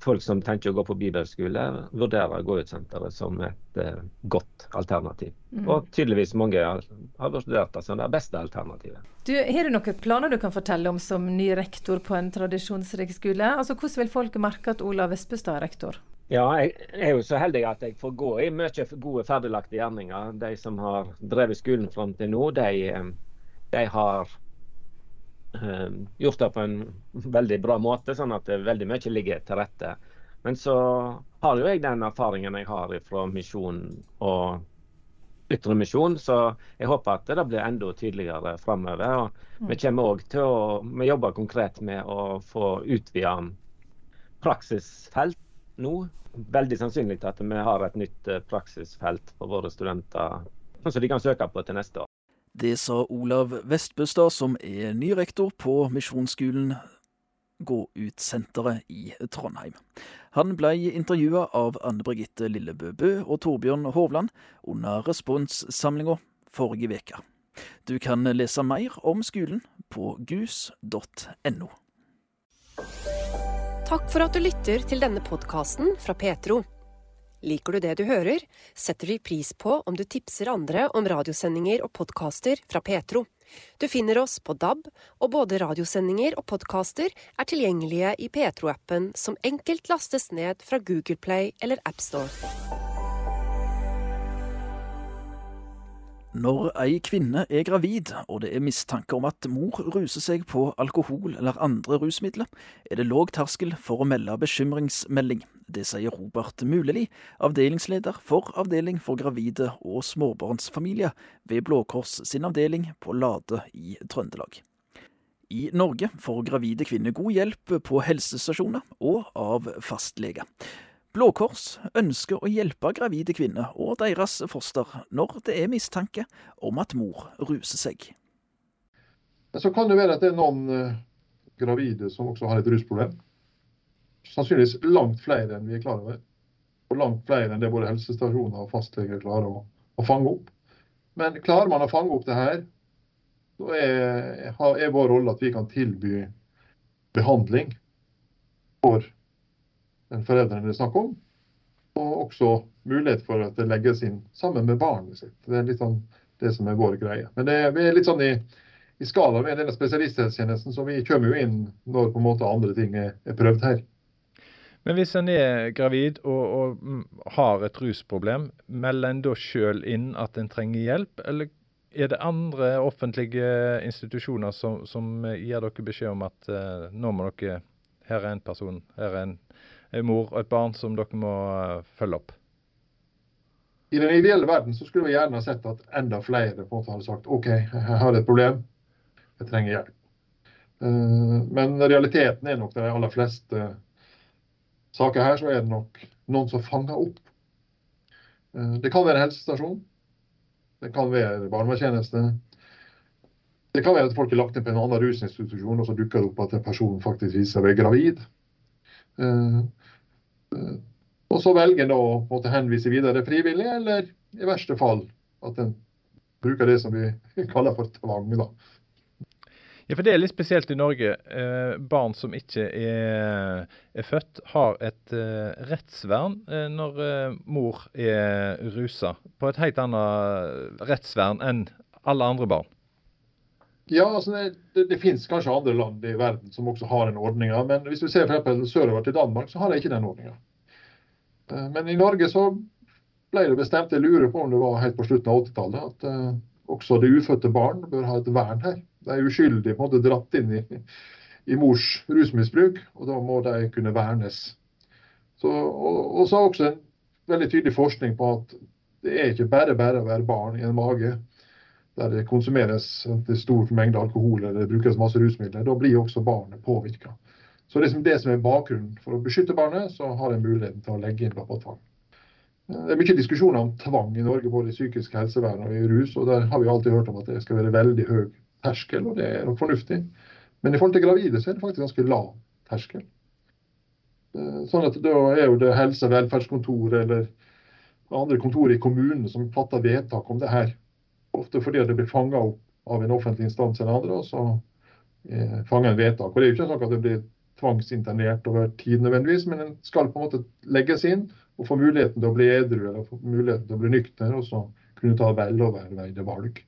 folk 0.01 0.23
som 0.25 0.41
tenker 0.43 0.71
å 0.71 0.79
gå 0.79 0.85
på 0.89 0.97
bibelskole, 0.97 1.65
vurderer 1.93 2.45
Gå-ut-senteret 2.47 3.13
som 3.13 3.41
et 3.45 3.81
eh, 3.81 3.99
godt 4.23 4.69
alternativ. 4.79 5.35
Mm. 5.53 5.67
Og 5.69 5.91
tydeligvis 5.93 6.33
mange 6.39 6.63
har, 6.65 6.85
har 7.21 7.35
vurdert 7.35 7.75
det 7.75 7.83
som 7.85 8.01
det 8.01 8.09
beste 8.13 8.41
alternativet. 8.41 9.05
Du, 9.29 9.35
har 9.37 9.69
du 9.69 9.75
noen 9.75 9.99
planer 10.01 10.33
du 10.33 10.39
kan 10.41 10.55
fortelle 10.55 10.89
om 10.89 10.99
som 11.03 11.27
ny 11.37 11.51
rektor 11.59 12.01
på 12.01 12.17
en 12.17 12.31
tradisjonsrik 12.33 13.13
skole? 13.13 13.53
Altså, 13.61 13.77
Hvordan 13.77 14.01
vil 14.01 14.15
folk 14.15 14.41
merke 14.41 14.73
at 14.73 14.85
Olav 14.85 15.13
Vespestad 15.13 15.59
er 15.59 15.67
rektor? 15.69 16.01
Ja, 16.31 16.47
jeg 16.63 16.77
er 16.95 17.17
jo 17.17 17.25
så 17.27 17.41
heldig 17.43 17.65
at 17.67 17.81
jeg 17.83 17.99
får 18.01 18.13
gå 18.17 18.35
i 18.47 18.53
mye 18.55 18.87
gode, 18.95 19.27
ferdiglagte 19.29 19.77
gjerninger. 19.77 20.37
De 20.41 20.55
som 20.57 20.79
har 20.81 21.11
drevet 21.21 21.59
skolen 21.59 21.91
fram 21.93 22.15
til 22.17 22.31
nå, 22.33 22.53
de, 22.57 22.71
eh, 22.95 23.11
de 23.75 23.85
har 23.93 24.39
gjort 26.19 26.39
det 26.39 26.51
på 26.55 26.61
en 26.63 26.77
veldig 27.13 27.59
bra 27.63 27.79
måte, 27.83 28.15
sånn 28.15 28.33
at 28.33 28.47
det 28.47 28.61
veldig 28.67 28.87
mye 28.87 29.13
ligger 29.13 29.43
til 29.47 29.59
rette. 29.59 29.95
Men 30.43 30.57
så 30.57 30.75
har 31.43 31.59
jo 31.59 31.69
jeg 31.69 31.83
den 31.85 32.05
erfaringen 32.07 32.57
jeg 32.57 32.69
har 32.69 32.95
fra 33.09 33.27
misjon 33.29 33.81
og 34.25 34.61
ytre 35.51 35.75
misjon, 35.75 36.17
så 36.19 36.37
jeg 36.79 36.89
håper 36.89 37.19
at 37.19 37.33
det 37.35 37.47
blir 37.51 37.65
enda 37.65 37.91
tydeligere 37.99 38.55
framover. 38.63 39.31
Vi 39.59 39.75
mm. 39.75 39.81
kommer 39.83 40.13
også 40.13 40.31
til 40.37 40.47
å 40.47 40.61
Vi 41.01 41.09
jobber 41.11 41.37
konkret 41.37 41.81
med 41.81 42.07
å 42.07 42.39
få 42.53 42.71
utvida 42.87 43.35
praksisfelt 44.41 45.39
nå. 45.77 46.07
Veldig 46.55 46.79
sannsynlig 46.79 47.19
at 47.27 47.43
vi 47.43 47.67
har 47.67 47.85
et 47.85 47.99
nytt 47.99 48.31
eh, 48.31 48.41
praksisfelt 48.47 49.35
for 49.37 49.51
våre 49.51 49.73
studenter, 49.73 50.47
sånn 50.85 50.95
som 50.95 51.03
de 51.03 51.11
kan 51.11 51.21
søke 51.21 51.51
på 51.51 51.67
til 51.67 51.77
neste 51.77 52.05
år. 52.05 52.20
Det 52.53 52.77
sa 52.77 53.05
Olav 53.09 53.55
Vestbøstad, 53.65 54.31
som 54.35 54.57
er 54.61 54.95
ny 54.95 55.13
rektor 55.15 55.53
på 55.59 55.85
Misjonsskolen 55.93 56.75
Gå 57.61 57.83
ut-senteret 57.95 58.87
i 58.89 59.13
Trondheim. 59.29 59.75
Han 60.33 60.55
ble 60.57 60.73
intervjua 60.97 61.45
av 61.53 61.77
Anne 61.85 62.05
Birgitte 62.07 62.49
Lillebø 62.49 62.95
Bø 62.97 63.11
og 63.21 63.43
Torbjørn 63.45 63.85
Hovland 63.93 64.33
under 64.65 65.05
responssamlinga 65.05 66.17
forrige 66.49 66.97
uke. 66.97 67.21
Du 67.85 67.99
kan 67.99 68.25
lese 68.25 68.65
mer 68.65 68.97
om 69.05 69.21
skolen 69.23 69.61
på 69.93 70.15
gus.no. 70.25 71.69
Takk 73.91 74.07
for 74.09 74.25
at 74.25 74.33
du 74.33 74.41
lytter 74.41 74.87
til 74.89 75.03
denne 75.03 75.21
podkasten 75.27 75.97
fra 76.01 76.15
Petro. 76.17 76.63
Liker 77.41 77.73
du 77.73 77.81
det 77.81 77.95
du 77.97 78.05
hører, 78.05 78.43
setter 78.77 79.09
vi 79.09 79.19
pris 79.19 79.53
på 79.57 79.79
om 79.89 79.97
du 79.97 80.05
tipser 80.05 80.51
andre 80.53 80.89
om 80.97 81.07
radiosendinger 81.09 81.81
og 81.87 81.93
podkaster 81.97 82.61
fra 82.69 82.83
Petro. 82.85 83.25
Du 83.81 83.89
finner 83.89 84.21
oss 84.21 84.39
på 84.45 84.55
DAB, 84.55 84.85
og 85.25 85.31
både 85.33 85.59
radiosendinger 85.63 86.37
og 86.39 86.45
podkaster 86.53 87.09
er 87.09 87.49
tilgjengelige 87.49 88.13
i 88.21 88.29
Petro-appen, 88.29 89.11
som 89.17 89.39
enkelt 89.43 89.89
lastes 89.91 90.29
ned 90.37 90.61
fra 90.63 90.79
Google 90.85 91.17
Play 91.17 91.55
eller 91.65 91.81
AppStore. 91.89 92.29
Når 96.31 96.69
ei 96.79 97.01
kvinne 97.03 97.43
er 97.51 97.65
gravid 97.67 98.13
og 98.29 98.45
det 98.45 98.53
er 98.55 98.63
mistanke 98.63 99.17
om 99.17 99.25
at 99.27 99.49
mor 99.51 99.81
ruser 99.97 100.23
seg 100.23 100.45
på 100.47 100.69
alkohol 100.79 101.35
eller 101.41 101.59
andre 101.59 101.99
rusmidler, 101.99 102.47
er 102.87 103.01
det 103.01 103.09
låg 103.09 103.33
terskel 103.35 103.75
for 103.75 104.05
å 104.05 104.07
melde 104.07 104.37
bekymringsmelding. 104.39 105.43
Det 105.71 105.85
sier 105.87 106.11
Robert 106.11 106.65
Muleli, 106.67 107.05
avdelingsleder 107.39 108.17
for 108.27 108.51
Avdeling 108.59 108.99
for 109.03 109.19
gravide 109.21 109.71
og 109.87 110.03
småbarnsfamilier 110.03 111.15
ved 111.47 111.63
Blå 111.69 111.85
Kors 111.85 112.19
sin 112.27 112.49
avdeling 112.49 112.89
på 112.99 113.15
Lade 113.15 113.63
i 113.75 113.95
Trøndelag. 114.11 114.63
I 115.51 115.69
Norge 115.75 116.11
får 116.19 116.45
gravide 116.47 116.87
kvinner 116.87 117.15
god 117.15 117.35
hjelp 117.35 117.75
på 117.87 118.03
helsestasjoner 118.07 118.83
og 118.99 119.31
av 119.39 119.67
fastlege. 119.83 120.47
Blå 121.15 121.31
Kors 121.35 121.79
ønsker 121.99 122.39
å 122.39 122.51
hjelpe 122.51 122.93
gravide 122.95 123.35
kvinner 123.35 123.71
og 123.75 123.99
deres 124.03 124.41
foster 124.51 124.87
når 125.11 125.41
det 125.47 125.59
er 125.59 125.71
mistanke 125.71 126.27
om 126.63 126.79
at 126.83 126.95
mor 126.99 127.29
ruser 127.43 127.79
seg. 127.79 128.13
Så 129.59 129.73
kan 129.75 129.91
det 129.91 129.99
være 129.99 130.15
at 130.15 130.23
det 130.23 130.31
er 130.31 130.39
noen 130.39 130.63
uh, 130.71 130.95
gravide 131.59 132.11
som 132.15 132.31
også 132.31 132.47
har 132.51 132.63
et 132.63 132.71
rusproblem. 132.71 133.17
Sannsynligvis 134.31 134.77
langt 134.87 135.21
flere 135.25 135.57
enn 135.57 135.69
vi 135.69 135.79
er 135.79 135.83
klar 135.83 136.01
over. 136.01 136.19
Og 136.91 136.99
langt 136.99 137.23
flere 137.27 137.55
enn 137.55 137.63
det 137.63 137.71
både 137.73 137.91
helsestasjoner 137.91 138.65
og 138.65 138.71
fastleger 138.73 139.23
klarer 139.23 139.49
å, 139.51 139.63
å, 139.99 140.05
fange 140.07 140.35
opp. 140.35 140.51
Men 141.19 141.39
klarer 141.45 141.71
man 141.71 141.85
å 141.87 141.91
fange 141.91 142.15
opp 142.15 142.27
det 142.27 142.39
her, 142.39 142.61
så 143.61 143.75
er, 143.77 144.53
er 144.55 144.95
vår 144.95 145.11
rolle 145.13 145.35
at 145.35 145.43
vi 145.43 145.53
kan 145.55 145.69
tilby 145.71 146.25
behandling 147.15 147.75
for 148.81 149.05
den 150.11 150.23
foreldrene 150.27 150.65
det 150.65 150.75
er 150.75 150.81
snakk 150.81 150.97
om. 150.99 151.13
Og 151.99 152.25
også 152.25 152.55
mulighet 152.89 153.23
for 153.27 153.43
at 153.45 153.59
det 153.59 153.69
legges 153.69 154.03
inn 154.07 154.23
sammen 154.33 154.67
med 154.67 154.81
barnet 154.81 155.21
sitt. 155.21 155.37
Det 155.47 155.59
er 155.59 155.69
litt 155.69 155.83
sånn 155.83 156.01
det 156.41 156.55
som 156.57 156.69
er 156.71 156.79
vår 156.79 156.97
greie. 157.03 157.29
Men 157.37 157.47
det 157.47 157.59
vi 157.77 157.85
er 157.85 157.95
litt 157.95 158.09
sånn 158.09 158.23
i, 158.25 158.33
i 158.99 159.09
skala 159.09 159.43
med 159.45 159.59
denne 159.61 159.75
spesialisthelsetjenesten, 159.75 160.73
så 160.73 160.87
vi 160.87 161.03
kommer 161.07 161.31
jo 161.31 161.43
inn 161.45 161.57
når 161.85 162.13
på 162.15 162.23
en 162.23 162.27
måte 162.27 162.49
andre 162.49 162.75
ting 162.77 162.97
er, 162.97 163.13
er 163.29 163.37
prøvd 163.37 163.67
her. 163.67 163.83
Men 164.91 164.97
hvis 164.99 165.15
en 165.15 165.29
er 165.31 165.69
gravid 165.71 166.17
og, 166.27 166.41
og 166.51 166.81
mm, 166.83 167.03
har 167.37 167.63
et 167.63 167.77
rusproblem, 167.79 168.49
melder 168.67 169.13
en 169.15 169.21
da 169.23 169.37
sjøl 169.39 169.85
inn 169.87 170.09
at 170.19 170.35
en 170.41 170.49
trenger 170.51 170.83
hjelp, 170.83 171.23
eller 171.31 171.47
er 171.95 172.11
det 172.11 172.19
andre 172.19 172.73
offentlige 172.83 173.53
institusjoner 173.87 174.51
som, 174.51 174.81
som 174.91 175.23
gir 175.31 175.63
dere 175.63 175.85
beskjed 175.87 176.11
om 176.11 176.25
at 176.27 176.51
uh, 176.51 176.89
nå 176.91 177.15
må 177.15 177.29
dere 177.31 177.61
Her 178.11 178.25
er 178.25 178.33
en 178.35 178.43
person, 178.43 178.81
her 178.99 179.15
er 179.15 179.23
en 179.23 179.37
en 179.91 180.07
mor 180.07 180.29
og 180.31 180.41
et 180.41 180.51
barn 180.51 180.75
som 180.77 180.97
dere 180.99 181.19
må 181.19 181.31
uh, 181.31 181.83
følge 181.99 182.19
opp? 182.21 182.35
I 183.91 183.99
den 183.99 184.15
ideelle 184.15 184.47
verden 184.47 184.75
så 184.75 184.87
skulle 184.87 185.09
vi 185.09 185.17
gjerne 185.17 185.43
sett 185.43 185.65
at 185.67 185.87
enda 185.99 186.21
flere 186.23 186.63
på 186.63 186.67
en 186.67 186.77
måte 186.79 186.95
hadde 186.95 187.07
sagt 187.09 187.31
OK, 187.31 187.47
jeg 187.47 188.01
har 188.03 188.15
et 188.15 188.27
problem, 188.27 188.61
jeg 189.41 189.51
trenger 189.51 189.75
hjelp. 189.77 189.95
Uh, 190.83 191.39
men 191.51 191.79
realiteten 191.83 192.51
er 192.51 192.61
nok 192.61 192.75
de 192.75 192.87
aller 192.87 193.15
fleste 193.15 193.71
saker 194.97 195.25
her, 195.25 195.39
så 195.41 195.51
er 195.51 195.63
det 195.63 195.71
nok 195.71 196.01
noen 196.31 196.51
som 196.51 196.63
fanger 196.65 196.99
opp. 196.99 197.19
Eh, 198.57 198.77
det 198.83 198.93
kan 198.93 199.07
være 199.07 199.25
helsestasjon. 199.25 199.81
Det 200.81 200.93
kan 200.95 201.11
være 201.13 201.51
barnevernstjeneste. 201.53 202.25
Det 203.71 203.85
kan 203.87 203.95
være 203.95 204.11
at 204.11 204.17
folk 204.17 204.33
er 204.33 204.41
lagt 204.41 204.57
inn 204.59 204.65
på 204.67 204.73
en 204.73 204.81
annen 204.81 205.03
rusinstitusjon, 205.05 205.83
og 205.83 205.87
så 205.87 205.95
dukker 205.95 206.23
det 206.23 206.31
opp 206.33 206.41
at 206.47 206.57
personen 206.65 207.03
faktisk 207.05 207.37
viser 207.37 207.61
seg 207.61 207.69
å 207.71 207.77
gravid. 207.79 208.23
Eh, 209.21 209.61
og 211.31 211.39
så 211.45 211.53
velger 211.55 211.85
en 211.85 211.95
å 211.95 212.03
måtte 212.31 212.51
henvise 212.51 212.91
videre 212.91 213.23
frivillig, 213.27 213.69
eller 213.71 214.09
i 214.35 214.49
verste 214.49 214.75
fall 214.79 215.05
at 215.47 215.59
en 215.63 215.77
bruker 216.43 216.67
det 216.67 216.81
som 216.83 216.95
vi 216.95 217.13
kaller 217.53 217.77
for 217.77 217.93
tvang. 218.01 218.33
da. 218.35 218.49
Ja, 219.91 219.97
for 219.99 220.07
Det 220.07 220.13
er 220.15 220.21
litt 220.21 220.31
spesielt 220.31 220.71
i 220.71 220.77
Norge. 220.79 221.17
Eh, 221.35 221.73
barn 221.91 222.13
som 222.15 222.31
ikke 222.37 222.63
er, 222.79 223.65
er 223.91 224.07
født, 224.07 224.39
har 224.53 224.77
et 224.87 225.15
eh, 225.17 225.49
rettsvern 225.67 226.37
eh, 226.47 226.69
når 226.71 227.01
eh, 227.03 227.33
mor 227.51 227.81
er 227.99 228.61
rusa. 228.77 229.17
På 229.43 229.49
et 229.51 229.59
helt 229.59 229.81
annet 229.83 230.85
rettsvern 230.87 231.43
enn 231.43 231.65
alle 232.07 232.29
andre 232.37 232.47
barn. 232.53 232.69
Ja, 233.91 234.05
altså 234.07 234.37
det, 234.37 234.45
det, 234.77 234.85
det, 234.93 235.01
finnes 235.03 235.25
kanskje 235.27 235.57
andre 235.57 235.75
land 235.75 236.07
i 236.07 236.13
verden 236.15 236.55
som 236.55 236.69
også 236.71 236.87
har 236.87 237.11
den 237.11 237.19
ordninga. 237.19 237.65
Men 237.67 237.83
hvis 237.91 238.05
vi 238.07 238.13
ser 238.13 238.31
for 238.31 238.63
sørover 238.71 239.03
til 239.03 239.17
Danmark, 239.19 239.51
så 239.51 239.59
har 239.59 239.75
de 239.75 239.81
ikke 239.83 239.91
den 239.91 240.07
ordninga. 240.07 240.37
Eh, 241.51 241.67
men 241.75 241.91
i 241.91 241.99
Norge 241.99 242.29
så 242.31 242.45
ble 243.35 243.43
det 243.49 243.59
bestemt, 243.59 243.91
jeg 243.91 244.07
lurer 244.07 244.31
på 244.31 244.45
om 244.45 244.55
det 244.55 244.63
var 244.63 244.79
helt 244.85 244.95
på 245.01 245.09
slutten 245.11 245.35
av 245.35 245.43
80-tallet, 245.49 245.91
at 245.91 246.71
også 246.71 247.03
det 247.03 247.11
ufødte 247.11 247.51
barn 247.51 247.83
bør 247.91 248.07
ha 248.07 248.21
et 248.21 248.31
vern 248.39 248.63
her. 248.63 248.79
De 249.07 249.17
er 249.17 249.27
uskyldig 249.27 249.77
på 249.77 249.85
en 249.85 249.87
måte 249.87 250.03
dratt 250.05 250.37
inn 250.37 250.53
i, 250.59 250.63
i 251.49 251.57
mors 251.57 251.87
rusmisbruk, 252.09 252.81
og 252.99 253.09
da 253.09 253.17
må 253.25 253.41
de 253.47 253.71
kunne 253.75 253.95
vernes. 253.97 254.41
Så, 255.41 255.49
og, 255.49 256.01
og 256.21 256.29
så 256.29 256.37
har 256.37 256.51
også 256.51 256.69
en 256.69 256.79
veldig 257.33 257.49
tydelig 257.51 257.75
forskning 257.77 258.17
på 258.19 258.33
at 258.37 258.55
det 259.05 259.17
er 259.17 259.33
ikke 259.33 259.49
bare 259.49 259.77
bare 259.79 260.03
å 260.03 260.09
være 260.09 260.27
barn 260.29 260.59
i 260.61 260.67
en 260.67 260.77
mage 260.77 261.15
der 261.99 262.13
det 262.13 262.27
konsumeres 262.29 262.87
en 263.09 263.25
stor 263.37 263.71
mengde 263.77 263.99
alkohol 264.01 264.45
eller 264.45 264.63
det 264.63 264.71
brukes 264.71 264.99
masse 265.01 265.19
rusmidler, 265.21 265.65
da 265.65 265.75
blir 265.77 265.99
også 266.01 266.23
barnet 266.25 266.63
påvirka. 266.65 267.15
Så 267.71 267.81
liksom 267.81 268.03
det 268.03 268.19
som 268.21 268.33
er 268.33 268.43
bakgrunnen 268.43 268.99
for 269.05 269.17
å 269.17 269.23
beskytte 269.23 269.55
barnet, 269.55 269.93
så 269.95 270.13
har 270.19 270.35
en 270.35 270.43
muligheten 270.43 270.83
til 270.85 270.97
å 270.97 271.01
legge 271.03 271.27
inn 271.27 271.37
på 271.37 271.59
tvang. 271.63 271.79
Det 272.71 272.95
er 272.95 272.99
mye 272.99 273.17
diskusjoner 273.19 273.61
om 273.61 273.73
tvang 273.79 274.15
i 274.19 274.25
Norge, 274.27 274.51
både 274.51 274.71
i 274.71 274.75
psykisk 274.75 275.15
helsevern 275.19 275.65
og 275.67 275.75
i 275.75 275.87
rus. 275.91 276.17
og 276.17 276.29
Der 276.29 276.47
har 276.51 276.63
vi 276.63 276.71
alltid 276.71 276.95
hørt 276.95 277.09
om 277.11 277.19
at 277.19 277.31
det 277.31 277.43
skal 277.43 277.59
være 277.59 277.73
veldig 277.75 278.07
høy 278.07 278.27
terskel, 278.65 279.07
og 279.07 279.17
det 279.19 279.27
er 279.27 279.47
nok 279.49 279.59
fornuftig. 279.61 280.03
Men 280.63 280.75
i 280.75 280.79
forhold 280.79 280.97
til 280.97 281.05
gravide 281.05 281.41
så 281.41 281.51
er 281.51 281.57
det 281.57 281.65
faktisk 281.65 281.85
ganske 281.87 282.07
lav 282.09 282.33
terskel. 282.71 283.05
Sånn 284.71 284.87
at 284.87 284.99
Da 285.03 285.15
er 285.35 285.47
jo 285.49 285.57
det 285.59 285.75
helse- 285.75 286.07
og 286.07 286.13
velferdskontor 286.13 286.95
eller 287.01 287.27
andre 288.11 288.39
kontor 288.39 288.71
i 288.71 288.79
kommunen 288.79 289.29
som 289.29 289.51
fatter 289.55 289.83
vedtak 289.83 290.31
om 290.31 290.39
det 290.39 290.51
her. 290.51 290.75
Ofte 291.35 291.61
fordi 291.63 291.85
det 291.87 291.97
blir 291.97 292.11
fanga 292.11 292.39
opp 292.39 292.61
av 292.91 293.03
en 293.05 293.11
offentlig 293.15 293.49
instans 293.49 293.81
eller 293.81 294.01
andre, 294.01 294.19
og 294.19 294.25
så 294.25 294.45
eh, 295.31 295.61
fanger 295.69 295.93
en 295.93 295.99
vedtak. 295.99 296.31
Og 296.31 296.37
Det 296.37 296.47
er 296.47 296.51
jo 296.51 296.57
ikke 296.57 296.67
sånn 296.67 296.83
at 296.83 296.95
det 296.95 297.01
blir 297.05 297.21
tvangsinternert 297.61 298.47
over 298.51 298.71
tid 298.81 299.03
nødvendigvis, 299.05 299.47
men 299.47 299.61
en 299.61 299.75
skal 299.87 300.11
på 300.11 300.19
en 300.19 300.27
måte 300.27 300.45
legges 300.65 301.05
inn 301.05 301.29
og 301.61 301.69
få 301.69 301.77
muligheten 301.77 302.23
til 302.23 302.31
å 302.31 302.35
bli 302.35 302.49
edru 302.49 302.81
eller 302.89 303.05
få 303.05 303.21
muligheten 303.21 303.67
til 303.69 303.77
å 303.77 303.83
bli 303.83 303.93
nykter, 303.97 304.33
og 304.35 304.47
så 304.49 304.63
kunne 305.01 305.19
ta 305.19 305.31
veloverveide 305.37 306.25
valg. 306.27 306.63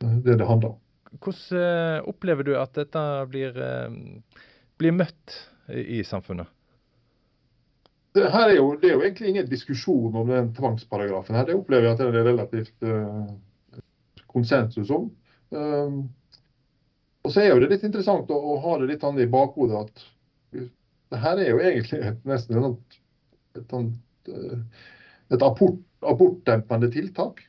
Det 0.00 0.32
er 0.32 0.40
det 0.40 0.48
handler 0.48 0.74
om. 0.74 0.83
Hvordan 1.22 1.60
eh, 1.60 2.08
opplever 2.10 2.46
du 2.46 2.54
at 2.58 2.74
dette 2.76 3.02
blir, 3.30 3.56
eh, 3.60 4.42
blir 4.80 4.96
møtt 4.96 5.38
i 5.68 6.02
samfunnet? 6.04 6.50
Det, 8.14 8.26
er 8.28 8.52
jo, 8.54 8.74
det, 8.78 8.90
er 8.90 8.94
jo, 8.94 9.02
egentlig 9.02 9.30
ingen 9.30 9.46
diskusjon 9.50 10.14
om 10.14 10.28
den 10.30 10.52
tvangsparagrafen. 10.54 11.34
her. 11.34 11.46
Det 11.48 11.56
opplever 11.58 11.88
jeg 11.88 11.96
at 11.96 12.02
det 12.02 12.20
er 12.20 12.28
relativt 12.28 12.84
uh, 12.86 13.80
konsensus 14.30 14.92
om. 14.94 15.08
Um, 15.50 15.96
og 17.24 17.32
så 17.32 17.42
er 17.42 17.48
jo 17.50 17.62
det 17.62 17.72
litt 17.72 17.86
interessant 17.88 18.30
å, 18.30 18.38
å 18.38 18.58
ha 18.62 18.76
det 18.78 18.92
litt 18.92 19.02
i 19.02 19.26
bakhodet 19.32 19.80
at 19.80 20.04
det 21.14 21.20
her 21.22 21.40
er 21.40 21.50
jo 21.50 21.62
egentlig 21.62 22.00
et, 22.04 22.20
nesten 22.26 22.58
et, 22.58 22.96
et, 23.58 23.74
et, 23.74 24.30
et 25.34 25.44
abort, 25.46 25.80
abortdempende 26.06 26.90
tiltak. 26.94 27.42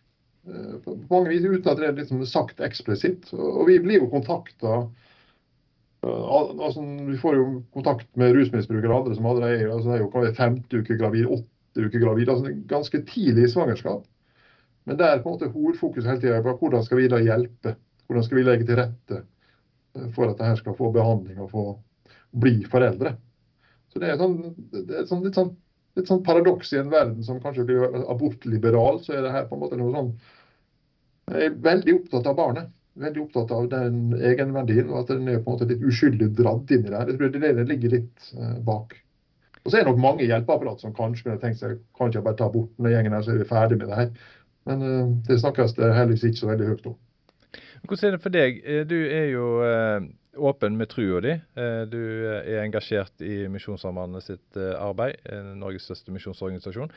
Uh, 0.45 0.77
på 0.83 0.95
mange 1.09 1.31
vis 1.33 1.45
uten 1.45 1.71
at 1.71 1.81
det 1.81 1.89
er 1.89 1.97
liksom 1.97 2.21
sagt 2.29 2.61
eksplisitt. 2.63 3.31
Og 3.33 3.65
vi 3.69 3.79
blir 3.83 4.03
jo 4.03 4.11
kontakta 4.11 4.83
uh, 4.85 6.25
altså, 6.37 6.83
Vi 7.09 7.17
får 7.21 7.39
jo 7.39 7.45
kontakt 7.73 8.09
med 8.19 8.35
rusmisbrukere 8.37 8.91
og 8.91 9.03
andre 9.03 9.17
som 9.17 9.29
allerede 9.31 9.63
er, 9.63 9.71
altså, 9.73 9.95
er 9.95 10.03
jo, 10.03 10.35
femte 10.37 10.81
uke 10.81 10.99
gravid, 10.99 11.31
åtte 11.39 11.87
uker 11.87 12.03
gravid. 12.03 12.29
altså 12.29 12.53
Ganske 12.69 13.01
tidlig 13.09 13.47
i 13.47 13.53
svangerskap. 13.55 14.05
Men 14.85 14.99
det 14.99 15.05
er 15.05 15.23
på 15.23 15.31
en 15.31 15.39
måte 15.39 15.49
hovedfokus 15.49 16.05
hele 16.05 16.21
tida 16.21 16.43
på 16.45 16.57
hvordan 16.59 16.83
skal 16.85 17.01
vi 17.01 17.09
da 17.09 17.21
hjelpe. 17.23 17.73
Hvordan 18.05 18.25
skal 18.27 18.37
vi 18.37 18.45
legge 18.45 18.67
til 18.67 18.77
rette 18.77 19.17
eh, 19.17 20.09
for 20.13 20.29
at 20.29 20.37
dette 20.37 20.59
skal 20.61 20.77
få 20.77 20.91
behandling 20.93 21.39
og 21.41 21.49
få 21.49 21.63
bli 22.35 22.59
foreldre. 22.69 23.15
Så 23.89 23.99
Det 23.99 24.09
er, 24.11 24.17
sånn, 24.19 24.55
det 24.75 24.99
er 24.99 25.07
sånn, 25.09 25.23
litt 25.23 25.37
sånn 25.37 25.53
litt 25.95 26.09
sånn 26.11 26.23
paradoks 26.25 26.73
i 26.73 26.79
en 26.81 26.91
verden 26.91 27.23
som 27.23 27.41
kanskje 27.43 27.65
blir 27.67 27.85
abortliberal. 28.11 28.99
Så 29.03 29.15
er 29.15 29.23
det 29.25 29.33
her 29.35 29.47
på 29.49 29.57
en 29.57 29.63
måte 29.63 29.79
noe 29.79 29.93
sånn 29.95 30.15
Jeg 31.31 31.47
er 31.49 31.55
veldig 31.65 31.95
opptatt 31.99 32.27
av 32.29 32.35
barnet. 32.37 32.73
Veldig 33.01 33.21
opptatt 33.23 33.51
av 33.51 33.65
den 33.71 34.13
egenverdien, 34.15 34.91
og 34.91 35.01
at 35.01 35.09
den 35.11 35.27
er 35.27 35.41
på 35.41 35.49
en 35.49 35.57
måte 35.57 35.67
litt 35.67 35.81
uskyldig 35.83 36.29
dratt 36.37 36.69
inn 36.71 36.85
i 36.85 36.91
det. 36.91 36.99
Jeg 37.09 37.17
tror 37.17 37.33
det 37.33 37.41
er 37.49 37.57
det 37.57 37.65
ligger 37.71 37.95
litt 37.97 38.29
uh, 38.37 38.53
bak. 38.67 38.93
Og 39.63 39.71
så 39.71 39.79
er 39.79 39.83
det 39.83 39.89
nok 39.89 40.03
mange 40.03 40.27
hjelpeapparat 40.27 40.83
som 40.83 40.93
kanskje 40.95 41.25
kunne 41.25 41.41
tenkt 41.41 41.63
seg 41.63 41.79
kan 41.97 42.11
ikke 42.11 42.21
bare 42.27 42.37
ta 42.39 42.51
bort 42.53 42.69
denne 42.77 42.93
gjengen 42.93 43.17
her, 43.17 43.25
så 43.25 43.33
er 43.33 43.41
vi 43.41 43.49
ferdig 43.49 43.79
med 43.81 43.89
det 43.89 43.99
her. 43.99 44.29
Men 44.69 44.85
uh, 44.85 45.15
det 45.27 45.41
snakkes 45.41 45.75
det 45.79 45.91
heldigvis 45.97 46.29
ikke 46.29 46.43
så 46.43 46.51
veldig 46.53 46.69
høyt 46.69 46.87
om. 46.91 46.99
Hvordan 47.85 48.07
er 48.07 48.15
det 48.15 48.23
for 48.23 48.33
deg? 48.33 48.61
Eh, 48.65 48.83
du 48.87 48.97
er 48.97 49.29
jo 49.31 49.47
uh, 49.63 50.05
åpen 50.49 50.77
med 50.79 50.89
trua 50.91 51.21
di. 51.23 51.35
Du 51.87 52.01
er 52.35 52.63
engasjert 52.65 53.23
i 53.23 53.45
Misjonssambandet 53.47 54.25
sitt 54.25 54.57
arbeid, 54.59 55.21
Norges 55.55 55.85
største 55.87 56.11
misjonsorganisasjon. 56.11 56.91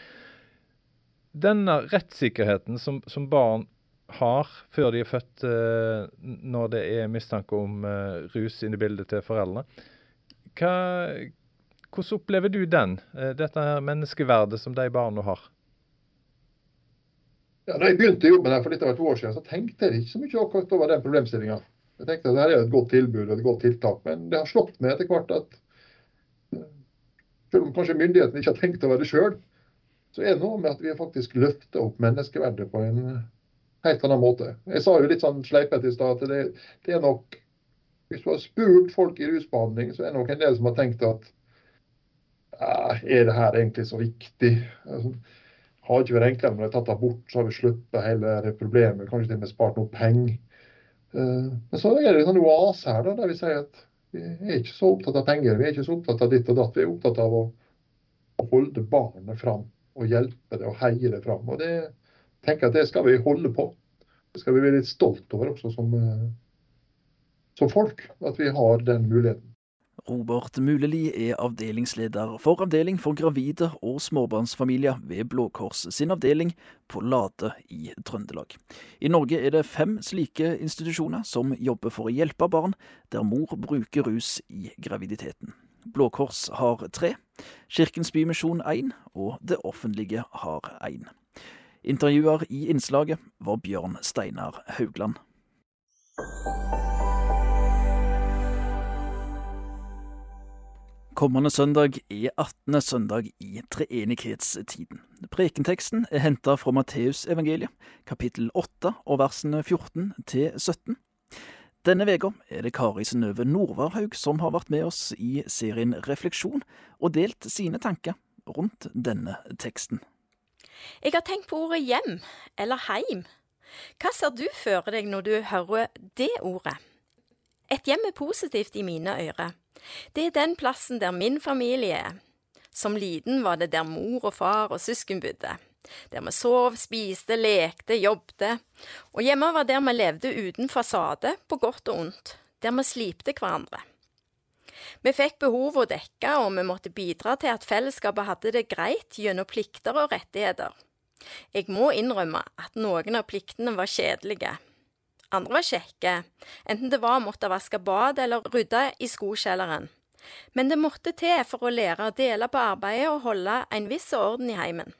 Denne 1.38 1.76
rettssikkerheten 1.86 2.80
som, 2.82 2.98
som 3.06 3.28
barn 3.30 3.68
har 4.18 4.50
før 4.74 4.90
de 4.90 5.04
er 5.04 5.06
født, 5.06 5.46
når 6.18 6.72
det 6.74 6.82
er 6.96 7.12
mistanke 7.14 7.54
om 7.54 7.86
rus 8.34 8.58
inne 8.66 8.74
i 8.74 8.82
bildet 8.82 9.12
til 9.12 9.22
foreldrene, 9.22 9.62
hvordan 11.94 12.18
opplever 12.18 12.48
du 12.48 12.64
den, 12.66 13.00
eh, 13.16 13.34
dette 13.34 13.60
her 13.60 13.80
menneskeverdet 13.80 14.60
som 14.60 14.74
de 14.74 14.90
barna 14.90 15.22
har? 15.22 15.40
Ja, 17.68 17.76
da 17.76 17.90
jeg 17.90 17.98
begynte 17.98 18.30
jobben 18.30 18.54
her 18.54 18.62
for 18.64 18.72
litt 18.72 18.82
over 18.84 18.96
to 18.96 19.08
år 19.10 19.18
siden, 19.20 19.34
så 19.36 19.44
tenkte 19.44 19.88
jeg 19.88 20.00
ikke 20.00 20.12
så 20.14 20.20
mye 20.22 20.40
akkurat 20.40 20.70
over 20.72 20.88
den 20.88 21.02
problemstillinga. 21.04 21.58
Jeg 21.98 22.08
tenkte 22.08 22.30
at 22.30 22.36
dette 22.38 22.54
er 22.54 22.62
et 22.62 22.70
godt 22.72 22.92
tilbud 22.94 23.24
og 23.26 23.32
et 23.34 23.44
godt 23.44 23.64
tiltak, 23.66 23.98
men 24.06 24.28
det 24.32 24.38
har 24.40 24.48
slått 24.48 24.78
meg 24.80 24.94
etter 24.94 25.10
hvert 25.10 25.32
at 25.36 25.58
eh, 26.56 26.68
selv 27.52 27.66
om 27.66 27.74
kanskje 27.76 27.96
myndighetene 27.98 28.40
ikke 28.40 28.54
har 28.54 28.62
tenkt 28.62 28.86
over 28.88 29.02
det 29.02 29.08
sjøl, 29.10 29.34
så 30.16 30.24
er 30.24 30.38
det 30.38 30.44
noe 30.46 30.60
med 30.62 30.70
at 30.70 30.80
vi 30.80 30.94
faktisk 30.96 31.34
løfter 31.36 31.82
opp 31.82 31.98
menneskeverdet 32.00 32.70
på 32.72 32.80
en 32.86 33.02
helt 33.84 34.06
annen 34.06 34.22
måte. 34.22 34.54
Jeg 34.72 34.84
sa 34.86 34.94
jo 34.96 35.10
litt 35.10 35.24
sånn 35.26 35.44
sleipete 35.44 35.90
i 35.90 35.94
stad 35.94 36.16
at 36.16 36.30
det, 36.30 36.38
det, 36.86 36.94
er 36.96 37.04
nok 37.04 37.36
Hvis 38.08 38.22
du 38.24 38.30
har 38.30 38.38
spurt 38.40 38.94
folk 38.94 39.18
i 39.20 39.28
rusbehandling, 39.28 39.92
så 39.92 40.06
er 40.06 40.14
det 40.14 40.16
nok 40.16 40.30
en 40.32 40.40
del 40.40 40.56
som 40.56 40.70
har 40.70 40.78
tenkt 40.78 41.04
at 41.04 41.28
er 43.04 43.28
det 43.28 43.34
her 43.36 43.58
egentlig 43.58 43.84
så 43.90 44.00
viktig? 44.00 44.54
Altså, 44.88 45.12
har 45.88 46.04
ikke 46.04 46.16
vært 46.18 46.30
enklere 46.32 46.58
det 46.58 46.66
er 46.68 46.74
tatt 46.74 47.00
bort, 47.00 47.20
så 47.30 47.40
har 47.40 47.48
vi 47.48 47.56
sluppet 47.56 48.04
hele 48.04 48.54
problemet. 48.58 49.08
Kanskje 49.08 49.30
til 49.30 49.38
og 49.38 49.44
med 49.44 49.52
spart 49.52 49.78
noe 49.80 49.90
penger. 49.92 50.34
Eh, 51.16 51.46
men 51.48 51.80
så 51.80 51.94
er 51.96 52.12
det 52.12 52.26
en 52.28 52.40
oase 52.42 52.92
her 52.92 53.06
da, 53.06 53.14
der 53.16 53.30
vi 53.30 53.38
sier 53.38 53.62
at 53.62 53.84
vi 54.12 54.22
er 54.24 54.60
ikke 54.60 54.74
så 54.74 54.92
opptatt 54.94 55.18
av 55.20 55.26
penger. 55.28 55.56
Vi 55.58 55.66
er 55.66 55.74
ikke 55.74 55.86
så 55.86 55.96
opptatt 55.98 56.22
av 56.24 56.32
ditt 56.32 56.48
og 56.48 56.60
datt. 56.60 56.76
Vi 56.76 56.84
er 56.84 56.92
opptatt 56.92 57.20
av 57.24 57.40
å, 57.40 57.48
holde 58.38 58.84
barnet 58.86 59.40
fram 59.40 59.64
og 59.98 60.12
hjelpe 60.12 60.60
det 60.60 60.66
og 60.70 60.76
heie 60.78 61.10
det 61.10 61.18
fram. 61.24 61.48
Og 61.50 61.58
det 61.58 61.72
tenker 62.46 62.68
jeg 62.68 62.70
at 62.70 62.76
det 62.76 62.84
skal 62.86 63.02
vi 63.08 63.16
holde 63.24 63.50
på. 63.50 63.72
Det 64.30 64.44
skal 64.44 64.54
vi 64.54 64.62
være 64.62 64.78
litt 64.78 64.86
stolt 64.86 65.34
over 65.34 65.50
også 65.50 65.72
som, 65.74 65.90
eh, 65.98 66.28
som 67.58 67.72
folk. 67.72 68.04
At 68.22 68.38
vi 68.38 68.52
har 68.54 68.84
den 68.86 69.08
muligheten. 69.10 69.57
Robert 70.08 70.56
Muleli 70.58 71.10
er 71.12 71.36
avdelingsleder 71.38 72.38
for 72.40 72.62
avdeling 72.64 72.96
for 73.00 73.12
gravide 73.12 73.70
og 73.82 74.00
småbarnsfamilier 74.00 75.02
ved 75.04 75.28
Blå 75.28 75.48
Kors 75.52 75.84
sin 75.94 76.10
avdeling 76.10 76.54
på 76.88 77.00
Lade 77.00 77.50
i 77.68 77.92
Trøndelag. 78.06 78.56
I 79.00 79.08
Norge 79.08 79.40
er 79.40 79.52
det 79.52 79.66
fem 79.66 79.98
slike 80.02 80.54
institusjoner 80.58 81.26
som 81.28 81.52
jobber 81.60 81.92
for 81.92 82.08
å 82.08 82.14
hjelpe 82.14 82.48
barn 82.48 82.76
der 83.12 83.26
mor 83.26 83.52
bruker 83.60 84.08
rus 84.08 84.38
i 84.48 84.72
graviditeten. 84.80 85.52
Blå 85.92 86.08
Kors 86.08 86.48
har 86.56 86.88
tre, 86.92 87.14
Kirkens 87.68 88.12
Bymisjon 88.12 88.64
én, 88.64 88.92
og 89.14 89.36
det 89.44 89.60
offentlige 89.64 90.24
har 90.32 90.72
én. 90.80 91.04
Intervjuer 91.84 92.48
i 92.48 92.66
innslaget 92.72 93.20
var 93.40 93.60
Bjørn 93.60 94.00
Steinar 94.02 94.62
Haugland. 94.78 95.20
Kommende 101.18 101.50
søndag 101.50 101.96
er 102.10 102.30
18. 102.38 102.80
søndag 102.80 103.24
i 103.40 103.60
treenighetstiden. 103.70 105.00
Prekenteksten 105.30 106.06
er 106.12 106.18
henta 106.22 106.54
fra 106.54 106.70
Matteusevangeliet, 106.70 107.72
kapittel 108.06 108.52
8 108.54 108.92
og 109.04 109.18
versene 109.18 109.64
14 109.64 110.12
til 110.30 110.52
17. 110.54 110.94
Denne 111.82 112.06
veka 112.06 112.30
er 112.50 112.62
det 112.62 112.72
Kari 112.78 113.02
Synnøve 113.02 113.44
Nordvarhaug 113.44 114.14
som 114.14 114.38
har 114.38 114.54
vært 114.54 114.70
med 114.70 114.86
oss 114.92 115.10
i 115.18 115.42
serien 115.50 115.96
Refleksjon, 116.06 116.62
og 117.02 117.16
delt 117.18 117.50
sine 117.50 117.82
tanker 117.82 118.14
rundt 118.46 118.86
denne 118.94 119.40
teksten. 119.58 119.98
Jeg 121.02 121.18
har 121.18 121.26
tenkt 121.26 121.50
på 121.50 121.64
ordet 121.66 121.82
hjem, 121.82 122.20
eller 122.54 122.86
heim. 122.86 123.26
Hva 123.98 124.14
ser 124.14 124.30
du 124.38 124.46
for 124.54 124.86
deg 124.94 125.10
når 125.10 125.26
du 125.26 125.40
hører 125.50 125.90
det 126.14 126.36
ordet? 126.38 126.78
Et 127.74 127.82
hjem 127.90 128.06
er 128.06 128.14
positivt 128.14 128.78
i 128.78 128.86
mine 128.86 129.18
ører. 129.18 129.58
Det 130.14 130.28
er 130.28 130.36
den 130.36 130.56
plassen 130.58 131.00
der 131.02 131.14
min 131.14 131.40
familie 131.40 132.02
er. 132.02 132.18
Som 132.72 132.96
liten 132.96 133.42
var 133.42 133.58
det 133.58 133.72
der 133.72 133.86
mor 133.86 134.28
og 134.28 134.34
far 134.34 134.70
og 134.70 134.80
søsken 134.80 135.20
bodde. 135.20 135.56
Der 136.12 136.22
vi 136.24 136.32
sov, 136.32 136.76
spiste, 136.76 137.36
lekte, 137.36 137.96
jobbet. 137.98 138.60
Og 139.14 139.22
hjemme 139.24 139.52
var 139.54 139.66
der 139.68 139.80
vi 139.80 139.94
levde 139.94 140.34
uten 140.48 140.68
fasade, 140.68 141.36
på 141.48 141.56
godt 141.56 141.88
og 141.88 142.04
ondt. 142.06 142.36
Der 142.62 142.74
vi 142.74 142.84
slipte 142.84 143.34
hverandre. 143.34 143.80
Vi 145.02 145.12
fikk 145.14 145.38
behov 145.42 145.78
å 145.78 145.86
dekke, 145.88 146.36
og 146.42 146.52
vi 146.56 146.66
måtte 146.66 146.92
bidra 146.94 147.36
til 147.40 147.54
at 147.54 147.66
fellesskapet 147.66 148.28
hadde 148.28 148.54
det 148.54 148.68
greit 148.70 149.18
gjennom 149.18 149.48
plikter 149.48 149.96
og 149.96 150.12
rettigheter. 150.12 150.74
Jeg 151.54 151.66
må 151.72 151.90
innrømme 151.94 152.44
at 152.60 152.78
noen 152.78 153.18
av 153.18 153.26
pliktene 153.30 153.74
var 153.78 153.90
kjedelige. 153.90 154.54
Andre 155.34 155.58
var 155.58 155.66
kjekke, 155.66 156.12
enten 156.64 156.88
det 156.92 157.02
var 157.02 157.18
å 157.18 157.24
måtte 157.24 157.50
vaske 157.52 157.78
bad 157.84 158.20
eller 158.22 158.46
rydde 158.48 158.84
i 158.98 159.08
skokjelleren. 159.10 159.90
Men 160.56 160.70
det 160.70 160.78
måtte 160.80 161.12
til 161.16 161.42
for 161.48 161.68
å 161.68 161.72
lære 161.72 162.08
å 162.08 162.14
dele 162.16 162.48
på 162.48 162.60
arbeidet 162.60 163.10
og 163.10 163.24
holde 163.26 163.60
en 163.74 163.88
viss 163.90 164.08
orden 164.16 164.50
i 164.50 164.56
heimen. 164.56 164.94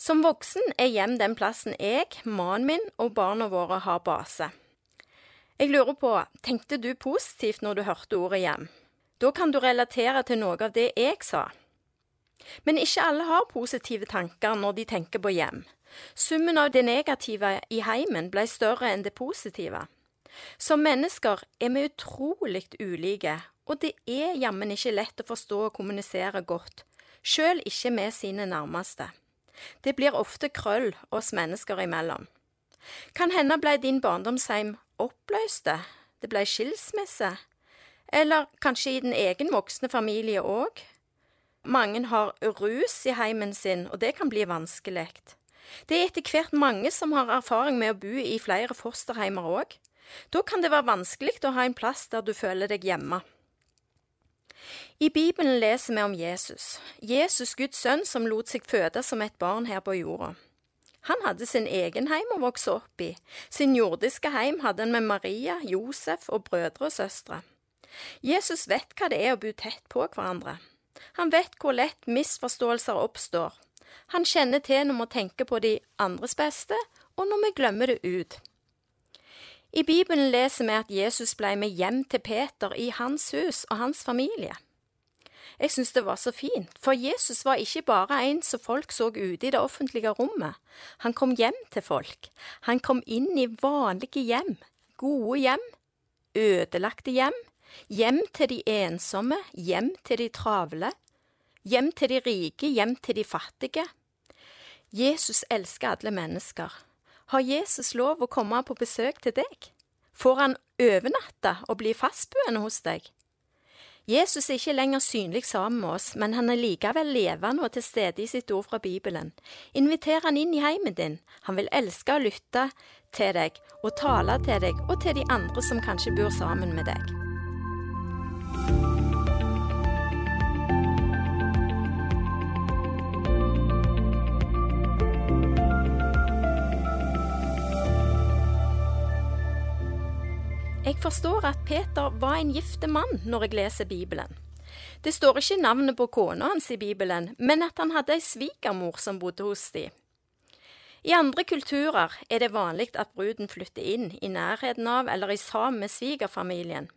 Som 0.00 0.24
voksen 0.24 0.74
er 0.80 0.90
hjem 0.90 1.18
den 1.20 1.36
plassen 1.36 1.76
jeg, 1.78 2.08
mannen 2.24 2.66
min 2.66 2.86
og 2.98 3.12
barna 3.14 3.50
våre 3.52 3.82
har 3.84 4.02
base. 4.02 4.50
Jeg 5.60 5.70
lurer 5.74 5.92
på, 6.00 6.12
tenkte 6.40 6.78
du 6.80 6.94
positivt 6.96 7.60
når 7.60 7.74
du 7.74 7.82
hørte 7.84 8.16
ordet 8.16 8.40
hjem? 8.40 8.68
Da 9.20 9.30
kan 9.36 9.52
du 9.52 9.58
relatere 9.60 10.22
til 10.24 10.40
noe 10.40 10.56
av 10.56 10.72
det 10.72 10.86
jeg 10.96 11.20
sa. 11.26 11.50
Men 12.64 12.80
ikke 12.80 13.04
alle 13.04 13.26
har 13.28 13.50
positive 13.50 14.08
tanker 14.08 14.56
når 14.56 14.78
de 14.78 14.86
tenker 14.88 15.20
på 15.20 15.34
hjem. 15.36 15.66
Summen 16.14 16.58
av 16.58 16.70
det 16.74 16.82
negative 16.86 17.58
i 17.70 17.80
heimen 17.86 18.30
ble 18.30 18.46
større 18.46 18.90
enn 18.90 19.04
det 19.06 19.14
positive. 19.18 19.86
Som 20.58 20.84
mennesker 20.86 21.42
er 21.60 21.72
vi 21.74 21.86
utrolig 21.88 22.66
ulike, 22.80 23.40
og 23.66 23.80
det 23.82 23.92
er 24.06 24.38
jammen 24.38 24.72
ikke 24.74 24.94
lett 24.94 25.22
å 25.22 25.26
forstå 25.26 25.58
og 25.68 25.74
kommunisere 25.78 26.42
godt, 26.42 26.84
sjøl 27.22 27.62
ikke 27.66 27.92
med 27.94 28.14
sine 28.14 28.46
nærmeste. 28.46 29.10
Det 29.84 29.96
blir 29.96 30.16
ofte 30.16 30.48
krøll 30.48 30.94
oss 31.10 31.32
mennesker 31.36 31.82
imellom. 31.82 32.26
Kan 33.14 33.34
hende 33.34 33.58
ble 33.60 33.76
din 33.82 34.00
barndomsheim 34.00 34.76
oppløste, 34.98 35.80
det 36.20 36.30
ble 36.32 36.46
skilsmisse, 36.48 37.34
eller 38.12 38.48
kanskje 38.62 38.96
i 38.96 39.02
den 39.04 39.14
egen 39.14 39.52
voksne 39.52 39.90
familie 39.92 40.42
òg? 40.42 40.80
Mange 41.62 42.06
har 42.08 42.32
rus 42.60 42.96
i 43.06 43.14
heimen 43.14 43.52
sin, 43.54 43.86
og 43.92 44.00
det 44.00 44.16
kan 44.16 44.32
bli 44.32 44.46
vanskelig. 44.48 45.12
Det 45.86 45.98
er 45.98 46.08
etter 46.08 46.24
hvert 46.26 46.54
mange 46.56 46.90
som 46.94 47.12
har 47.16 47.30
erfaring 47.36 47.78
med 47.78 47.94
å 47.94 48.00
bo 48.02 48.14
i 48.22 48.38
flere 48.42 48.76
fosterheimer 48.76 49.46
òg. 49.46 49.76
Da 50.34 50.42
kan 50.42 50.62
det 50.62 50.72
være 50.72 50.88
vanskelig 50.90 51.38
å 51.46 51.54
ha 51.54 51.66
en 51.66 51.76
plass 51.76 52.08
der 52.10 52.24
du 52.26 52.34
føler 52.34 52.70
deg 52.70 52.84
hjemme. 52.86 53.20
I 55.00 55.08
Bibelen 55.08 55.60
leser 55.62 55.94
vi 55.94 56.02
om 56.02 56.14
Jesus, 56.14 56.78
Jesus 57.00 57.54
Guds 57.56 57.78
sønn 57.80 58.04
som 58.04 58.26
lot 58.28 58.50
seg 58.52 58.66
føde 58.68 59.02
som 59.06 59.22
et 59.24 59.36
barn 59.40 59.70
her 59.70 59.80
på 59.80 59.94
jorda. 59.96 60.34
Han 61.08 61.22
hadde 61.24 61.46
sin 61.48 61.64
egen 61.64 62.10
heim 62.10 62.34
å 62.34 62.42
vokse 62.42 62.74
opp 62.74 63.00
i. 63.00 63.14
Sin 63.48 63.72
jordiske 63.72 64.28
heim 64.34 64.60
hadde 64.60 64.84
han 64.84 64.92
med 64.92 65.06
Maria, 65.08 65.56
Josef 65.64 66.28
og 66.28 66.44
brødre 66.50 66.90
og 66.90 66.92
søstre. 66.92 67.40
Jesus 68.20 68.66
vet 68.68 68.92
hva 68.98 69.08
det 69.08 69.22
er 69.24 69.34
å 69.34 69.40
bo 69.40 69.54
tett 69.56 69.80
på 69.88 70.04
hverandre. 70.04 70.58
Han 71.16 71.32
vet 71.32 71.56
hvor 71.60 71.72
lett 71.72 72.04
misforståelser 72.06 73.00
oppstår, 73.00 73.56
han 74.14 74.26
kjenner 74.26 74.62
til 74.64 74.86
når 74.88 74.98
vi 75.00 75.08
tenker 75.14 75.48
på 75.48 75.60
de 75.62 75.78
andres 75.98 76.34
beste, 76.38 76.76
og 77.16 77.28
når 77.30 77.44
vi 77.44 77.52
glemmer 77.56 77.92
det 77.92 78.00
ut. 78.04 78.38
I 79.72 79.84
Bibelen 79.86 80.32
leser 80.32 80.66
vi 80.66 80.78
at 80.78 80.90
Jesus 80.90 81.36
ble 81.38 81.54
med 81.56 81.76
hjem 81.78 82.02
til 82.10 82.22
Peter 82.26 82.74
i 82.74 82.90
hans 82.90 83.30
hus 83.30 83.62
og 83.70 83.78
hans 83.78 84.02
familie. 84.04 84.56
Jeg 85.60 85.70
synes 85.70 85.92
det 85.92 86.04
var 86.06 86.16
så 86.16 86.32
fint, 86.32 86.72
for 86.80 86.96
Jesus 86.96 87.44
var 87.44 87.60
ikke 87.60 87.82
bare 87.82 88.22
en 88.26 88.40
som 88.42 88.62
folk 88.62 88.92
så 88.92 89.10
ute 89.12 89.46
i 89.46 89.52
det 89.52 89.60
offentlige 89.60 90.10
rommet. 90.10 90.56
Han 91.04 91.12
kom 91.12 91.36
hjem 91.36 91.56
til 91.70 91.82
folk. 91.82 92.30
Han 92.66 92.80
kom 92.80 93.02
inn 93.06 93.28
i 93.38 93.46
vanlige 93.62 94.24
hjem, 94.24 94.56
gode 94.96 95.38
hjem, 95.38 95.70
ødelagte 96.34 97.12
hjem, 97.12 97.36
Hjem 97.90 98.20
til 98.34 98.50
de 98.50 98.58
ensomme, 98.66 99.38
hjem 99.54 99.92
til 100.04 100.18
de 100.18 100.28
travle. 100.34 100.92
Hjem 101.64 101.90
til 101.92 102.12
de 102.12 102.20
rike, 102.26 102.70
hjem 102.70 102.96
til 102.96 103.16
de 103.16 103.24
fattige. 103.24 103.84
Jesus 104.90 105.44
elsker 105.50 105.88
alle 105.88 106.10
mennesker. 106.10 106.72
Har 107.30 107.40
Jesus 107.40 107.94
lov 107.94 108.22
å 108.22 108.30
komme 108.30 108.58
på 108.66 108.74
besøk 108.74 109.20
til 109.22 109.36
deg? 109.36 109.70
Får 110.12 110.40
han 110.42 110.56
overnatte 110.82 111.60
og 111.68 111.78
bli 111.78 111.94
fastboende 111.94 112.64
hos 112.64 112.80
deg? 112.82 113.06
Jesus 114.10 114.48
er 114.50 114.58
ikke 114.58 114.74
lenger 114.74 114.98
synlig 115.04 115.44
sammen 115.46 115.80
med 115.84 115.94
oss, 115.94 116.08
men 116.18 116.34
han 116.34 116.50
er 116.50 116.58
likevel 116.58 117.12
levende 117.14 117.62
og 117.62 117.76
til 117.76 117.86
stede 117.86 118.24
i 118.24 118.26
sitt 118.26 118.50
ord 118.50 118.66
fra 118.66 118.82
Bibelen. 118.82 119.30
Inviter 119.78 120.24
han 120.26 120.40
inn 120.40 120.56
i 120.56 120.64
heimen 120.64 120.98
din. 120.98 121.20
Han 121.46 121.60
vil 121.60 121.70
elske 121.70 122.18
å 122.18 122.24
lytte 122.26 122.72
til 123.14 123.36
deg 123.38 123.62
og 123.84 123.94
tale 124.00 124.40
til 124.42 124.58
deg 124.66 124.86
og 124.88 124.98
til 125.04 125.20
de 125.20 125.26
andre 125.30 125.62
som 125.62 125.84
kanskje 125.84 126.16
bor 126.18 126.34
sammen 126.34 126.74
med 126.74 126.90
deg. 126.90 127.29
Jeg 140.90 140.96
forstår 140.98 141.44
at 141.46 141.58
Peter 141.68 142.10
var 142.18 142.40
en 142.40 142.48
gifte 142.50 142.88
mann 142.90 143.20
når 143.22 143.44
jeg 143.44 143.54
leser 143.54 143.86
Bibelen. 143.86 144.32
Det 145.04 145.12
står 145.14 145.36
ikke 145.38 145.60
navnet 145.62 145.94
på 145.94 146.08
kona 146.10 146.48
hans 146.50 146.66
i 146.74 146.78
Bibelen, 146.80 147.28
men 147.38 147.62
at 147.62 147.78
han 147.78 147.92
hadde 147.94 148.16
ei 148.16 148.24
svigermor 148.24 148.98
som 148.98 149.20
bodde 149.22 149.46
hos 149.46 149.68
de. 149.70 149.84
I 151.06 151.14
andre 151.14 151.44
kulturer 151.46 152.16
er 152.26 152.42
det 152.42 152.50
vanlig 152.56 152.88
at 152.98 153.14
bruden 153.14 153.46
flytter 153.46 153.86
inn 153.86 154.08
i 154.18 154.32
nærheten 154.34 154.90
av 154.90 155.12
eller 155.14 155.30
i 155.30 155.38
sammen 155.38 155.84
med 155.84 155.94
svigerfamilien, 155.94 156.90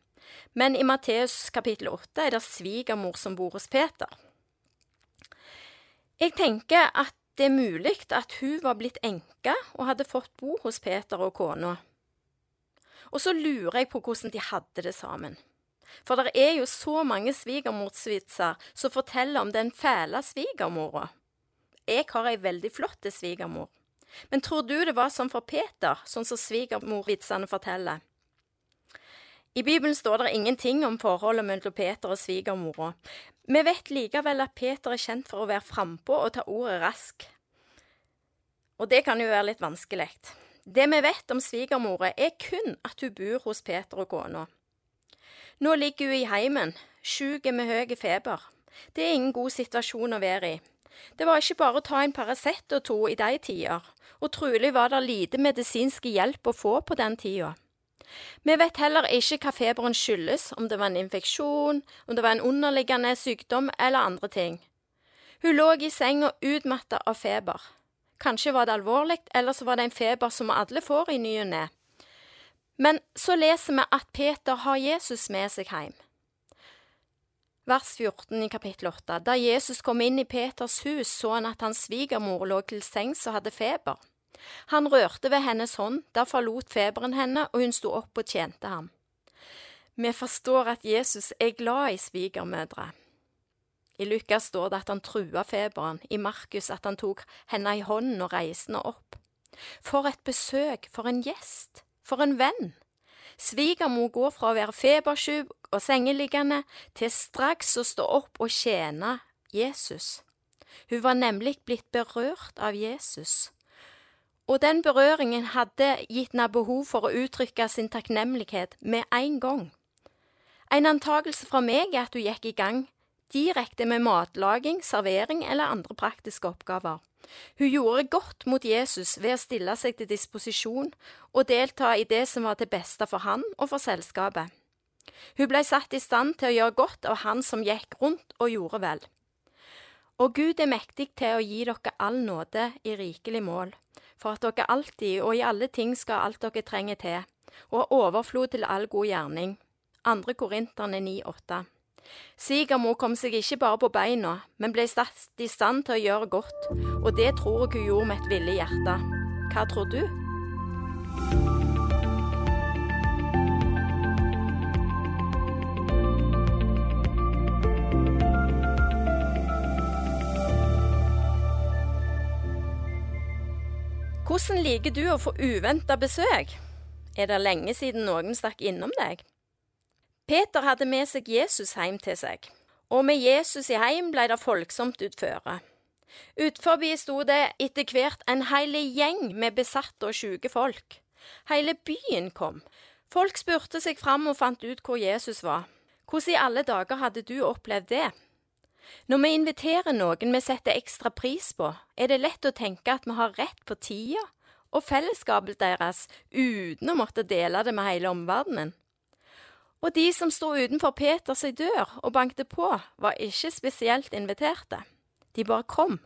men 0.57 0.73
i 0.73 0.81
Matteus 0.81 1.51
kapittel 1.53 1.93
8 1.93 2.25
er 2.25 2.33
det 2.39 2.41
svigermor 2.47 3.21
som 3.21 3.37
bor 3.37 3.53
hos 3.53 3.69
Peter. 3.69 4.09
Jeg 6.17 6.33
tenker 6.33 6.89
at 6.89 7.13
det 7.37 7.51
er 7.51 7.57
mulig 7.61 7.99
at 8.09 8.39
hun 8.41 8.57
var 8.65 8.81
blitt 8.81 8.97
enke 9.05 9.53
og 9.77 9.85
hadde 9.91 10.09
fått 10.09 10.33
bo 10.41 10.57
hos 10.65 10.81
Peter 10.81 11.21
og 11.21 11.35
kona. 11.37 11.77
Og 13.14 13.22
så 13.22 13.34
lurer 13.38 13.84
jeg 13.84 13.91
på 13.93 14.01
hvordan 14.01 14.34
de 14.34 14.41
hadde 14.41 14.86
det 14.88 14.95
sammen. 14.97 15.38
For 16.01 16.18
det 16.18 16.34
er 16.34 16.55
jo 16.57 16.66
så 16.66 17.03
mange 17.05 17.34
svigermorsvitser 17.38 18.57
som 18.74 18.93
forteller 18.93 19.41
om 19.41 19.51
den 19.53 19.70
fæle 19.72 20.24
svigermora. 20.26 21.11
Jeg 21.88 22.07
har 22.09 22.30
ei 22.32 22.39
veldig 22.41 22.72
flott 22.74 23.11
svigermor. 23.11 23.70
Men 24.32 24.41
tror 24.41 24.64
du 24.66 24.76
det 24.86 24.95
var 24.95 25.11
sånn 25.14 25.30
for 25.30 25.45
Peter, 25.45 26.01
sånn 26.05 26.26
som 26.26 26.39
svigermorvitsene 26.39 27.49
forteller? 27.49 28.01
I 29.53 29.61
Bibelen 29.61 29.93
står 29.95 30.24
det 30.24 30.34
ingenting 30.34 30.82
om 30.86 30.97
forholdet 30.97 31.45
mellom 31.45 31.74
Peter 31.78 32.14
og 32.14 32.18
svigermora. 32.18 32.93
Vi 33.45 33.61
vet 33.61 33.91
likevel 33.93 34.41
at 34.41 34.55
Peter 34.57 34.95
er 34.95 35.01
kjent 35.01 35.30
for 35.30 35.43
å 35.43 35.49
være 35.49 35.66
frampå 35.68 36.16
og 36.24 36.34
ta 36.34 36.45
ordet 36.49 36.80
rask. 36.82 37.28
Og 38.82 38.89
det 38.89 39.03
kan 39.05 39.22
jo 39.22 39.30
være 39.30 39.51
litt 39.51 39.61
vanskelig. 39.61 40.09
Det 40.66 40.86
vi 40.88 40.99
vet 41.03 41.32
om 41.32 41.41
svigermora, 41.43 42.14
er 42.18 42.36
kun 42.39 42.78
at 42.88 43.01
hun 43.01 43.14
bor 43.14 43.41
hos 43.43 43.61
Peter 43.61 43.99
og 43.99 44.07
kona. 44.07 44.45
Nå 45.59 45.76
ligger 45.76 46.07
hun 46.07 46.16
i 46.16 46.28
heimen, 46.28 46.72
sjuk 47.03 47.45
med 47.51 47.68
høy 47.68 47.95
feber. 47.99 48.39
Det 48.95 49.03
er 49.03 49.14
ingen 49.14 49.34
god 49.34 49.49
situasjon 49.49 50.16
å 50.16 50.22
være 50.24 50.53
i. 50.53 50.61
Det 51.20 51.28
var 51.28 51.41
ikke 51.41 51.59
bare 51.59 51.82
å 51.82 51.84
ta 51.84 52.03
en 52.03 52.14
Paracet 52.16 52.72
og 52.72 52.84
to 52.84 52.97
i 53.07 53.16
de 53.20 53.38
tider, 53.43 53.84
og 54.22 54.32
trolig 54.32 54.74
var 54.74 54.89
det 54.93 55.03
lite 55.03 55.38
medisinsk 55.38 56.05
hjelp 56.05 56.47
å 56.47 56.55
få 56.55 56.80
på 56.82 56.95
den 56.95 57.18
tida. 57.18 57.53
Vi 58.43 58.55
vet 58.55 58.78
heller 58.78 59.09
ikke 59.11 59.39
hva 59.43 59.51
feberen 59.51 59.95
skyldes, 59.97 60.53
om 60.57 60.70
det 60.70 60.80
var 60.80 60.91
en 60.91 61.01
infeksjon, 61.03 61.82
om 62.07 62.16
det 62.16 62.24
var 62.24 62.38
en 62.38 62.45
underliggende 62.45 63.16
sykdom 63.20 63.72
eller 63.80 63.99
andre 63.99 64.30
ting. 64.30 64.59
Hun 65.43 65.57
lå 65.57 65.74
i 65.76 65.89
senga 65.89 66.32
utmatta 66.41 67.01
av 67.05 67.20
feber. 67.20 67.59
Kanskje 68.18 68.53
var 68.53 68.66
det 68.66 68.78
alvorlig, 68.78 69.18
eller 69.34 69.53
så 69.53 69.66
var 69.66 69.78
det 69.78 69.88
en 69.89 69.95
feber 69.95 70.30
som 70.30 70.51
alle 70.53 70.82
får 70.82 71.11
i 71.11 71.18
ny 71.18 71.34
og 71.41 71.47
ne. 71.51 71.68
Men 72.78 72.99
så 73.16 73.36
leser 73.36 73.78
vi 73.78 73.86
at 73.91 74.14
Peter 74.14 74.55
har 74.66 74.80
Jesus 74.82 75.30
med 75.30 75.51
seg 75.51 75.70
hjem. 75.70 75.93
Vers 77.70 77.93
14 77.95 78.43
i 78.43 78.49
kapittel 78.51 78.89
8. 78.89 79.20
Da 79.24 79.38
Jesus 79.39 79.82
kom 79.82 80.01
inn 80.03 80.20
i 80.20 80.26
Peters 80.28 80.82
hus, 80.84 81.07
så 81.07 81.38
han 81.38 81.47
at 81.47 81.61
hans 81.64 81.86
svigermor 81.86 82.43
lå 82.49 82.59
til 82.68 82.84
sengs 82.84 83.22
og 83.28 83.38
hadde 83.38 83.53
feber. 83.55 84.01
Han 84.74 84.89
rørte 84.91 85.32
ved 85.32 85.45
hennes 85.45 85.78
hånd, 85.80 86.01
da 86.11 86.26
forlot 86.28 86.74
feberen 86.74 87.16
henne, 87.16 87.47
og 87.53 87.64
hun 87.64 87.72
sto 87.72 87.93
opp 87.95 88.20
og 88.20 88.28
tjente 88.28 88.68
ham. 88.68 88.89
Vi 89.95 90.11
forstår 90.11 90.74
at 90.74 90.84
Jesus 90.84 91.32
er 91.39 91.55
glad 91.55 91.93
i 91.93 92.01
svigermødre. 92.01 92.89
I 93.99 94.05
Lukas 94.05 94.49
står 94.49 94.69
det 94.69 94.79
at 94.81 94.89
han 94.89 95.01
trua 95.05 95.43
feberen, 95.45 95.99
i 96.09 96.17
Markus 96.17 96.69
at 96.73 96.85
han 96.85 96.97
tok 96.97 97.23
henne 97.53 97.77
i 97.77 97.83
hånden 97.85 98.21
og 98.25 98.33
reiste 98.33 98.71
henne 98.71 98.81
opp. 98.89 99.17
For 99.85 100.07
et 100.09 100.21
besøk, 100.25 100.89
for 100.91 101.05
en 101.09 101.21
gjest, 101.21 101.83
for 102.01 102.23
en 102.23 102.39
venn. 102.39 102.73
Svigermor 103.37 104.09
går 104.13 104.33
fra 104.33 104.51
å 104.51 104.57
være 104.57 104.73
febersjuk 104.73 105.53
og 105.71 105.81
sengeliggende 105.81 106.63
til 106.97 107.11
straks 107.13 107.75
å 107.77 107.85
stå 107.85 108.05
opp 108.17 108.41
og 108.41 108.53
tjene 108.53 109.19
Jesus. 109.53 110.23
Hun 110.89 111.03
var 111.03 111.17
nemlig 111.17 111.59
blitt 111.65 111.85
berørt 111.93 112.57
av 112.57 112.75
Jesus. 112.75 113.51
Og 114.47 114.61
den 114.61 114.81
berøringen 114.81 115.53
hadde 115.53 116.03
gitt 116.09 116.33
henne 116.33 116.49
behov 116.49 116.85
for 116.89 117.07
å 117.07 117.13
uttrykke 117.13 117.69
sin 117.69 117.89
takknemlighet 117.89 118.75
med 118.81 119.05
en 119.13 119.39
gang. 119.39 119.63
En 120.73 120.89
antakelse 120.89 121.45
fra 121.45 121.61
meg 121.61 121.93
er 121.93 122.07
at 122.07 122.17
hun 122.17 122.25
gikk 122.25 122.49
i 122.49 122.57
gang 122.57 122.83
direkte 123.32 123.86
med 123.86 124.03
matlaging, 124.03 124.84
servering 124.84 125.43
eller 125.45 125.71
andre 125.71 125.95
praktiske 125.95 126.47
oppgaver. 126.47 126.99
Hun 127.59 127.69
gjorde 127.69 128.07
godt 128.11 128.45
mot 128.45 128.65
Jesus 128.65 129.15
ved 129.21 129.38
å 129.38 129.41
stille 129.41 129.76
seg 129.80 129.95
til 129.97 130.09
disposisjon 130.09 130.91
og 131.32 131.47
delta 131.47 131.93
i 131.95 132.05
det 132.09 132.26
som 132.30 132.43
var 132.47 132.59
til 132.59 132.69
beste 132.71 133.07
for 133.09 133.24
han 133.24 133.45
og 133.57 133.69
for 133.71 133.82
selskapet. 133.82 134.51
Hun 135.38 135.49
ble 135.49 135.63
satt 135.65 135.93
i 135.95 136.01
stand 136.03 136.38
til 136.39 136.51
å 136.51 136.55
gjøre 136.57 136.78
godt 136.78 137.07
av 137.09 137.21
han 137.24 137.43
som 137.43 137.63
gikk 137.65 137.97
rundt 138.01 138.36
og 138.39 138.51
gjorde 138.51 138.82
vel. 138.84 139.03
Og 140.21 140.36
Gud 140.38 140.59
er 140.61 140.69
mektig 140.69 141.09
til 141.17 141.39
å 141.39 141.43
gi 141.43 141.63
dere 141.65 141.95
all 141.99 142.19
nåde 142.21 142.69
i 142.86 142.95
rikelig 142.99 143.41
mål, 143.43 143.74
for 144.17 144.38
at 144.38 144.45
dere 144.45 144.69
alltid 144.69 145.24
og 145.26 145.36
i 145.36 145.43
alle 145.43 145.67
ting 145.67 145.95
skal 145.97 146.28
alt 146.28 146.43
dere 146.43 146.63
trenger 146.63 146.99
til, 147.01 147.26
og 147.74 147.91
overflod 147.91 148.53
til 148.53 148.63
all 148.63 148.88
god 148.88 149.09
gjerning. 149.09 149.57
2. 150.05 150.36
Korinterne 150.38 150.99
9,8. 150.99 151.63
Svigermor 152.39 152.97
kom 152.99 153.15
seg 153.19 153.35
ikke 153.37 153.59
bare 153.61 153.79
på 153.81 153.91
beina, 153.93 154.39
men 154.57 154.73
ble 154.75 154.87
satt 154.89 155.29
i 155.41 155.47
stand 155.51 155.85
til 155.87 155.97
å 155.97 156.03
gjøre 156.03 156.31
godt, 156.37 156.67
og 157.03 157.13
det 157.17 157.31
tror 157.39 157.65
jeg 157.65 157.83
hun 157.83 157.87
gjorde 157.91 158.11
med 158.11 158.21
et 158.21 158.35
villig 158.35 158.59
hjerte. 158.59 158.99
Hva 159.53 159.65
tror 159.69 159.89
du? 159.93 160.01
Hvordan 174.23 174.63
liker 174.63 174.93
du 174.95 175.03
å 175.11 175.19
få 175.21 175.35
uventa 175.37 175.93
besøk? 175.99 176.55
Er 177.13 177.27
det 177.29 177.37
lenge 177.43 177.75
siden 177.77 178.07
noen 178.07 178.33
stakk 178.33 178.63
innom 178.65 178.89
deg? 178.97 179.21
Peter 180.28 180.63
hadde 180.63 180.88
med 180.88 181.07
seg 181.09 181.28
Jesus 181.28 181.74
hjem 181.76 181.97
til 181.99 182.15
seg, 182.15 182.47
og 182.93 183.03
med 183.05 183.19
Jesus 183.19 183.69
i 183.74 183.80
heim 183.80 184.11
ble 184.13 184.30
det 184.32 184.39
folksomt 184.39 185.01
utføre. 185.03 185.59
Utforbi 186.39 186.93
sto 186.97 187.24
det 187.28 187.53
etter 187.61 187.89
hvert 187.89 188.24
en 188.30 188.45
hel 188.47 188.78
gjeng 188.95 189.34
med 189.36 189.57
besatte 189.57 190.11
og 190.11 190.15
sjuke 190.15 190.51
folk. 190.51 190.99
Hele 191.49 191.76
byen 191.88 192.30
kom. 192.32 192.61
Folk 193.11 193.38
spurte 193.38 193.82
seg 193.84 193.99
fram 193.99 194.30
og 194.30 194.38
fant 194.39 194.63
ut 194.63 194.82
hvor 194.86 194.99
Jesus 195.01 195.43
var. 195.43 195.67
Hvordan 196.09 196.34
i 196.34 196.39
alle 196.39 196.63
dager 196.63 197.01
hadde 197.01 197.24
du 197.26 197.39
opplevd 197.43 197.89
det? 197.89 198.11
Når 199.07 199.21
vi 199.24 199.34
inviterer 199.34 199.95
noen 199.95 200.36
vi 200.36 200.41
setter 200.43 200.76
ekstra 200.76 201.09
pris 201.09 201.51
på, 201.57 201.71
er 201.97 202.11
det 202.11 202.21
lett 202.21 202.45
å 202.45 202.55
tenke 202.55 202.93
at 202.93 203.07
vi 203.07 203.15
har 203.17 203.36
rett 203.39 203.63
på 203.65 203.76
tida 203.76 204.24
og 204.74 204.86
fellesskapet 204.86 205.59
deres 205.61 206.07
uten 206.32 206.89
å 206.89 206.97
måtte 206.97 207.26
dele 207.28 207.63
det 207.63 207.74
med 207.76 207.88
hele 207.89 208.11
omverdenen. 208.13 208.74
Og 209.84 209.91
de 209.95 210.07
som 210.15 210.31
sto 210.31 210.53
utenfor 210.55 210.95
Peters 210.95 211.43
dør 211.57 211.99
og 212.03 212.13
bankte 212.15 212.45
på, 212.47 212.69
var 212.97 213.19
ikke 213.19 213.51
spesielt 213.51 214.13
inviterte. 214.15 214.79
De 215.36 215.43
bare 215.43 215.67
kom. 215.67 215.99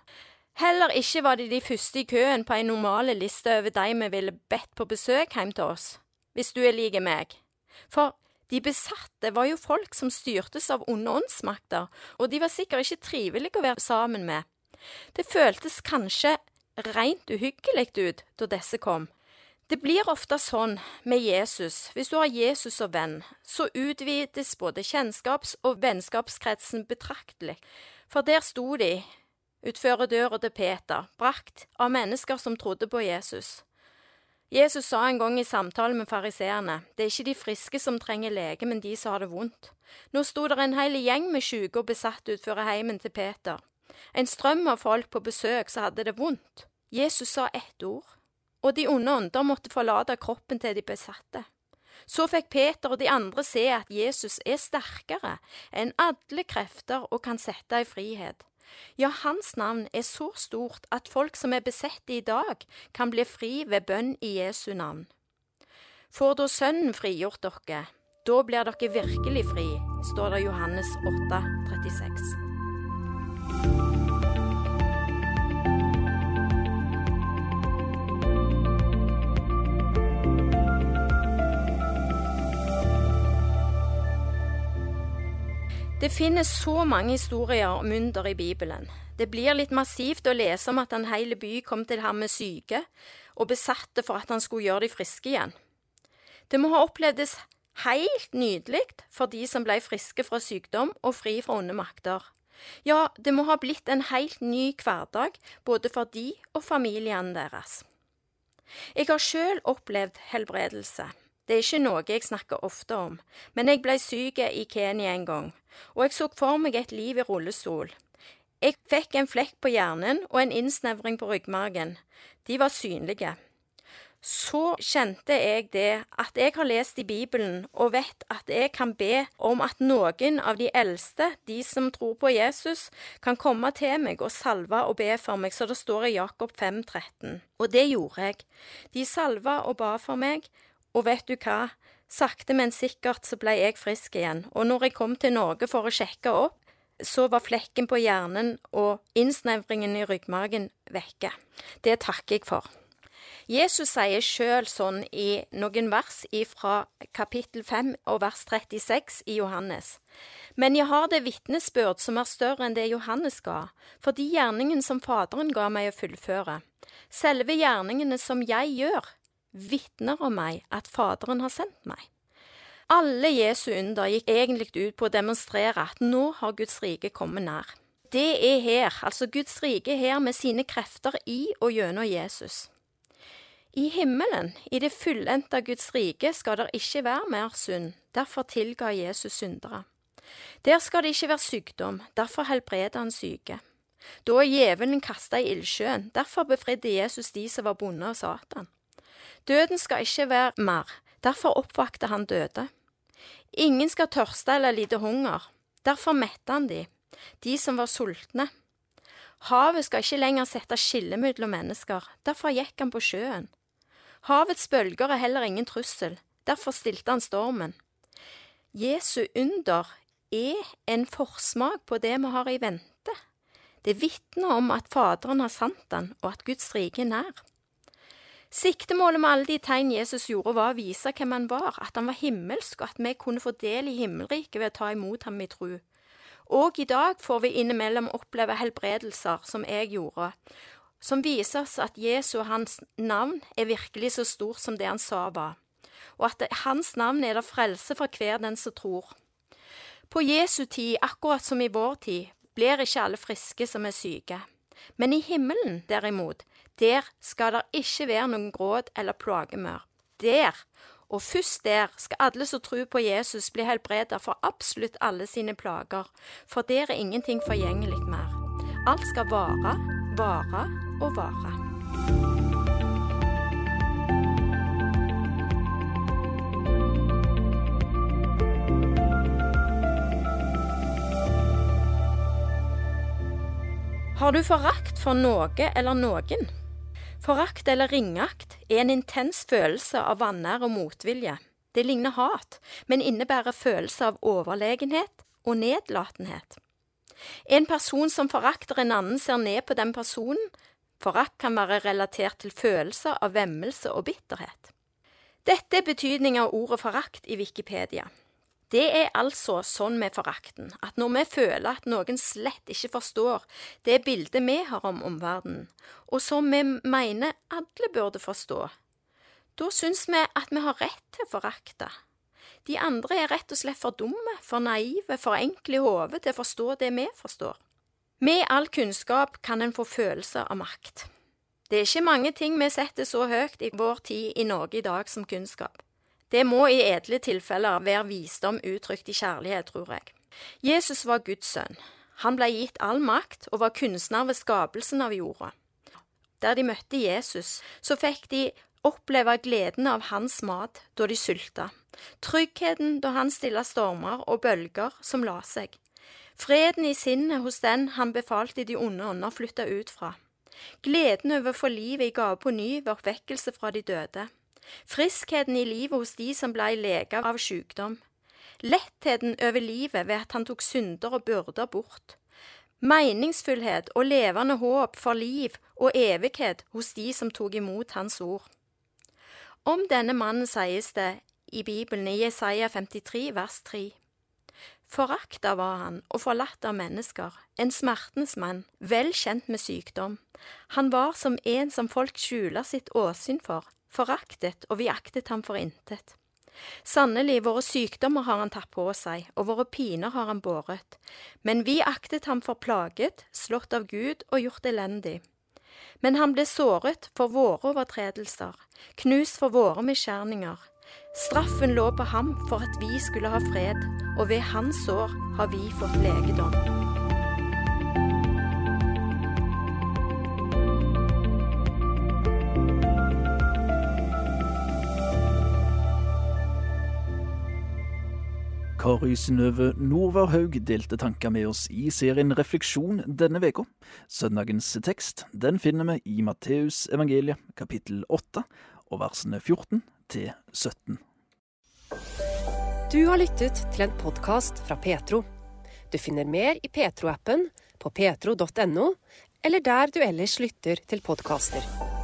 Heller 0.58 0.90
ikke 0.98 1.22
var 1.24 1.38
de 1.38 1.50
de 1.50 1.62
første 1.62 2.00
i 2.02 2.08
køen 2.10 2.46
på 2.46 2.54
en 2.58 2.72
normale 2.72 3.14
liste 3.14 3.60
over 3.60 3.70
de 3.70 3.94
vi 3.94 4.08
ville 4.10 4.40
bedt 4.50 4.74
på 4.76 4.86
besøk 4.86 5.36
hjem 5.36 5.52
til 5.52 5.64
oss, 5.64 6.00
hvis 6.34 6.54
du 6.54 6.64
er 6.66 6.74
lik 6.74 6.98
meg. 7.02 7.38
For 7.90 8.16
de 8.50 8.62
besatte 8.62 9.36
var 9.36 9.46
jo 9.46 9.58
folk 9.58 9.94
som 9.94 10.10
styrtes 10.10 10.72
av 10.74 10.84
onde 10.88 11.12
åndsmakter, 11.12 11.86
og 12.18 12.32
de 12.32 12.40
var 12.42 12.50
sikkert 12.50 12.88
ikke 12.88 13.06
trivelige 13.06 13.60
å 13.60 13.66
være 13.68 13.84
sammen 13.84 14.26
med. 14.26 14.44
Det 15.14 15.28
føltes 15.30 15.82
kanskje 15.86 16.38
rent 16.96 17.30
uhyggelig 17.30 17.92
ut 17.98 18.24
da 18.40 18.50
disse 18.50 18.78
kom. 18.82 19.08
Det 19.68 19.82
blir 19.84 20.08
ofte 20.08 20.38
sånn 20.40 20.78
med 21.04 21.20
Jesus. 21.20 21.90
Hvis 21.92 22.08
du 22.08 22.16
har 22.16 22.30
Jesus 22.32 22.78
som 22.80 22.92
venn, 22.94 23.18
så 23.44 23.66
utvides 23.76 24.54
både 24.56 24.80
kjennskaps- 24.80 25.58
og 25.68 25.82
vennskapskretsen 25.84 26.86
betraktelig. 26.88 27.58
For 28.08 28.24
der 28.24 28.40
sto 28.48 28.78
de, 28.80 29.04
utfor 29.68 30.06
døra 30.08 30.40
til 30.40 30.54
Peter, 30.56 31.10
brakt 31.20 31.66
av 31.76 31.92
mennesker 31.92 32.40
som 32.40 32.56
trodde 32.56 32.88
på 32.88 33.04
Jesus. 33.04 33.66
Jesus 34.56 34.88
sa 34.88 35.04
en 35.10 35.20
gang 35.20 35.36
i 35.36 35.44
samtale 35.44 35.94
med 35.94 36.08
fariseerne, 36.08 36.86
det 36.96 37.04
er 37.04 37.12
ikke 37.12 37.28
de 37.28 37.36
friske 37.36 37.80
som 37.84 38.00
trenger 38.00 38.32
lege, 38.32 38.66
men 38.66 38.80
de 38.80 38.96
som 38.96 39.12
har 39.12 39.26
det 39.26 39.34
vondt. 39.34 39.74
Nå 40.16 40.24
sto 40.24 40.48
det 40.48 40.62
en 40.64 40.80
hel 40.80 40.96
gjeng 40.96 41.28
med 41.34 41.44
syke 41.44 41.84
og 41.84 41.92
besatt 41.92 42.32
utfor 42.32 42.64
heimen 42.64 43.04
til 43.04 43.12
Peter. 43.12 43.60
En 44.16 44.32
strøm 44.32 44.64
av 44.72 44.80
folk 44.80 45.12
på 45.12 45.20
besøk 45.20 45.68
som 45.68 45.90
hadde 45.90 46.08
det 46.08 46.16
vondt. 46.16 46.70
Jesus 46.88 47.36
sa 47.36 47.50
ett 47.52 47.84
ord 47.84 48.17
og 48.68 48.76
de 48.76 48.88
onde 48.92 49.14
ånder 49.22 49.46
måtte 49.48 49.72
forlate 49.74 50.18
kroppen 50.20 50.60
til 50.60 50.76
de 50.76 50.84
besatte. 50.86 51.46
Så 52.08 52.28
fikk 52.30 52.52
Peter 52.54 52.94
og 52.94 53.00
de 53.02 53.10
andre 53.10 53.44
se 53.44 53.66
at 53.74 53.90
Jesus 53.92 54.38
er 54.46 54.60
sterkere 54.62 55.38
enn 55.72 55.96
alle 56.02 56.46
krefter 56.48 57.08
og 57.10 57.24
kan 57.26 57.42
sette 57.42 57.82
i 57.82 57.88
frihet. 57.88 58.46
Ja, 59.00 59.10
hans 59.24 59.56
navn 59.58 59.88
er 59.94 60.04
så 60.04 60.30
stort 60.36 60.88
at 60.92 61.08
folk 61.08 61.40
som 61.40 61.56
er 61.56 61.64
besette 61.64 62.18
i 62.18 62.22
dag, 62.22 62.66
kan 62.94 63.12
bli 63.14 63.24
fri 63.26 63.64
ved 63.68 63.88
bønn 63.88 64.18
i 64.22 64.38
Jesu 64.42 64.74
navn. 64.74 65.06
Får 66.12 66.36
da 66.40 66.48
Sønnen 66.52 66.96
frigjort 66.96 67.44
dere, 67.44 67.86
da 68.28 68.42
blir 68.44 68.68
dere 68.68 68.92
virkelig 69.00 69.46
fri, 69.54 69.70
står 70.12 70.36
det 70.36 70.44
Johannes 70.48 70.92
8, 71.08 71.42
36. 71.72 72.47
Det 85.98 86.12
finnes 86.14 86.50
så 86.62 86.84
mange 86.86 87.16
historier 87.16 87.72
om 87.74 87.92
under 87.92 88.28
i 88.30 88.36
Bibelen. 88.38 88.84
Det 89.18 89.26
blir 89.34 89.56
litt 89.58 89.72
massivt 89.74 90.28
å 90.30 90.36
lese 90.36 90.70
om 90.70 90.78
at 90.78 90.92
en 90.94 91.08
hel 91.10 91.34
by 91.42 91.64
kom 91.66 91.88
til 91.90 92.04
ham 92.04 92.20
med 92.22 92.30
syke 92.30 92.84
og 93.34 93.50
besatte 93.50 94.04
for 94.06 94.22
at 94.22 94.30
han 94.30 94.44
skulle 94.44 94.68
gjøre 94.68 94.86
de 94.86 94.92
friske 94.94 95.32
igjen. 95.32 95.56
Det 96.54 96.62
må 96.62 96.70
ha 96.76 96.84
opplevdes 96.86 97.34
helt 97.82 98.38
nydelig 98.38 98.84
for 99.10 99.26
de 99.34 99.42
som 99.50 99.66
ble 99.66 99.80
friske 99.82 100.22
fra 100.30 100.38
sykdom 100.38 100.94
og 101.02 101.18
fri 101.18 101.40
fra 101.42 101.58
onde 101.64 101.74
makter. 101.74 102.22
Ja, 102.86 103.08
det 103.18 103.34
må 103.34 103.50
ha 103.50 103.58
blitt 103.58 103.90
en 103.90 104.06
helt 104.14 104.38
ny 104.38 104.76
hverdag 104.78 105.42
både 105.66 105.90
for 105.90 106.06
de 106.14 106.30
og 106.54 106.62
familiene 106.62 107.34
deres. 107.34 107.82
Jeg 108.94 109.10
har 109.10 109.18
sjøl 109.18 109.66
opplevd 109.66 110.22
helbredelse. 110.30 111.10
Det 111.48 111.56
er 111.56 111.64
ikke 111.64 111.80
noe 111.80 112.04
jeg 112.04 112.26
snakker 112.28 112.64
ofte 112.68 112.96
om, 112.96 113.14
men 113.56 113.72
jeg 113.72 113.80
ble 113.86 113.96
syk 114.04 114.42
i 114.44 114.66
Kenya 114.68 115.14
en 115.16 115.26
gang, 115.26 115.48
og 115.96 116.04
jeg 116.04 116.18
så 116.18 116.28
for 116.36 116.60
meg 116.60 116.76
et 116.76 116.92
liv 116.92 117.22
i 117.22 117.26
rullestol. 117.28 117.94
Jeg 118.60 118.76
fikk 118.92 119.16
en 119.16 119.30
flekk 119.32 119.56
på 119.62 119.72
hjernen 119.72 120.24
og 120.28 120.42
en 120.42 120.52
innsnevring 120.52 121.16
på 121.22 121.30
ryggmargen. 121.30 121.96
De 122.50 122.58
var 122.60 122.74
synlige. 122.74 123.36
Så 124.28 124.74
kjente 124.82 125.36
jeg 125.38 125.68
det 125.72 126.04
at 126.20 126.36
jeg 126.36 126.52
har 126.56 126.66
lest 126.68 126.98
i 127.00 127.06
Bibelen 127.08 127.68
og 127.72 127.94
vet 127.94 128.26
at 128.34 128.50
jeg 128.50 128.72
kan 128.76 128.96
be 128.98 129.28
om 129.38 129.62
at 129.62 129.80
noen 129.80 130.42
av 130.42 130.58
de 130.58 130.72
eldste, 130.74 131.30
de 131.48 131.62
som 131.64 131.92
tror 131.94 132.18
på 132.20 132.34
Jesus, 132.34 132.90
kan 133.22 133.38
komme 133.38 133.72
til 133.78 134.02
meg 134.02 134.22
og 134.26 134.34
salve 134.34 134.82
og 134.90 134.98
be 135.00 135.14
for 135.22 135.38
meg, 135.38 135.54
så 135.54 135.70
det 135.70 135.78
står 135.78 136.10
i 136.10 136.16
Jakob 136.18 136.52
5, 136.58 136.84
13. 136.84 137.42
Og 137.62 137.72
det 137.72 137.86
gjorde 137.92 138.26
jeg. 138.26 138.42
De 138.92 139.06
salva 139.06 139.62
og 139.70 139.78
ba 139.78 139.96
for 140.02 140.18
meg, 140.20 140.50
og 140.96 141.08
vet 141.08 141.28
du 141.28 141.36
hva, 141.36 141.74
sakte, 142.08 142.56
men 142.56 142.72
sikkert 142.72 143.28
så 143.28 143.38
ble 143.40 143.58
jeg 143.60 143.78
frisk 143.80 144.16
igjen, 144.16 144.46
og 144.56 144.70
når 144.70 144.88
jeg 144.88 144.98
kom 144.98 145.16
til 145.20 145.36
Norge 145.36 145.68
for 145.68 145.88
å 145.88 145.94
sjekke 145.94 146.32
opp, 146.32 146.58
så 147.04 147.28
var 147.30 147.46
flekken 147.46 147.86
på 147.86 148.00
hjernen 148.02 148.56
og 148.74 149.04
innsnevringen 149.18 149.94
i 150.00 150.06
ryggmargen 150.10 150.72
vekke. 150.90 151.30
Det 151.86 152.00
takker 152.08 152.40
jeg 152.40 152.48
for. 152.48 152.66
Jesus 153.48 153.94
sier 153.96 154.24
sjøl 154.24 154.66
sånn 154.68 155.06
i 155.16 155.46
noen 155.56 155.88
vers 155.92 156.26
fra 156.52 156.88
kapittel 157.16 157.64
5 157.64 157.94
og 158.12 158.20
vers 158.20 158.42
36 158.50 159.22
i 159.26 159.38
Johannes. 159.38 160.00
Men 160.60 160.76
jeg 160.76 160.90
har 160.90 161.08
det 161.08 161.24
vitnesbyrd 161.24 162.02
som 162.04 162.20
er 162.20 162.28
større 162.28 162.66
enn 162.68 162.76
det 162.76 162.90
Johannes 162.92 163.40
ga, 163.46 163.70
for 164.04 164.12
de 164.12 164.26
gjerningene 164.28 164.84
som 164.84 165.00
Faderen 165.00 165.54
ga 165.56 165.70
meg 165.72 165.94
å 165.94 165.96
fullføre. 165.96 166.60
Selve 167.08 167.56
gjerningene 167.56 168.20
som 168.20 168.44
jeg 168.44 168.74
gjør, 168.82 169.08
vitner 169.58 170.22
om 170.24 170.38
meg 170.38 170.64
at 170.74 170.88
Faderen 170.92 171.42
har 171.44 171.54
sendt 171.54 171.80
meg. 171.90 172.00
Alle 172.94 173.34
Jesu 173.34 173.74
under 173.74 174.08
gikk 174.08 174.30
egentlig 174.32 174.72
ut 174.78 174.96
på 174.96 175.10
å 175.10 175.12
demonstrere 175.12 175.90
at 175.90 176.00
nå 176.00 176.30
har 176.40 176.56
Guds 176.56 176.80
rike 176.84 177.12
kommet 177.12 177.44
nær. 177.44 177.74
Det 178.12 178.38
er 178.40 178.62
her, 178.64 179.00
altså 179.04 179.28
Guds 179.28 179.58
rike 179.64 179.92
er 179.92 180.00
her 180.00 180.20
med 180.24 180.36
sine 180.36 180.64
krefter 180.64 181.18
i 181.28 181.50
og 181.60 181.74
gjennom 181.76 182.08
Jesus. 182.08 182.70
I 183.76 183.90
himmelen, 183.92 184.54
i 184.72 184.80
det 184.80 184.94
fullendte 184.96 185.60
Guds 185.62 185.92
rike, 185.94 186.32
skal 186.34 186.62
det 186.62 186.70
ikke 186.74 187.04
være 187.04 187.30
mer 187.30 187.52
synd, 187.54 187.92
derfor 188.16 188.48
tilga 188.48 188.94
Jesus 188.96 189.36
syndere. 189.36 189.84
Der 190.66 190.80
skal 190.80 191.04
det 191.04 191.12
ikke 191.14 191.30
være 191.34 191.44
sykdom, 191.44 192.02
derfor 192.18 192.48
helbreder 192.48 193.00
han 193.00 193.12
syke. 193.12 193.60
Da 194.24 194.40
er 194.40 194.48
djevelen 194.48 195.02
kasta 195.04 195.42
i 195.42 195.52
ildsjøen, 195.52 196.10
derfor 196.16 196.48
befridde 196.48 196.96
Jesus 196.96 197.32
de 197.36 197.50
som 197.50 197.68
var 197.68 197.76
bonde 197.76 198.08
av 198.08 198.16
Satan. 198.16 198.72
Døden 199.48 199.80
skal 199.80 200.04
ikke 200.04 200.30
være 200.30 200.52
mer, 200.58 200.90
derfor 201.24 201.58
oppvakte 201.58 202.10
han 202.12 202.26
døde. 202.26 202.68
Ingen 203.58 203.90
skal 203.90 204.10
tørste 204.12 204.58
eller 204.58 204.76
lide 204.76 205.00
hunger, 205.00 205.52
derfor 205.86 206.14
mette 206.14 206.52
han 206.52 206.68
de, 206.68 206.86
de 207.44 207.58
som 207.58 207.80
var 207.80 207.88
sultne. 207.88 208.50
Havet 209.48 209.86
skal 209.86 210.04
ikke 210.04 210.20
lenger 210.20 210.50
sette 210.50 210.78
skille 210.80 211.18
mellom 211.22 211.54
mennesker, 211.54 212.04
derfor 212.26 212.52
gikk 212.52 212.76
han 212.82 212.92
på 212.92 213.02
sjøen. 213.04 213.48
Havets 214.28 214.68
bølger 214.68 215.14
er 215.14 215.22
heller 215.22 215.46
ingen 215.48 215.66
trussel, 215.66 216.18
derfor 216.48 216.76
stilte 216.76 217.14
han 217.14 217.24
stormen. 217.24 217.76
Jesu 218.76 219.24
under 219.36 219.88
er 220.34 220.74
en 220.92 221.06
forsmak 221.08 221.86
på 221.88 222.02
det 222.04 222.18
vi 222.20 222.32
har 222.34 222.50
i 222.52 222.60
vente. 222.60 223.16
Det 223.86 223.96
vitner 224.02 224.58
om 224.58 224.74
at 224.76 224.90
Faderen 224.92 225.40
har 225.40 225.54
sant 225.54 225.94
han, 225.96 226.12
og 226.22 226.34
at 226.34 226.44
Guds 226.44 226.74
rike 226.76 227.06
er 227.06 227.14
nær. 227.14 227.46
Siktemålet 228.54 229.20
med 229.20 229.30
alle 229.30 229.46
de 229.46 229.58
tegn 229.60 229.92
Jesus 229.92 230.30
gjorde, 230.32 230.54
var 230.56 230.72
å 230.72 230.78
vise 230.78 231.12
hvem 231.12 231.36
han 231.36 231.50
var, 231.52 231.76
at 231.84 232.00
han 232.00 232.08
var 232.08 232.16
himmelsk, 232.16 232.82
og 232.82 232.94
at 232.94 233.02
vi 233.04 233.14
kunne 233.20 233.44
få 233.44 233.52
del 233.60 233.92
i 233.92 233.98
himmelriket 234.00 234.62
ved 234.62 234.72
å 234.72 234.78
ta 234.80 234.92
imot 234.96 235.28
ham 235.28 235.42
i 235.44 235.50
tru. 235.52 235.78
Og 236.48 236.80
i 236.80 236.88
dag 236.88 237.20
får 237.20 237.44
vi 237.44 237.56
innimellom 237.60 238.08
oppleve 238.16 238.56
helbredelser, 238.56 239.44
som 239.44 239.68
jeg 239.68 239.92
gjorde, 239.98 240.32
som 241.04 241.22
viser 241.22 241.66
oss 241.66 241.76
at 241.84 242.00
Jesu 242.00 242.38
og 242.40 242.48
hans 242.48 242.80
navn 242.98 243.42
er 243.58 243.68
virkelig 243.70 244.16
så 244.16 244.26
stort 244.26 244.64
som 244.64 244.78
det 244.80 244.88
han 244.88 245.02
sa 245.02 245.28
var, 245.30 245.60
og 246.18 246.32
at 246.32 246.48
hans 246.64 246.96
navn 246.98 247.24
er 247.28 247.36
der 247.38 247.46
frelse 247.46 247.98
for 248.00 248.08
hver 248.08 248.40
den 248.42 248.56
som 248.56 248.74
tror. 248.74 249.12
På 250.10 250.24
Jesu 250.24 250.66
tid, 250.66 250.96
akkurat 251.04 251.44
som 251.44 251.62
i 251.62 251.68
vår 251.68 251.96
tid, 252.08 252.32
blir 252.56 252.80
ikke 252.80 253.04
alle 253.04 253.20
friske 253.20 253.68
som 253.68 253.86
er 253.86 253.94
syke. 253.94 254.40
Men 254.96 255.14
i 255.14 255.20
himmelen, 255.22 255.84
derimot, 255.90 256.46
der 256.80 257.02
skal 257.22 257.54
det 257.54 257.62
ikke 257.74 258.08
være 258.08 258.28
noen 258.34 258.52
gråt 258.52 258.90
eller 258.98 259.18
plagemør. 259.18 259.86
Der, 260.22 260.54
og 261.10 261.22
først 261.22 261.64
der, 261.66 261.88
skal 261.98 262.18
alle 262.20 262.46
som 262.46 262.62
tror 262.62 262.86
på 262.86 263.02
Jesus, 263.02 263.50
bli 263.52 263.64
helbredet 263.64 264.22
for 264.22 264.40
absolutt 264.44 264.98
alle 265.02 265.28
sine 265.28 265.56
plager, 265.56 266.10
for 266.48 266.62
der 266.62 266.90
er 266.90 267.00
ingenting 267.00 267.42
forgjengelig 267.48 268.02
mer. 268.10 268.34
Alt 268.88 269.08
skal 269.14 269.30
vare, 269.30 269.78
vare 270.18 270.68
og 271.02 271.16
vare. 271.16 271.56
Har 284.18 284.32
du 284.32 284.44
forakt 284.44 284.98
for 284.98 285.14
noe 285.14 285.70
eller 285.76 285.94
noen? 285.94 286.57
Forakt 287.24 287.68
eller 287.68 287.88
ringakt 287.88 288.58
er 288.70 288.84
en 288.84 288.94
intens 288.94 289.44
følelse 289.50 290.00
av 290.00 290.22
vanære 290.22 290.68
og 290.68 290.74
motvilje. 290.76 291.38
Det 291.76 291.84
ligner 291.86 292.16
hat, 292.16 292.60
men 292.88 293.04
innebærer 293.04 293.54
følelse 293.54 294.12
av 294.12 294.22
overlegenhet 294.22 295.26
og 295.46 295.60
nedlatenhet. 295.62 296.58
En 297.46 297.66
person 297.66 298.10
som 298.14 298.30
forakter 298.30 298.80
en 298.82 298.94
annen, 298.94 299.20
ser 299.20 299.38
ned 299.42 299.66
på 299.66 299.76
den 299.78 299.94
personen. 299.94 300.50
Forakt 301.02 301.38
kan 301.42 301.58
være 301.58 301.82
relatert 301.86 302.40
til 302.42 302.54
følelser 302.54 303.18
av 303.22 303.36
vemmelse 303.36 303.92
og 303.94 304.08
bitterhet. 304.10 304.72
Dette 305.46 305.80
er 305.80 305.86
betydningen 305.86 306.44
av 306.44 306.56
ordet 306.58 306.82
forakt 306.82 307.28
i 307.30 307.38
Wikipedia. 307.40 308.08
Det 308.72 308.84
er 308.84 309.14
altså 309.16 309.62
sånn 309.64 309.96
med 310.00 310.16
forakten, 310.18 310.74
at 310.84 310.98
når 311.00 311.14
vi 311.14 311.24
føler 311.38 311.70
at 311.78 311.86
noen 311.88 312.18
slett 312.20 312.68
ikke 312.68 312.98
forstår 312.98 313.46
det 313.88 314.02
bildet 314.04 314.44
vi 314.44 314.58
har 314.68 314.84
om 314.88 315.00
omverdenen, 315.08 315.70
og 316.12 316.20
som 316.24 316.52
vi 316.52 316.64
mener 316.84 317.38
alle 317.48 317.92
burde 317.94 318.20
forstå, 318.20 318.68
Da 319.58 319.72
syns 319.74 320.04
vi 320.06 320.20
at 320.22 320.52
vi 320.54 320.62
har 320.62 320.78
rett 320.78 321.06
til 321.16 321.26
å 321.26 321.32
forakte. 321.32 321.88
De 322.70 322.76
andre 322.78 323.24
er 323.24 323.32
rett 323.32 323.50
og 323.50 323.58
slett 323.58 323.80
for 323.80 323.96
dumme, 323.98 324.36
for 324.46 324.62
naive, 324.62 325.18
for 325.18 325.34
enkle 325.34 325.80
i 325.80 325.82
hodet 325.82 326.22
til 326.22 326.36
å 326.36 326.38
forstå 326.38 326.76
det 326.84 326.92
vi 326.94 327.08
forstår. 327.18 327.58
Med 328.22 328.46
all 328.54 328.68
kunnskap 328.68 329.42
kan 329.42 329.62
en 329.62 329.74
få 329.74 329.86
følelse 329.86 330.46
av 330.46 330.60
makt. 330.62 331.08
Det 331.70 331.80
er 331.80 331.90
ikke 331.90 332.06
mange 332.06 332.32
ting 332.38 332.60
vi 332.60 332.70
setter 332.70 333.06
så 333.06 333.26
høyt 333.28 333.62
i 333.66 333.74
vår 333.74 334.04
tid 334.12 334.38
i 334.38 334.46
Norge 334.46 334.78
i 334.78 334.86
dag 334.86 335.10
som 335.10 335.26
kunnskap. 335.26 335.82
Det 336.32 336.44
må 336.48 336.66
i 336.68 336.82
edle 336.84 337.20
tilfeller 337.24 337.84
være 337.84 338.08
visdom 338.10 338.60
uttrykt 338.64 339.10
i 339.10 339.16
kjærlighet, 339.16 339.72
tror 339.72 339.94
jeg. 339.96 340.14
Jesus 340.62 341.06
var 341.08 341.24
Guds 341.26 341.48
sønn. 341.56 341.80
Han 342.24 342.38
ble 342.38 342.50
gitt 342.52 342.80
all 342.82 343.00
makt 343.00 343.48
og 343.52 343.62
var 343.62 343.76
kunstner 343.78 344.26
ved 344.28 344.38
skapelsen 344.38 345.04
av 345.06 345.14
jorda. 345.14 345.52
Der 346.42 346.58
de 346.58 346.66
møtte 346.66 347.00
Jesus, 347.00 347.60
så 347.82 347.98
fikk 347.98 348.28
de 348.30 348.42
oppleve 348.86 349.38
gleden 349.44 349.88
av 349.90 350.08
hans 350.12 350.42
mat 350.46 350.82
da 350.98 351.08
de 351.10 351.18
sulta, 351.18 351.70
tryggheten 352.22 353.00
da 353.02 353.14
han 353.18 353.32
stilla 353.34 353.64
stormer 353.66 354.24
og 354.30 354.44
bølger 354.46 354.96
som 355.02 355.26
la 355.26 355.40
seg, 355.46 355.74
freden 356.38 356.86
i 356.86 356.94
sinnet 356.98 357.44
hos 357.46 357.60
den 357.66 357.88
han 357.98 358.14
befalte 358.14 358.68
de 358.70 358.78
onde 358.78 359.06
ånder 359.06 359.34
flytta 359.34 359.66
ut 359.66 359.90
fra, 359.94 360.14
gleden 360.86 361.34
over 361.40 361.54
å 361.54 361.60
få 361.62 361.72
livet 361.74 362.12
i 362.12 362.16
gave 362.16 362.38
på 362.42 362.54
ny 362.54 362.78
ved 362.80 362.94
oppvekkelse 362.94 363.56
fra 363.58 363.74
de 363.74 363.82
døde, 363.86 364.28
friskheten 364.86 365.56
i 365.56 365.66
livet 365.66 365.98
hos 365.98 366.16
de 366.20 366.34
som 366.34 366.54
blei 366.54 366.76
lega 366.76 367.24
av 367.24 367.40
sykdom, 367.42 367.98
lettheten 368.62 369.36
over 369.44 369.62
livet 369.62 370.08
ved 370.08 370.24
at 370.24 370.34
han 370.34 370.46
tok 370.46 370.64
synder 370.66 371.14
og 371.18 371.26
byrder 371.28 371.70
bort, 371.72 372.18
meningsfullhet 372.80 373.90
og 373.96 374.06
levende 374.06 374.58
håp 374.62 374.96
for 374.96 375.18
liv 375.18 375.58
og 375.76 375.92
evighet 375.96 376.64
hos 376.74 376.94
de 376.94 377.12
som 377.14 377.32
tok 377.32 377.56
imot 377.58 377.98
hans 377.98 378.22
ord. 378.22 378.46
Om 379.66 379.88
denne 379.90 380.14
mannen 380.14 380.48
sies 380.48 380.94
det 380.96 381.18
i 381.52 381.64
Bibelen 381.64 382.08
i 382.08 382.20
Jesaja 382.22 382.70
53 382.70 383.34
vers 383.36 383.62
3. 383.68 383.90
Forakta 384.88 385.56
var 385.60 385.82
han 385.82 385.98
og 386.08 386.22
forlatt 386.24 386.64
av 386.66 386.78
mennesker, 386.78 387.34
en 387.60 387.72
smertens 387.72 388.38
mann, 388.40 388.64
vel 388.80 389.12
kjent 389.12 389.50
med 389.52 389.60
sykdom. 389.60 390.18
Han 390.78 390.92
var 390.94 391.18
som 391.20 391.36
en 391.44 391.72
som 391.72 391.90
folk 391.92 392.16
skjuler 392.16 392.64
sitt 392.64 392.94
åsyn 392.96 393.42
for, 393.44 393.68
foraktet, 393.90 394.68
og 394.70 394.82
vi 394.82 394.90
aktet 394.92 395.30
ham 395.34 395.44
for 395.46 395.60
intet. 395.60 396.16
Sannelig, 396.84 397.44
våre 397.46 397.62
sykdommer 397.62 398.26
har 398.26 398.42
han 398.42 398.52
tatt 398.54 398.70
på 398.74 398.88
seg, 398.98 399.28
og 399.38 399.50
våre 399.52 399.66
piner 399.70 400.14
har 400.16 400.30
han 400.32 400.42
båret. 400.42 400.98
Men 401.46 401.64
vi 401.68 401.80
aktet 401.86 402.26
ham 402.26 402.42
for 402.42 402.58
plaget, 402.58 403.26
slått 403.32 403.76
av 403.78 403.88
Gud 403.92 404.26
og 404.32 404.42
gjort 404.42 404.66
elendig. 404.66 405.20
Men 406.02 406.18
han 406.18 406.34
ble 406.34 406.48
såret 406.50 407.12
for 407.18 407.30
våre 407.34 407.74
overtredelser, 407.74 408.56
knust 409.04 409.38
for 409.42 409.54
våre 409.54 409.86
misgjerninger. 409.86 410.58
Straffen 411.28 411.76
lå 411.78 411.90
på 411.98 412.08
ham 412.14 412.34
for 412.50 412.64
at 412.64 412.82
vi 412.82 412.98
skulle 413.04 413.32
ha 413.34 413.42
fred, 413.52 413.78
og 414.18 414.30
ved 414.32 414.42
hans 414.54 414.86
sår 414.86 415.14
har 415.38 415.54
vi 415.54 415.70
fått 415.82 416.02
legedom. 416.02 416.77
Kari 428.88 429.18
Synnøve 429.20 429.74
Norvarhaug 429.76 430.54
delte 430.64 430.96
tanker 430.96 431.32
med 431.36 431.50
oss 431.50 431.66
i 431.68 431.90
serien 431.92 432.30
Refleksjon 432.38 433.02
denne 433.20 433.42
veka. 433.44 433.66
Søndagens 434.08 434.70
tekst 434.86 435.26
den 435.36 435.58
finner 435.60 435.90
vi 435.90 435.98
i 436.14 436.24
Matteus 436.24 436.86
evangeliet 436.96 437.42
kapittel 437.60 438.06
8 438.08 438.46
og 438.88 439.02
versene 439.02 439.42
14 439.42 439.82
til 440.08 440.30
17. 440.56 441.02
Du 442.94 443.02
har 443.10 443.20
lyttet 443.20 443.60
til 443.76 443.90
en 443.90 443.98
podkast 444.00 444.64
fra 444.70 444.80
Petro. 444.80 445.20
Du 445.92 446.00
finner 446.00 446.24
mer 446.24 446.56
i 446.56 446.72
Petro-appen, 446.72 447.50
på 447.76 447.92
petro.no, 447.92 448.88
eller 449.44 449.68
der 449.68 449.92
du 449.92 450.00
ellers 450.00 450.40
lytter 450.40 450.80
til 450.88 451.04
podkaster. 451.04 451.97